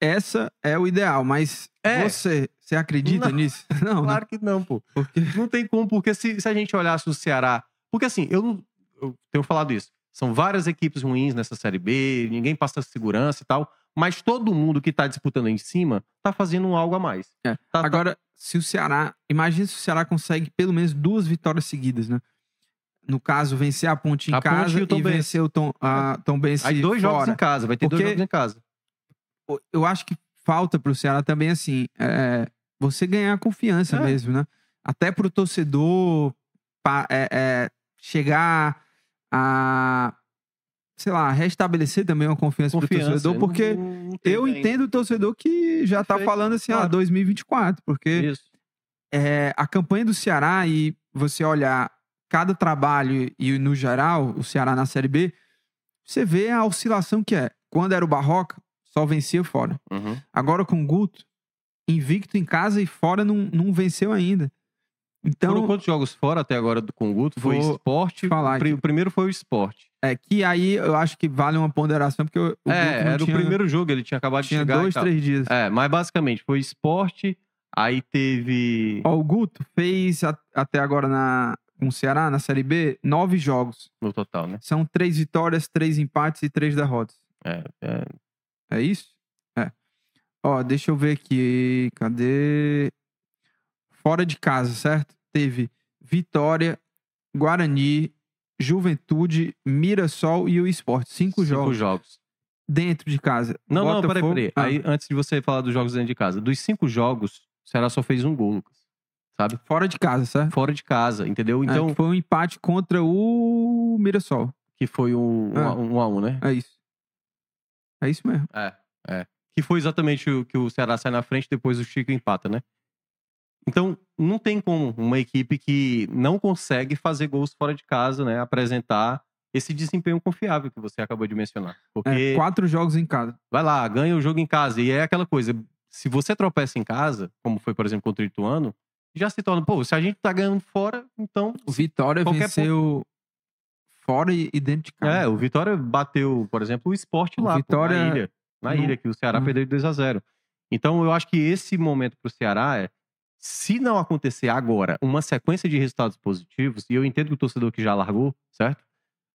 [0.00, 2.08] Essa é o ideal, mas É.
[2.08, 3.36] você, você acredita Não.
[3.36, 3.66] nisso?
[3.82, 4.82] Não, Claro que não, pô.
[4.94, 7.62] Porque Não tem como, porque se, se a gente olhasse o Ceará.
[7.90, 8.64] Porque assim, eu, não-
[9.02, 9.90] eu tenho falado isso.
[10.12, 13.70] São várias equipes ruins nessa Série B, ninguém passa segurança e tal.
[13.96, 17.26] Mas todo mundo que tá disputando em cima tá fazendo algo a mais.
[17.44, 17.54] É.
[17.56, 19.14] Tá- tá- Agora, se o Ceará.
[19.28, 22.20] Imagina se o Ceará consegue pelo menos duas vitórias seguidas, né?
[23.10, 25.72] No caso, vencer a Ponte em A Ponte casa e o e, vencer o Tom,
[25.80, 27.32] a Tom Bense aí dois jogos fora.
[27.32, 28.62] em casa, vai ter dois Porque- jogos em casa.
[29.72, 32.46] Eu acho que falta pro Ceará também, assim, é,
[32.78, 34.00] você ganhar confiança É.
[34.00, 34.46] mesmo, né?
[34.84, 36.32] Até pro torcedor
[36.84, 38.80] pa- é, é, chegar
[39.32, 40.14] a,
[40.96, 43.10] sei lá, restabelecer também uma confiança, pro Confiança.
[43.10, 46.72] torcedor, porque não- não tem eu entendo o torcedor que já tá Perfeito, falando assim,
[46.72, 46.90] ah, claro.
[46.92, 48.32] 2024, porque
[49.12, 51.90] é, a campanha do Ceará e você olhar
[52.30, 55.32] cada trabalho e no geral, o Ceará na Série B,
[56.02, 57.50] você vê a oscilação que é.
[57.68, 58.56] Quando era o Barroca,
[58.86, 59.78] só vencia fora.
[59.92, 60.16] Uhum.
[60.32, 61.24] Agora com o Guto,
[61.88, 64.50] invicto em casa e fora não, não venceu ainda.
[65.22, 67.38] Então, Foram quantos jogos fora até agora do com o Guto?
[67.38, 68.26] Foi esporte.
[68.26, 68.72] falar aqui.
[68.72, 69.90] o primeiro foi o esporte.
[70.02, 73.18] é que aí eu acho que vale uma ponderação, porque o, o Guto é, era
[73.18, 74.78] tinha, o primeiro jogo, ele tinha acabado de tinha chegar.
[74.78, 75.02] e dois, tal.
[75.02, 75.46] três dias.
[75.50, 77.36] É, mas basicamente foi esporte,
[77.76, 79.02] aí teve.
[79.04, 83.38] Ó, o Guto fez a- até agora na, com o Ceará, na Série B, nove
[83.38, 83.90] jogos.
[84.00, 84.58] No total, né?
[84.60, 87.18] São três vitórias, três empates e três derrotas.
[87.44, 88.04] É, é,
[88.70, 89.08] É isso?
[89.58, 89.72] É.
[90.44, 91.90] Ó, deixa eu ver aqui.
[91.96, 92.92] Cadê?
[93.90, 95.14] Fora de casa, certo?
[95.32, 95.70] Teve
[96.00, 96.78] vitória,
[97.36, 98.14] Guarani,
[98.58, 101.06] Juventude, Mirassol e o Sport.
[101.08, 102.20] Cinco, Cinco jogos jogos.
[102.68, 103.58] dentro de casa.
[103.68, 104.52] Não, não, peraí, Botafogo- peraí.
[104.56, 107.70] Ah, Aí, antes de você falar dos jogos dentro de casa, dos cinco jogos, o
[107.70, 108.79] Ceará só fez um gol, Lucas.
[109.42, 109.58] Sabe?
[109.64, 110.52] fora de casa, certo?
[110.52, 111.62] Fora de casa, entendeu?
[111.62, 114.52] É, Então, que foi um empate contra o Mirassol.
[114.76, 115.66] que foi um, um, Ah.
[115.68, 116.38] a- um a um, né?
[116.42, 116.78] É isso.
[118.02, 118.46] É isso mesmo.
[118.54, 118.74] É,
[119.08, 119.26] é.
[119.54, 122.62] Que foi exatamente o que o Ceará sai na frente, depois o Chico empata, né?
[123.68, 128.40] Então, não tem como uma equipe que não consegue fazer gols fora de casa, né?
[128.40, 129.22] Apresentar
[129.52, 131.76] esse desempenho confiável que você acabou de mencionar.
[131.92, 133.38] Porque É, quatro jogos em casa.
[133.50, 134.80] vai lá, ganha o jogo em casa.
[134.80, 135.54] E é aquela coisa,
[135.90, 138.74] se você tropeça em casa, como foi, por exemplo, contra o Ituano,
[139.14, 141.52] já se torna, pô, se a gente tá ganhando fora, então.
[141.66, 143.02] O Vitória venceu
[144.04, 145.18] fora e dentro de casa.
[145.18, 148.30] É, o Vitória bateu, por exemplo, o esporte O lá, pô, Vitória na ilha.
[148.62, 149.44] Na não- ilha, que o Ceará Hum.
[149.44, 150.22] perdeu de 2 a 0
[150.72, 152.88] Então, eu acho que esse momento pro Ceará é.
[153.42, 157.72] Se não acontecer agora uma sequência de resultados positivos, e eu entendo que o torcedor
[157.72, 158.84] que já largou, certo?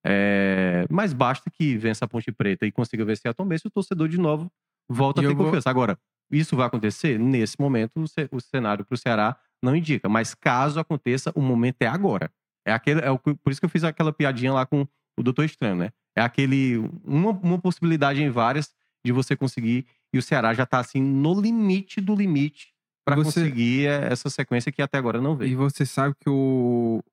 [0.05, 4.07] É, mas basta que vença a Ponte Preta e consiga vencer a Tombense, o torcedor
[4.07, 4.51] de novo
[4.87, 5.69] volta E a ter eu vou- confiança.
[5.71, 5.97] Agora,
[6.31, 7.17] isso vai acontecer?
[7.17, 9.35] Nesse momento, o, ce- o cenário pro Ceará
[9.65, 10.07] não indica.
[10.07, 12.31] Mas caso aconteça, o momento é agora.
[12.65, 14.87] É aquele, é o por isso que eu fiz aquela piadinha lá com
[15.17, 15.89] o Doutor Estranho, né?
[16.15, 16.77] É aquele.
[17.03, 18.73] Uma, uma possibilidade em várias
[19.05, 19.85] de você conseguir.
[20.13, 22.73] E o Ceará já tá assim no limite do limite
[23.05, 25.57] para Você- conseguir é, essa sequência que até agora não E veio.
[25.57, 27.03] você sabe que o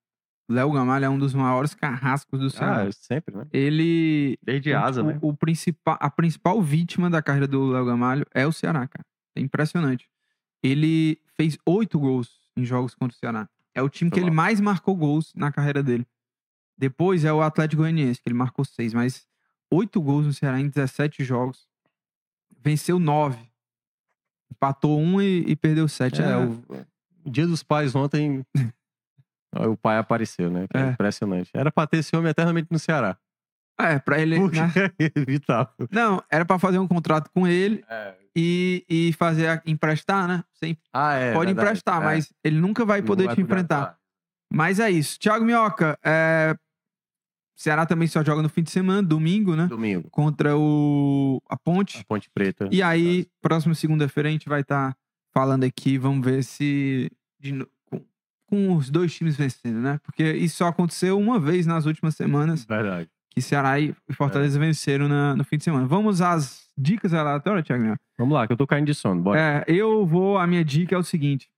[0.49, 2.85] Léo Gamalho é um dos maiores carrascos do Ceará.
[2.85, 3.45] Ah, sempre, né?
[3.53, 4.39] Ele.
[4.43, 5.19] Desde asa, o, né?
[5.21, 9.05] o principal, a principal vítima da carreira do Léo Gamalho é o Ceará, cara.
[9.37, 10.09] É impressionante.
[10.63, 13.49] Ele fez oito gols em jogos contra o Ceará.
[13.75, 16.07] É o time Foi que ele mais marcou gols na carreira dele.
[16.77, 19.27] Depois é o Atlético Goianiense, que ele marcou seis, mas
[19.71, 21.67] oito gols no Ceará em 17 jogos.
[22.61, 23.39] Venceu nove.
[24.51, 26.21] Empatou um e, e perdeu sete.
[26.21, 28.45] É, É, o Dia dos Pais ontem.
[29.55, 30.67] o pai apareceu, né?
[30.69, 30.91] Que é É.
[30.91, 31.51] Impressionante.
[31.55, 33.17] Era pra ter esse homem eternamente no Ceará.
[33.79, 34.39] é, pra ele.
[34.39, 34.69] Porque né?
[34.99, 35.89] é evitável.
[35.91, 38.15] Não, era pra fazer um contrato com ele É.
[38.37, 40.45] e, e fazer a- emprestar, né?
[40.53, 41.33] Você Ah, é.
[41.33, 41.68] pode verdade.
[41.68, 42.05] emprestar, É.
[42.05, 43.97] mas ele nunca vai poder vai te enfrentar.
[44.53, 45.18] Mas é isso.
[45.18, 46.55] Thiago Minhoca, é...
[47.55, 49.66] Ceará também só joga no fim de semana, domingo, né?
[49.66, 50.09] Domingo.
[50.11, 51.99] Contra o a Ponte.
[52.01, 52.68] A Ponte Preta.
[52.72, 54.97] E aí, próxima segunda-feira, a gente vai estar
[55.33, 55.97] falando aqui.
[55.99, 57.11] Vamos ver se.
[57.39, 57.64] de
[58.47, 59.99] com os dois times vencendo, né?
[60.03, 63.09] Porque isso só aconteceu uma vez nas últimas semanas Verdade.
[63.35, 65.87] Que Ceará e Fortaleza venceram na- no fim de semana.
[65.87, 67.97] Vamos às dicas aleatórias, Thiago?
[68.18, 69.22] Vamos lá, que eu tô caindo de sono.
[69.22, 69.41] Bora.
[69.41, 70.39] É, eu vou.
[70.39, 71.51] A minha dica é o seguinte.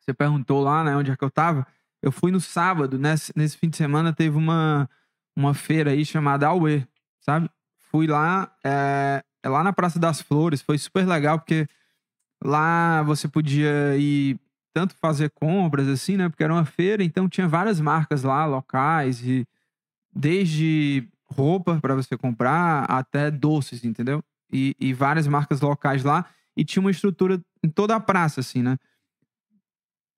[0.00, 1.66] Você perguntou lá, né, onde é que eu tava.
[2.00, 4.88] Eu fui no sábado, nesse, nesse fim de semana teve uma,
[5.34, 6.86] uma feira aí chamada Aue,
[7.20, 7.50] sabe?
[7.90, 11.66] Fui lá, é, é lá na Praça das Flores, foi super legal, porque
[12.44, 14.38] lá você podia ir
[14.72, 16.28] tanto fazer compras, assim, né?
[16.28, 19.44] Porque era uma feira, então tinha várias marcas lá, locais, e
[20.16, 24.24] desde roupa para você comprar até doces, entendeu?
[24.50, 26.24] E, e várias marcas locais lá.
[26.56, 28.78] E tinha uma estrutura em toda a praça, assim, né?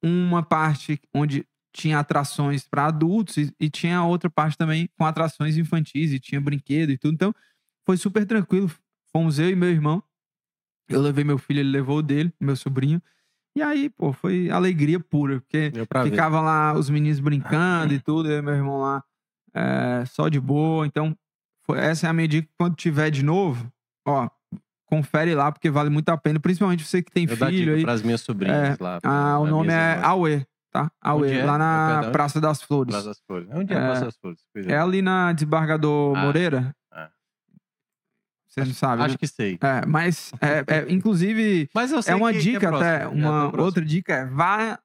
[0.01, 5.57] Uma parte onde tinha atrações para adultos e, e tinha outra parte também com atrações
[5.57, 7.15] infantis e tinha brinquedo e tudo.
[7.15, 7.35] Então,
[7.85, 8.71] foi super tranquilo.
[9.11, 10.03] Fomos eu e meu irmão.
[10.89, 13.03] Eu levei meu filho, ele levou o dele, meu sobrinho.
[13.57, 16.11] E aí, pô, foi alegria pura, porque pra ver.
[16.11, 19.03] Ficava lá os meninos brincando e tudo, eu e meu irmão lá
[19.55, 20.87] é, só de boa.
[20.87, 21.17] Então,
[21.77, 22.49] essa é a minha dica.
[22.59, 23.71] Quando tiver de novo,
[24.07, 24.29] ó,
[24.87, 26.41] confere lá, porque vale muito a pena.
[26.41, 27.83] Principalmente você que tem Eu filho dica aí.
[27.83, 29.01] pras minhas sobrinhas lá.
[29.01, 30.01] pra- Ah, o nome é.
[30.03, 30.91] Aue, tá?
[31.01, 31.45] Aue, é?
[31.45, 32.11] lá É na onde?
[32.13, 32.93] Praça das Flores.
[32.95, 33.49] Praça das Flores.
[33.53, 33.85] Onde é a É.
[33.87, 34.41] Praça das Flores?
[34.57, 34.73] É.
[34.73, 36.75] É ali na Desembargador Ah, Moreira.
[36.95, 37.09] é.
[38.49, 39.19] Você não sabe, Acho né?
[39.19, 39.59] que sei.
[39.61, 43.03] É, mas, é, é, inclusive, Mas eu sei é uma que- dica até.
[43.03, 44.79] É, Uma outra dica é vá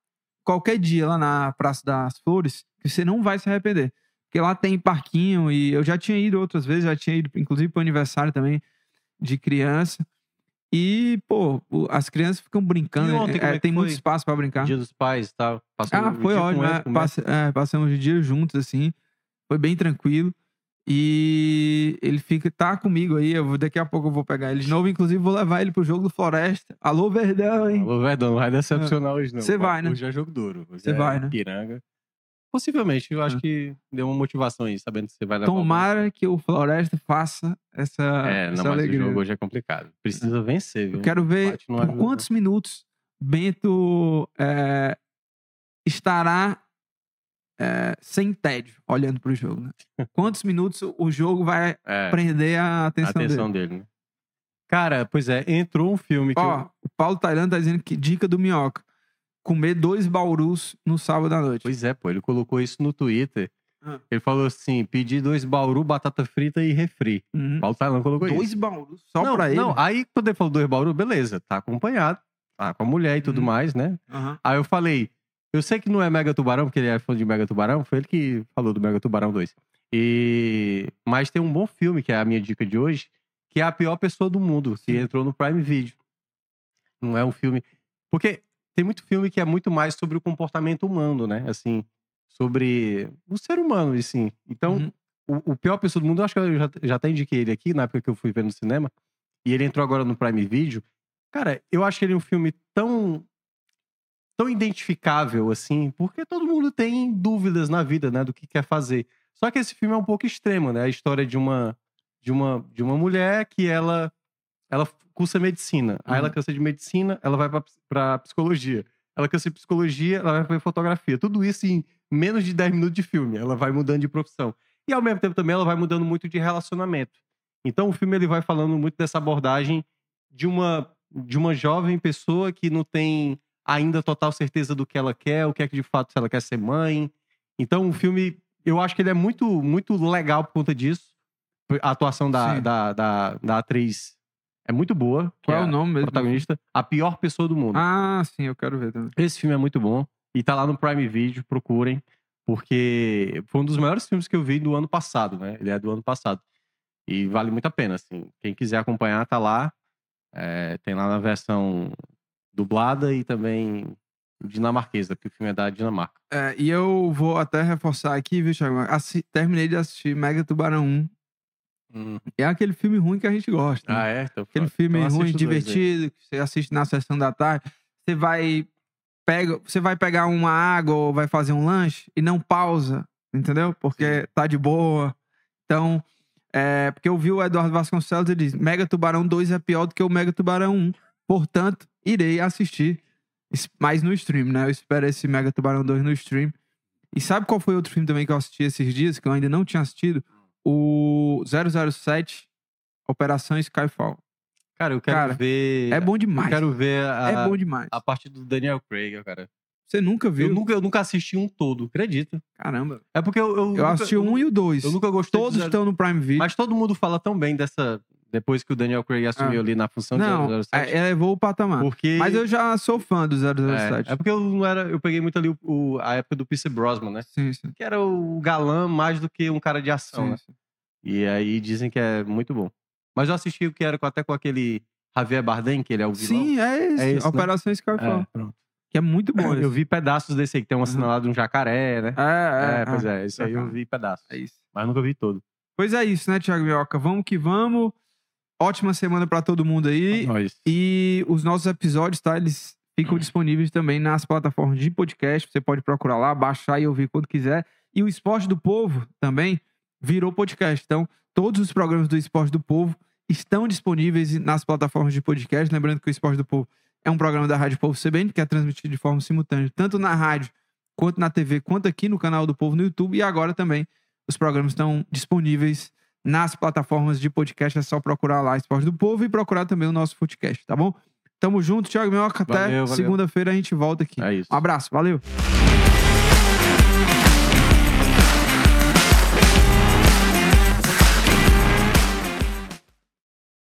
[0.43, 3.93] qualquer dia lá na Praça das Flores, que você não vai se arrepender.
[4.33, 7.71] Porque lá tem parquinho e eu já tinha ido outras vezes, já tinha ido, inclusive,
[7.71, 8.59] para aniversário também
[9.21, 10.03] de criança.
[10.73, 13.11] E, pô, as crianças ficam brincando.
[13.11, 14.65] E ontem, é, é tem muito espaço para brincar.
[14.65, 15.61] Dia dos Pais e tal.
[15.77, 16.65] Passou Ah, foi ótimo.
[16.65, 18.91] É, o passe, é, passamos o dia juntos, assim.
[19.47, 20.33] Foi bem tranquilo.
[20.87, 23.33] E ele fica, tá comigo aí.
[23.33, 24.87] Eu daqui a pouco eu vou pegar ele de novo.
[24.87, 26.75] Inclusive, vou levar ele pro jogo do Floresta.
[26.81, 27.81] Alô, Verdão, hein?
[27.81, 29.41] Alô, Verdão, não vai decepcionar hoje, não.
[29.41, 29.91] Você vai, né?
[29.91, 30.65] Hoje é jogo duro.
[30.71, 31.29] Você é vai, né?
[31.29, 31.83] Piranga.
[32.53, 33.41] Possivelmente, eu acho Ah.
[33.41, 35.51] que deu uma motivação aí, sabendo que você vai levar.
[35.51, 38.99] Tomara que o Floresta faça essa, É, essa não, mas alegria.
[38.99, 39.91] o jogo hoje é complicado.
[40.03, 40.97] Precisa vencer, viu?
[40.99, 42.85] Eu quero ver por ajuda, quantos minutos
[43.19, 44.95] Bento é,
[45.87, 46.61] estará
[47.59, 49.71] é, sem tédio olhando pro jogo, né?
[50.13, 53.67] Quantos minutos o jogo vai É, prender a a atenção, atenção dele?
[53.67, 53.79] dele.
[53.81, 53.87] né?
[54.69, 56.65] Cara, pois é, entrou um filme que Ó, eu...
[56.83, 58.83] o Paulo Tailândia tá dizendo que dica do Minhoca.
[59.43, 61.61] Comer dois baurus no sábado à noite.
[61.63, 63.51] Pois é, pô, ele colocou isso no Twitter.
[63.85, 63.99] Ah.
[64.09, 67.23] Ele falou assim: pedi dois bauru, batata frita e refri.
[67.33, 67.59] Uhum.
[67.59, 68.57] Paulo Tailão colocou Dois isso.
[68.57, 69.59] baurus só não, pra ele.
[69.59, 72.17] Não, aí quando ele falou dois bauru, beleza, tá acompanhado.
[72.57, 73.45] Tá com a mulher e tudo Uhum.
[73.45, 73.99] mais, né?
[74.09, 74.39] Aham.
[74.43, 75.09] Aí eu falei,
[75.51, 77.97] eu sei que não é Mega Tubarão, porque ele é fã de Mega Tubarão, foi
[77.99, 79.53] ele que falou do Mega Tubarão 2.
[79.91, 80.87] E...
[81.05, 83.07] Mas tem um bom filme, que é a minha dica de hoje,
[83.49, 84.97] que é A Pior Pessoa do Mundo, que Sim.
[84.99, 85.93] entrou no Prime Video.
[87.01, 87.61] Não é um filme...
[88.11, 88.41] Porque
[88.75, 91.45] tem muito filme que é muito mais sobre o comportamento humano, né?
[91.47, 91.83] Assim,
[92.27, 94.31] sobre o ser humano, assim.
[94.49, 94.75] Então,
[95.27, 95.41] Uhum.
[95.45, 97.51] o, o Pior Pessoa do Mundo, eu acho que eu já, já até indiquei ele
[97.51, 98.91] aqui, na época que eu fui ver no cinema,
[99.45, 100.83] e ele entrou agora no Prime Video.
[101.31, 103.23] Cara, eu acho ele um filme tão
[104.37, 109.05] tão identificável assim, porque todo mundo tem dúvidas na vida, né, do que quer fazer.
[109.33, 110.81] Só que esse filme é um pouco extremo, né?
[110.83, 111.77] A história de uma
[112.21, 114.11] de uma de uma mulher que ela
[114.73, 115.99] ela cursa medicina.
[116.05, 116.33] Aí ela Uhum.
[116.33, 117.49] cansa de medicina, ela vai
[117.87, 118.85] pra psicologia.
[119.15, 121.17] Ela cansa de psicologia, ela vai pra fotografia.
[121.17, 123.37] Tudo isso em menos de 10 minutos de filme.
[123.37, 124.53] Ela vai mudando de profissão.
[124.87, 127.19] E ao mesmo tempo também ela vai mudando muito de relacionamento.
[127.65, 129.85] Então o filme ele vai falando muito dessa abordagem
[130.31, 135.13] de uma de uma jovem pessoa que não tem ainda total certeza do que ela
[135.13, 137.09] quer, o que é que de fato se ela quer ser mãe.
[137.59, 141.13] Então o filme, eu acho que ele é muito muito legal por conta disso.
[141.83, 144.17] A atuação da, da, da, da atriz
[144.67, 145.31] é muito boa.
[145.45, 146.11] Qual é a o nome mesmo?
[146.11, 147.77] Protagonista, a pior pessoa do mundo.
[147.77, 149.11] Ah, sim, eu quero ver também.
[149.17, 150.05] Esse filme é muito bom.
[150.35, 152.01] E tá lá no Prime Video, procurem.
[152.45, 155.57] Porque foi um dos melhores filmes que eu vi do ano passado, né?
[155.59, 156.41] Ele é do ano passado.
[157.07, 158.25] E vale muito a pena, assim.
[158.41, 159.71] Quem quiser acompanhar, tá lá.
[160.35, 161.91] É, tem lá na versão
[162.53, 163.95] dublada e também
[164.43, 166.19] dinamarquesa, porque o filme é da Dinamarca.
[166.31, 168.79] É, e eu vou até reforçar aqui, viu, Thiago?
[168.89, 171.09] Assi- terminei de assistir Mega Tubarão 1.
[172.37, 173.91] É aquele filme ruim que a gente gosta.
[173.91, 173.99] né?
[173.99, 174.23] Ah, é?
[174.23, 177.65] Então, Aquele então filme assiste ruim, divertido, que você assiste na sessão da tarde.
[178.03, 178.67] Você vai,
[179.25, 183.73] pega, você vai pegar uma água ou vai fazer um lanche e não pausa, entendeu?
[183.79, 185.15] Porque tá de boa.
[185.65, 186.03] Então,
[186.51, 189.95] é, porque eu vi o Eduardo Vasconcelos e diz: Mega Tubarão 2 é pior do
[189.95, 190.93] que o Mega Tubarão 1.
[191.27, 192.99] Portanto, irei assistir.
[193.79, 194.65] Mas no stream, né?
[194.65, 196.51] Eu espero esse Mega Tubarão 2 no stream.
[197.15, 199.47] E sabe qual foi outro filme também que eu assisti esses dias, que eu ainda
[199.47, 200.23] não tinha assistido?
[200.65, 202.47] O 007
[203.07, 204.17] Operação Skyfall.
[204.77, 205.91] Cara, eu quero Cara, ver.
[205.91, 206.47] É bom demais.
[206.47, 207.87] Eu quero ver a, É bom demais.
[207.91, 209.49] a parte do Daniel Craig, cara.
[209.85, 210.47] Você nunca viu?
[210.47, 212.41] Eu nunca, eu nunca assisti um todo, acredita?
[212.55, 213.01] Caramba.
[213.13, 213.49] É porque eu.
[213.49, 214.83] Eu, Eu nunca- assisti um e o dois.
[214.83, 216.39] Eu nunca gostei Todos estão no Prime Video.
[216.39, 218.01] Mas todo mundo fala tão bem dessa.
[218.33, 219.63] Depois que o Daniel Craig assumiu Ah.
[219.63, 220.91] ali na função Não, de 007.
[220.91, 221.81] é- elevou o patamar.
[221.81, 222.15] porque.
[222.17, 224.09] Mas eu já sou fã do 007.
[224.09, 224.81] É, é porque eu não era.
[224.89, 227.21] Eu peguei muito ali o, o- a época do Pierce Brosnan, né?
[227.21, 227.71] Sim, sim.
[227.75, 230.37] Que era o galã mais do que um cara de ação, sim, né?
[230.37, 230.53] sim.
[231.03, 232.71] E aí dizem que é muito bom.
[233.15, 234.81] Mas eu assisti o que era com- até com aquele
[235.15, 236.43] Javier Bardem, que ele é o vilão.
[236.43, 237.03] Sim, é esse.
[237.03, 237.29] É esse, né?
[237.29, 238.21] Operação Skyfall.
[238.21, 238.55] É, pronto.
[238.89, 239.53] Que é muito bom.
[239.53, 242.15] Eu vi pedaços desse aí, que tem uma lá de um jacaré, né?
[242.17, 242.21] É,
[242.77, 243.21] é, É, pois é.
[243.21, 243.25] é.
[243.27, 244.25] Isso aí eu vi pedaços.
[244.31, 244.55] É isso.
[244.73, 245.39] Mas nunca vi todo.
[245.75, 246.97] Pois é isso, né, Thiago Mioca?
[246.99, 247.91] Vamos que vamos.
[248.63, 250.25] Ótima semana pra todo mundo aí.
[250.25, 250.55] Nós.
[250.65, 252.37] E os nossos episódios, tá?
[252.37, 255.51] Eles ficam disponíveis também nas plataformas de podcast.
[255.51, 257.65] Você pode procurar lá, baixar e ouvir quando quiser.
[257.93, 259.59] E o Esporte do Povo também
[260.01, 260.81] virou podcast.
[260.85, 262.95] Então, todos os programas do Esporte do Povo
[263.27, 265.73] estão disponíveis nas plataformas de podcast.
[265.73, 266.65] Lembrando que o Esporte do Povo
[267.03, 270.15] é um programa da Rádio Povo CBN, que é transmitido de forma simultânea, tanto na
[270.15, 270.49] rádio,
[270.95, 273.17] quanto na TV, quanto aqui no canal do Povo no YouTube.
[273.17, 273.85] E agora também
[274.25, 275.91] os programas estão disponíveis
[276.23, 277.77] nas plataformas de podcast.
[277.77, 280.93] É só procurar lá Esporte do Povo e procurar também o nosso Footcast, tá bom?
[281.39, 282.43] Tamo junto, Thiago Minhoca.
[282.43, 284.21] Até segunda-feira a gente volta aqui.
[284.21, 284.49] É isso.
[284.51, 285.19] Um abraço, valeu.